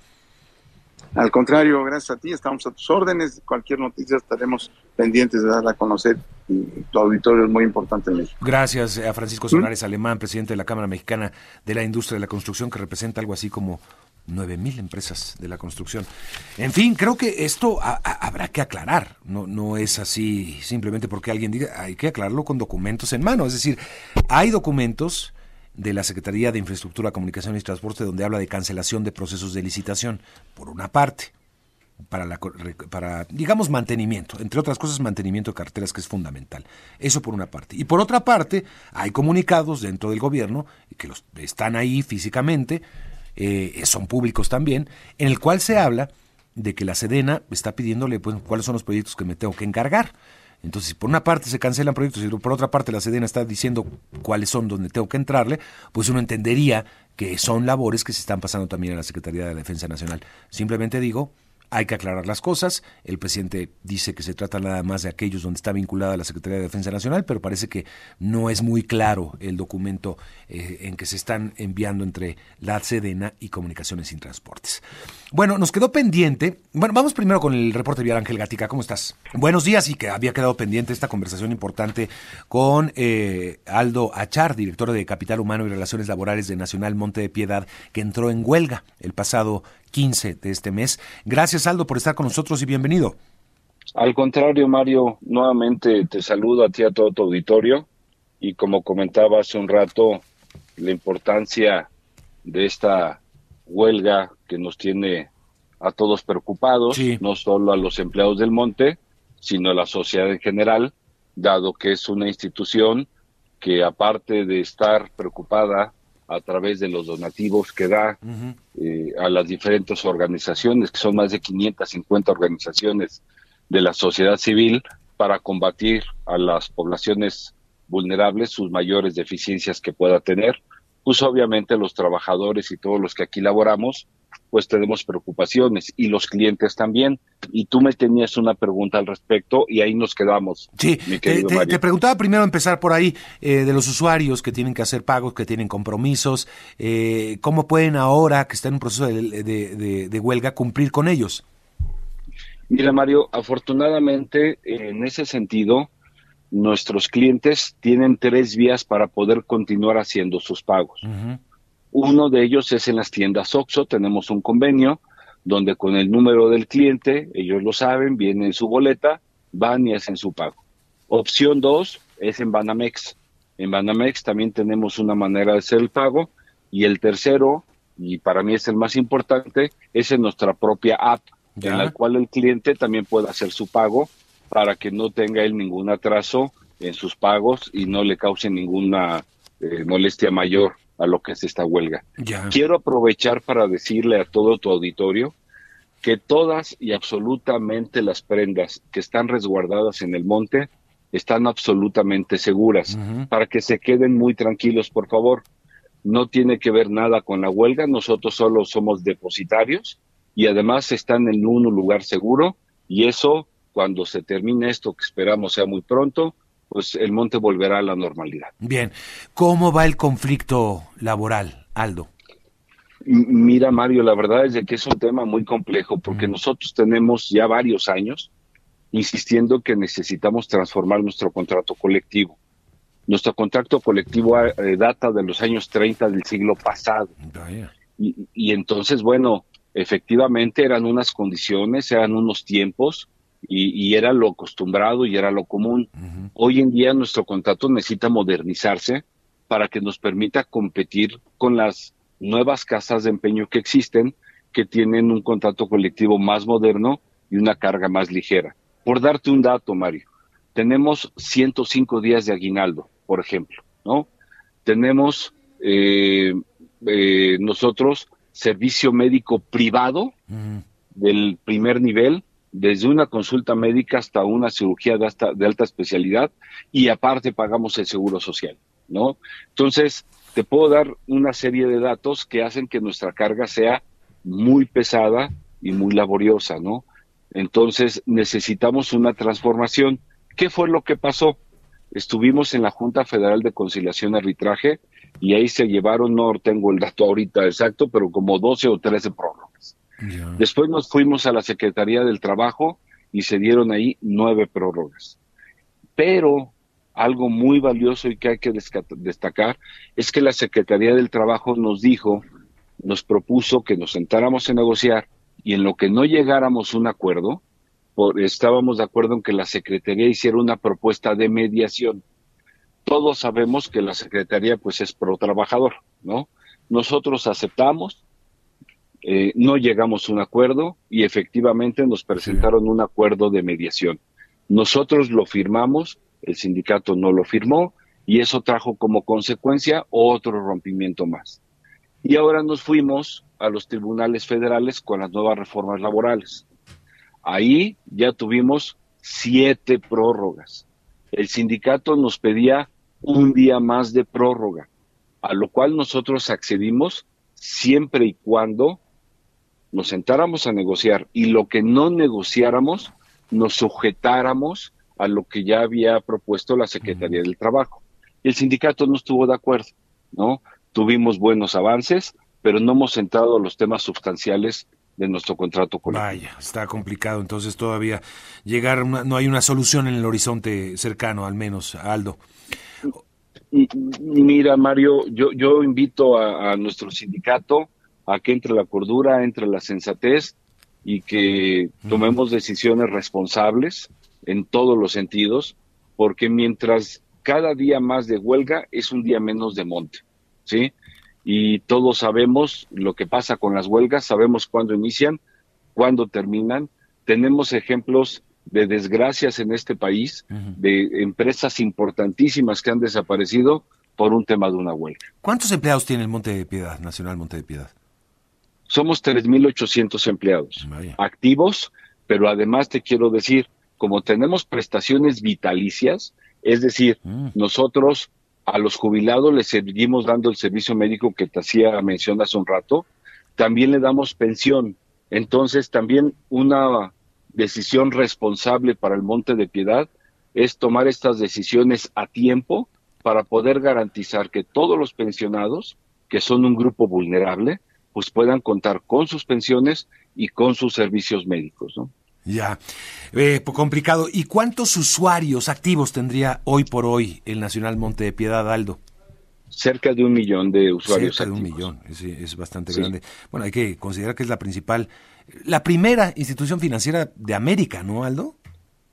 [1.14, 3.42] Al contrario, gracias a ti, estamos a tus órdenes.
[3.44, 6.16] Cualquier noticia estaremos pendientes de darla a conocer
[6.48, 8.38] y tu auditorio es muy importante en México.
[8.40, 11.30] Gracias a Francisco Solares Alemán, presidente de la Cámara Mexicana
[11.66, 13.78] de la Industria de la Construcción, que representa algo así como
[14.26, 16.06] nueve mil empresas de la construcción.
[16.58, 19.16] En fin, creo que esto habrá que aclarar.
[19.24, 23.46] No, no es así simplemente porque alguien diga, hay que aclararlo con documentos en mano.
[23.46, 23.78] Es decir,
[24.28, 25.34] hay documentos
[25.74, 29.62] de la Secretaría de Infraestructura, Comunicación y Transporte, donde habla de cancelación de procesos de
[29.62, 30.20] licitación,
[30.54, 31.32] por una parte,
[32.08, 32.38] para, la,
[32.90, 36.64] para, digamos, mantenimiento, entre otras cosas, mantenimiento de carreteras, que es fundamental.
[36.98, 37.76] Eso por una parte.
[37.76, 40.66] Y por otra parte, hay comunicados dentro del gobierno,
[40.98, 42.82] que los, están ahí físicamente,
[43.36, 46.10] eh, son públicos también, en el cual se habla
[46.54, 49.64] de que la Sedena está pidiéndole pues, cuáles son los proyectos que me tengo que
[49.64, 50.12] encargar.
[50.62, 53.84] Entonces, por una parte se cancelan proyectos y por otra parte la Sedena está diciendo
[54.22, 55.58] cuáles son donde tengo que entrarle,
[55.90, 56.84] pues uno entendería
[57.16, 60.20] que son labores que se están pasando también a la Secretaría de Defensa Nacional.
[60.50, 61.32] Simplemente digo,
[61.72, 62.82] hay que aclarar las cosas.
[63.02, 66.58] El presidente dice que se trata nada más de aquellos donde está vinculada la Secretaría
[66.58, 67.86] de Defensa Nacional, pero parece que
[68.18, 70.18] no es muy claro el documento
[70.50, 74.82] eh, en que se están enviando entre la Sedena y Comunicaciones sin Transportes.
[75.30, 76.60] Bueno, nos quedó pendiente.
[76.74, 78.68] Bueno, vamos primero con el reporte vial Ángel Gatica.
[78.68, 79.16] ¿Cómo estás?
[79.32, 82.10] Buenos días y que había quedado pendiente esta conversación importante
[82.48, 87.30] con eh, Aldo Achar, director de Capital Humano y Relaciones Laborales de Nacional Monte de
[87.30, 89.62] Piedad, que entró en huelga el pasado
[89.93, 90.99] 15 de este mes.
[91.24, 93.14] Gracias, Aldo, por estar con nosotros y bienvenido.
[93.95, 97.86] Al contrario, Mario, nuevamente te saludo a ti, a todo tu auditorio.
[98.40, 100.20] Y como comentaba hace un rato,
[100.76, 101.88] la importancia
[102.43, 103.20] de esta
[103.66, 105.28] huelga que nos tiene
[105.78, 108.99] a todos preocupados, no solo a los empleados del monte,
[109.40, 110.93] sino a la sociedad en general,
[111.34, 113.09] dado que es una institución
[113.59, 115.93] que aparte de estar preocupada
[116.34, 118.18] a través de los donativos que da
[118.80, 123.22] eh, a las diferentes organizaciones, que son más de 550 organizaciones
[123.68, 124.82] de la sociedad civil,
[125.16, 127.54] para combatir a las poblaciones
[127.86, 130.62] vulnerables sus mayores deficiencias que pueda tener.
[131.04, 134.06] Pues obviamente los trabajadores y todos los que aquí laboramos
[134.50, 137.18] pues tenemos preocupaciones y los clientes también.
[137.50, 140.70] Y tú me tenías una pregunta al respecto y ahí nos quedamos.
[140.78, 145.04] Sí, te, preguntaba primero empezar por ahí eh, de los usuarios que tienen que hacer
[145.04, 150.54] pagos, que tienen compromisos, eh, ¿cómo pueden ahora que están en un proceso de, huelga
[150.54, 151.44] cumplir con ellos?
[152.68, 155.90] Mira, Mario, afortunadamente en ese sentido,
[156.50, 161.00] nuestros clientes tienen tres vías para poder continuar haciendo sus pagos.
[161.93, 165.01] Uno de ellos es en las tiendas OXO, tenemos un convenio
[165.45, 169.20] donde con el número del cliente, ellos lo saben, viene en su boleta,
[169.53, 170.57] van y hacen su pago.
[171.09, 173.16] Opción dos es en Banamex.
[173.59, 176.30] En Banamex también tenemos una manera de hacer el pago.
[176.70, 177.64] Y el tercero,
[177.99, 181.20] y para mí es el más importante, es en nuestra propia app,
[181.61, 184.09] en la cual el cliente también puede hacer su pago
[184.49, 189.22] para que no tenga él ningún atraso en sus pagos y no le cause ninguna
[189.61, 192.05] eh, molestia mayor a lo que es esta huelga.
[192.50, 195.34] Quiero aprovechar para decirle a todo tu auditorio
[196.00, 200.68] que todas y absolutamente las prendas que están resguardadas en el monte
[201.11, 202.96] están absolutamente seguras.
[203.28, 205.42] Para que se queden muy tranquilos, por favor.
[206.05, 209.98] No tiene que ver nada con la huelga, nosotros solo somos depositarios
[210.36, 215.55] y además están en un lugar seguro y eso, cuando se termine esto, que esperamos
[215.55, 216.34] sea muy pronto,
[216.72, 218.48] pues el monte volverá a la normalidad.
[218.58, 218.92] Bien,
[219.34, 222.08] ¿cómo va el conflicto laboral, Aldo?
[223.04, 227.46] Mira, Mario, la verdad es que es un tema muy complejo porque nosotros tenemos ya
[227.46, 228.30] varios años
[228.90, 232.38] insistiendo que necesitamos transformar nuestro contrato colectivo.
[233.06, 237.10] Nuestro contrato colectivo eh, data de los años 30 del siglo pasado.
[237.98, 239.44] Y, y, entonces, bueno,
[239.74, 243.08] efectivamente eran unas condiciones, eran unos tiempos
[243.43, 245.88] y, y era lo acostumbrado y era lo común.
[246.34, 249.05] Hoy en día nuestro contrato necesita modernizarse
[249.49, 254.14] para que nos permita competir con las nuevas casas de empeño que existen,
[254.53, 258.55] que tienen un contrato colectivo más moderno y una carga más ligera.
[258.84, 260.09] Por darte un dato, Mario,
[260.53, 264.07] tenemos 105 días de aguinaldo, por ejemplo, ¿no?
[264.64, 266.34] Tenemos eh,
[266.86, 270.12] eh, nosotros servicio médico privado
[270.95, 276.30] del primer nivel, desde una consulta médica hasta una cirugía de, de alta especialidad
[276.70, 279.16] y aparte pagamos el seguro social, ¿no?
[279.48, 283.82] Entonces, te puedo dar una serie de datos que hacen que nuestra carga sea
[284.22, 285.30] muy pesada
[285.61, 286.84] y muy laboriosa, ¿no?
[287.32, 290.00] Entonces necesitamos una transformación.
[290.36, 291.38] ¿Qué fue lo que pasó?
[291.90, 294.80] Estuvimos en la Junta Federal de Conciliación y Arbitraje
[295.20, 299.11] y ahí se llevaron, no tengo el dato ahorita exacto, pero como 12 o 13
[299.11, 299.76] prórrogas.
[300.38, 302.78] Después nos fuimos a la Secretaría del Trabajo
[303.12, 305.18] y se dieron ahí nueve prórrogas.
[305.94, 306.53] Pero
[306.94, 308.53] algo muy valioso y que hay que
[308.96, 309.59] destacar
[309.96, 312.22] es que la Secretaría del Trabajo nos dijo,
[312.82, 315.09] nos propuso que nos sentáramos a negociar
[315.44, 317.42] y en lo que no llegáramos a un acuerdo,
[318.16, 322.03] estábamos de acuerdo en que la Secretaría hiciera una propuesta de mediación.
[322.84, 326.28] Todos sabemos que la Secretaría pues es pro trabajador, ¿no?
[326.68, 328.05] Nosotros aceptamos,
[329.03, 333.98] eh, no llegamos a un acuerdo y efectivamente nos presentaron un acuerdo de mediación.
[334.48, 337.74] Nosotros lo firmamos, el sindicato no lo firmó
[338.07, 341.42] y eso trajo como consecuencia otro rompimiento más.
[342.05, 346.46] Y ahora nos fuimos a los tribunales federales con las nuevas reformas laborales.
[347.22, 350.66] Ahí ya tuvimos siete prórrogas.
[351.11, 352.68] El sindicato nos pedía
[353.00, 354.68] un día más de prórroga,
[355.20, 358.80] a lo cual nosotros accedimos siempre y cuando
[359.72, 362.92] nos sentáramos a negociar y lo que no negociáramos
[363.30, 367.82] nos sujetáramos a lo que ya había propuesto la Secretaría del Trabajo.
[368.22, 369.68] El sindicato no estuvo de acuerdo,
[370.12, 370.42] ¿no?
[370.72, 374.66] Tuvimos buenos avances, pero no hemos entrado a los temas sustanciales
[374.96, 376.06] de nuestro contrato colectivo.
[376.06, 378.02] Vaya, está complicado entonces todavía
[378.44, 382.18] llegar, no hay una solución en el horizonte cercano, al menos, Aldo.
[384.00, 387.68] Mira, Mario, yo, yo invito a, nuestro sindicato
[388.07, 390.36] a que entre la cordura, entre la sensatez
[390.84, 393.88] y que tomemos decisiones responsables
[394.26, 395.57] en todos los sentidos,
[395.96, 400.00] porque mientras cada día más de huelga es un día menos de monte,
[400.44, 400.72] ¿sí?
[401.24, 405.20] y todos sabemos lo que pasa con las huelgas, sabemos cuándo inician,
[405.74, 406.68] cuándo terminan.
[407.05, 413.64] Tenemos ejemplos de desgracias en este país, de empresas importantísimas que han desaparecido
[413.96, 415.07] por un tema de una huelga.
[415.20, 417.70] ¿Cuántos empleados tiene el Monte de Piedad, Nacional Monte de Piedad?
[418.72, 420.66] Somos 3.800 empleados
[420.96, 421.70] activos,
[422.06, 423.46] pero además te quiero decir,
[423.76, 427.32] como tenemos prestaciones vitalicias, es decir, mm.
[427.34, 428.08] nosotros
[428.46, 432.46] a los jubilados les seguimos dando el servicio médico que te hacía mención hace un
[432.46, 432.86] rato,
[433.34, 434.74] también le damos pensión.
[435.10, 436.94] Entonces, también una
[437.34, 439.86] decisión responsable para el Monte de Piedad
[440.32, 442.70] es tomar estas decisiones a tiempo
[443.02, 445.76] para poder garantizar que todos los pensionados,
[446.08, 447.60] que son un grupo vulnerable,
[447.93, 451.90] pues puedan contar con sus pensiones y con sus servicios médicos, ¿no?
[452.24, 452.59] Ya,
[453.12, 454.07] eh, complicado.
[454.12, 458.78] ¿Y cuántos usuarios activos tendría hoy por hoy el Nacional Monte de Piedad, Aldo?
[459.49, 461.16] Cerca de un millón de usuarios.
[461.16, 463.03] Cerca de un millón, es, bastante grande.
[463.30, 464.88] Bueno, hay que considerar que es la principal,
[465.45, 468.36] la primera institución financiera de América, ¿no, Aldo?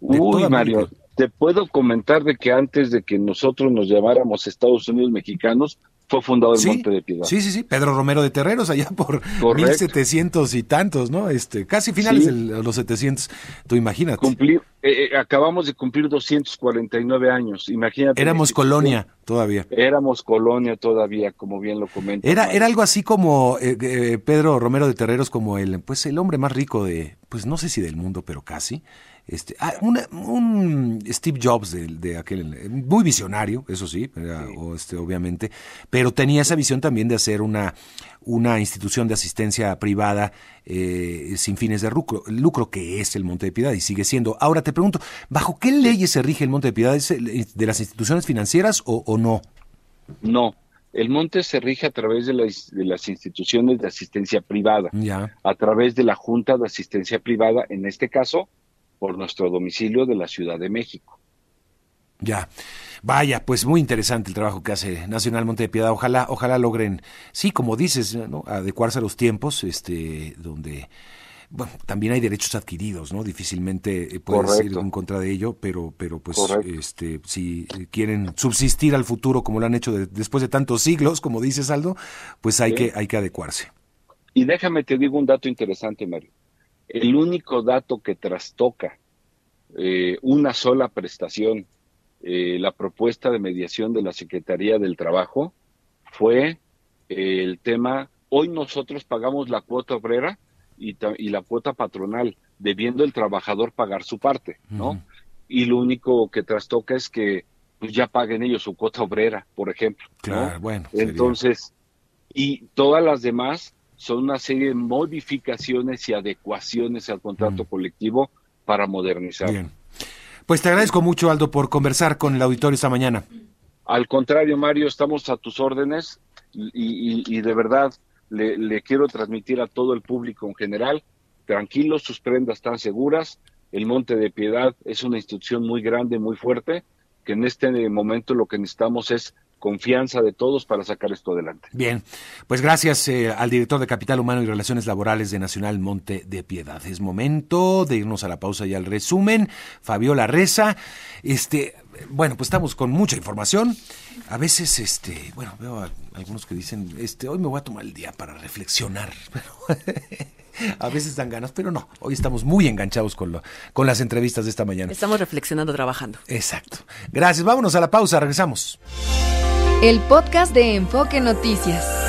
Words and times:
Uy, 0.02 0.50
Mario, 0.50 0.90
te 1.16 1.30
puedo 1.30 1.68
comentar 1.68 2.24
de 2.24 2.36
que 2.36 2.52
antes 2.52 2.92
de 2.92 3.04
que 3.04 3.20
nosotros 3.20 3.72
nos 3.72 3.88
llamáramos 3.88 4.48
Estados 4.48 4.88
Unidos 4.88 5.12
mexicanos, 5.12 5.78
fue 6.10 6.22
fundado 6.24 6.56
el 6.56 6.66
Monte 6.66 6.90
de 6.90 7.02
Piedad. 7.04 7.24
Sí, 7.24 7.40
sí, 7.40 7.52
sí, 7.52 7.64
Pedro 7.64 7.94
Romero 7.94 8.24
de 8.24 8.32
Terreros, 8.32 8.70
allá 8.72 8.90
por 8.96 9.22
mil 9.56 9.68
1700 9.68 10.56
y 10.56 10.64
tantos, 10.64 11.12
¿no? 11.12 11.30
Este, 11.30 11.68
casi 11.68 11.94
finales 11.94 12.26
de 12.26 12.32
los 12.32 12.76
700, 12.76 13.30
tú 13.68 13.76
imagínate. 13.76 14.18
Cumplir, 14.18 14.62
eh, 14.82 15.10
eh, 15.12 15.18
acabamos 15.18 15.68
de 15.68 15.76
cumplir 15.76 16.10
249 16.10 17.30
años, 17.30 17.70
imagínate. 17.70 18.20
Éramos 18.20 18.52
colonia 18.52 19.08
todavía. 19.24 19.68
Éramos 19.70 20.24
colonia 20.24 20.76
todavía, 20.78 21.32
como 21.32 21.60
bien 21.60 21.80
lo 21.80 21.86
comenta. 21.86 22.28
Era, 22.28 22.52
era 22.52 22.66
algo 22.66 22.82
así 22.82 23.04
como 23.04 23.58
eh, 23.62 24.18
Pedro 24.18 24.60
Romero 24.60 24.88
de 24.88 24.96
Terreros, 24.96 25.30
como 25.30 25.60
el, 25.60 25.80
pues 25.82 26.08
el 26.08 26.18
hombre 26.18 26.40
más 26.40 26.52
rico 26.52 26.84
de, 26.84 27.18
pues 27.30 27.46
no 27.46 27.58
sé 27.58 27.70
si 27.70 27.82
del 27.82 27.96
mundo, 27.96 28.24
pero 28.24 28.42
casi. 28.42 28.82
Este, 29.32 29.56
ah, 29.60 29.74
un 29.82 31.00
Steve 31.08 31.40
Jobs 31.42 31.72
de, 31.72 32.18
aquel, 32.18 32.70
muy 32.70 33.04
visionario, 33.04 33.64
eso 33.68 33.86
sí, 33.86 34.10
este, 34.76 34.98
obviamente, 34.98 35.52
pero 35.92 36.12
tenía 36.12 36.42
esa 36.42 36.56
visión 36.56 36.82
también 36.82 37.08
de 37.08 37.14
hacer 37.14 37.44
una, 37.44 37.76
una 38.22 38.60
institución 38.60 39.08
de 39.08 39.14
asistencia 39.14 39.78
privada 39.78 40.32
eh, 40.66 41.34
sin 41.38 41.58
fines 41.58 41.82
de 41.82 41.92
lucro, 41.92 42.24
lucro, 42.26 42.72
que 42.72 43.02
es 43.02 43.16
el 43.16 43.24
Monte 43.24 43.46
de 43.46 43.52
Piedad 43.52 43.74
y 43.74 43.82
sigue 43.82 44.04
siendo. 44.04 44.36
Ahora 44.40 44.64
te 44.64 44.74
pregunto, 44.74 45.00
¿bajo 45.30 45.60
qué 45.60 45.72
leyes 45.72 46.10
se 46.10 46.24
rige 46.24 46.44
el 46.44 46.50
Monte 46.50 46.70
de 46.70 46.74
Piedad? 46.74 46.96
¿Es 46.96 47.10
de 47.10 47.66
las 47.68 47.80
instituciones 47.80 48.26
financieras 48.26 48.82
o, 48.86 49.18
no? 49.20 49.44
No, 50.24 50.56
el 50.92 51.10
monte 51.10 51.44
se 51.44 51.60
rige 51.60 51.86
a 51.86 51.92
través 51.92 52.26
de, 52.26 52.34
de, 52.34 52.86
las 52.86 53.08
instituciones 53.08 53.78
de 53.78 53.88
asistencia 53.88 54.42
privada, 54.42 54.90
ya. 54.92 55.36
a 55.44 55.54
través 55.54 55.94
de 55.94 56.04
la 56.04 56.16
Junta 56.16 56.58
de 56.58 56.66
Asistencia 56.66 57.20
Privada, 57.20 57.64
en 57.70 57.86
este 57.86 58.10
caso, 58.10 58.50
por 59.00 59.18
nuestro 59.18 59.50
domicilio 59.50 60.06
de 60.06 60.16
la 60.16 60.28
Ciudad 60.28 60.60
de 60.60 60.70
México. 60.70 61.20
Ya. 62.20 62.50
Vaya, 63.02 63.46
pues 63.46 63.66
muy 63.66 63.80
interesante 63.80 64.30
el 64.30 64.36
trabajo 64.36 64.62
que 64.62 64.74
hace 64.74 65.08
Nacional 65.08 65.46
Monte 65.46 65.64
de 65.64 65.70
Piedad. 65.70 65.92
Ojalá, 65.92 66.26
ojalá 66.30 66.58
logren, 66.58 67.02
sí, 67.32 67.52
como 67.52 67.78
dices, 67.78 68.16
¿no? 68.16 68.44
adecuarse 68.46 69.00
a 69.00 69.02
los 69.02 69.16
tiempos, 69.16 69.64
este, 69.64 70.36
donde 70.38 70.90
bueno, 71.52 71.72
también 71.88 72.14
hay 72.14 72.20
derechos 72.20 72.54
adquiridos, 72.54 73.12
¿no? 73.12 73.24
Difícilmente 73.24 74.16
eh, 74.16 74.20
puedes 74.20 74.64
ir 74.64 74.78
en 74.78 74.92
contra 74.92 75.20
de 75.20 75.32
ello, 75.32 75.54
pero, 75.54 75.92
pero 75.98 76.20
pues, 76.20 76.38
este, 76.64 77.22
si 77.26 77.66
quieren 77.90 78.34
subsistir 78.36 78.94
al 78.94 79.04
futuro 79.04 79.44
como 79.44 79.60
lo 79.60 79.66
han 79.66 79.74
hecho 79.74 79.92
después 79.94 80.42
de 80.42 80.48
tantos 80.48 80.84
siglos, 80.84 81.22
como 81.22 81.42
dices 81.42 81.72
Aldo, 81.72 81.96
pues 82.42 82.62
hay 82.62 82.76
que, 82.76 82.92
hay 82.94 83.08
que 83.08 83.18
adecuarse. 83.18 83.72
Y 84.36 84.46
déjame 84.46 84.84
te 84.84 84.98
digo 84.98 85.18
un 85.18 85.26
dato 85.26 85.50
interesante, 85.50 86.06
Mario. 86.06 86.30
El 86.90 87.16
único 87.16 87.62
dato 87.62 88.00
que 88.00 88.16
trastoca 88.16 88.98
eh, 89.78 90.18
una 90.24 90.54
sola 90.54 90.88
prestación, 90.88 91.68
eh, 92.22 92.58
la 92.60 92.72
propuesta 92.72 93.30
de 93.30 93.40
mediación 93.40 93.94
de 93.94 94.02
la 94.02 94.12
Secretaría 94.12 94.80
del 94.80 94.98
Trabajo, 94.98 95.54
fue 96.12 96.58
el 97.08 97.60
tema, 97.60 98.10
hoy 98.30 98.48
nosotros 98.48 99.04
pagamos 99.04 99.50
la 99.50 99.62
cuota 99.62 99.96
obrera 99.96 100.40
y, 100.78 100.96
la 101.30 101.42
cuota 101.42 101.74
patronal, 101.74 102.38
debiendo 102.58 103.04
el 103.04 103.14
trabajador 103.14 103.72
pagar 103.72 104.04
su 104.04 104.18
parte, 104.18 104.58
¿no? 104.70 105.02
Y 105.48 105.66
lo 105.66 105.78
único 105.78 106.30
que 106.30 106.44
trastoca 106.44 106.96
es 106.96 107.10
que 107.10 107.46
pues 107.80 107.94
ya 107.94 108.08
paguen 108.08 108.44
ellos 108.44 108.64
su 108.64 108.76
cuota 108.76 109.04
obrera, 109.04 109.46
por 109.56 109.70
ejemplo. 109.70 110.08
Claro, 110.22 110.60
bueno. 110.60 110.90
Entonces, 110.94 111.74
y 112.34 112.66
todas 112.74 113.04
las 113.04 113.22
demás 113.22 113.74
son 114.00 114.20
una 114.20 114.40
serie 114.40 114.70
de 114.70 114.76
modificaciones 114.76 116.08
y 116.08 116.14
adecuaciones 116.14 117.10
al 117.10 117.20
contrato 117.20 117.66
colectivo 117.66 118.32
para 118.64 118.88
modernizar. 118.88 119.52
Bien. 119.52 119.70
Pues 120.46 120.62
te 120.62 120.70
agradezco 120.70 121.02
mucho, 121.02 121.30
Aldo, 121.30 121.52
por 121.52 121.70
conversar 121.70 122.18
con 122.18 122.36
el 122.36 122.42
auditorio 122.42 122.76
esta 122.76 122.90
mañana. 122.90 123.26
Al 123.86 124.08
contrario, 124.08 124.56
Mario, 124.56 124.88
estamos 124.88 125.28
a 125.30 125.36
tus 125.36 125.60
órdenes 125.60 126.20
y 126.54 127.42
de 127.42 127.54
verdad 127.54 127.94
le, 128.30 128.82
quiero 128.82 129.08
transmitir 129.08 129.60
a 129.62 129.68
todo 129.68 129.94
el 129.94 130.02
público 130.02 130.48
en 130.48 130.56
general, 130.56 131.04
tranquilos, 131.46 132.04
sus 132.04 132.20
prendas 132.20 132.58
están 132.58 132.80
seguras, 132.80 133.40
el 133.72 133.86
Monte 133.86 134.16
de 134.16 134.32
Piedad 134.32 134.76
es 134.86 135.04
una 135.04 135.18
institución 135.18 135.66
muy 135.66 135.82
grande, 135.82 136.20
muy 136.20 136.36
fuerte, 136.36 136.84
que 137.26 137.34
en 137.34 137.44
este 137.44 137.90
momento 137.90 138.34
lo 138.34 138.46
que 138.46 138.58
necesitamos 138.58 139.12
es 139.12 139.36
confianza 139.60 140.22
de 140.22 140.34
todos 140.34 140.66
para 140.66 140.84
sacar 140.84 141.12
esto 141.12 141.34
adelante. 141.34 141.70
Bien, 141.72 142.04
pues 142.48 142.62
gracias 142.62 143.08
eh, 143.08 143.32
al 143.32 143.50
director 143.50 143.80
de 143.80 143.88
Capital 143.88 144.20
Humano 144.20 144.42
y 144.42 144.46
Relaciones 144.46 144.86
Laborales 144.86 145.32
de 145.32 145.40
Nacional 145.40 145.80
Monte 145.80 146.24
de 146.26 146.44
Piedad. 146.44 146.86
Es 146.86 147.00
momento 147.00 147.86
de 147.86 147.98
irnos 147.98 148.24
a 148.24 148.28
la 148.28 148.40
pausa 148.40 148.66
y 148.66 148.74
al 148.74 148.86
resumen. 148.86 149.50
Fabiola 149.82 150.28
Reza, 150.28 150.78
este, 151.24 151.76
bueno, 152.10 152.36
pues 152.38 152.48
estamos 152.48 152.76
con 152.76 152.92
mucha 152.92 153.16
información. 153.16 153.76
A 154.30 154.38
veces, 154.38 154.80
este, 154.80 155.32
bueno, 155.36 155.54
veo 155.60 155.80
a 155.80 155.90
algunos 156.14 156.46
que 156.46 156.56
dicen, 156.56 156.96
este, 157.00 157.28
hoy 157.28 157.40
me 157.40 157.48
voy 157.48 157.60
a 157.60 157.64
tomar 157.64 157.84
el 157.84 157.94
día 157.94 158.12
para 158.12 158.34
reflexionar. 158.36 159.12
a 160.80 160.90
veces 160.90 161.16
dan 161.16 161.30
ganas, 161.30 161.52
pero 161.52 161.72
no. 161.72 161.90
Hoy 162.00 162.14
estamos 162.14 162.44
muy 162.44 162.68
enganchados 162.68 163.16
con, 163.16 163.32
lo, 163.32 163.44
con 163.74 163.88
las 163.88 164.02
entrevistas 164.02 164.46
de 164.46 164.52
esta 164.52 164.66
mañana. 164.66 164.92
Estamos 164.92 165.20
reflexionando, 165.20 165.74
trabajando. 165.74 166.20
Exacto. 166.28 166.78
Gracias. 167.12 167.44
Vámonos 167.44 167.76
a 167.76 167.80
la 167.80 167.92
pausa. 167.92 168.20
Regresamos. 168.20 168.80
El 169.82 170.00
podcast 170.02 170.54
de 170.54 170.76
Enfoque 170.76 171.22
Noticias. 171.22 172.09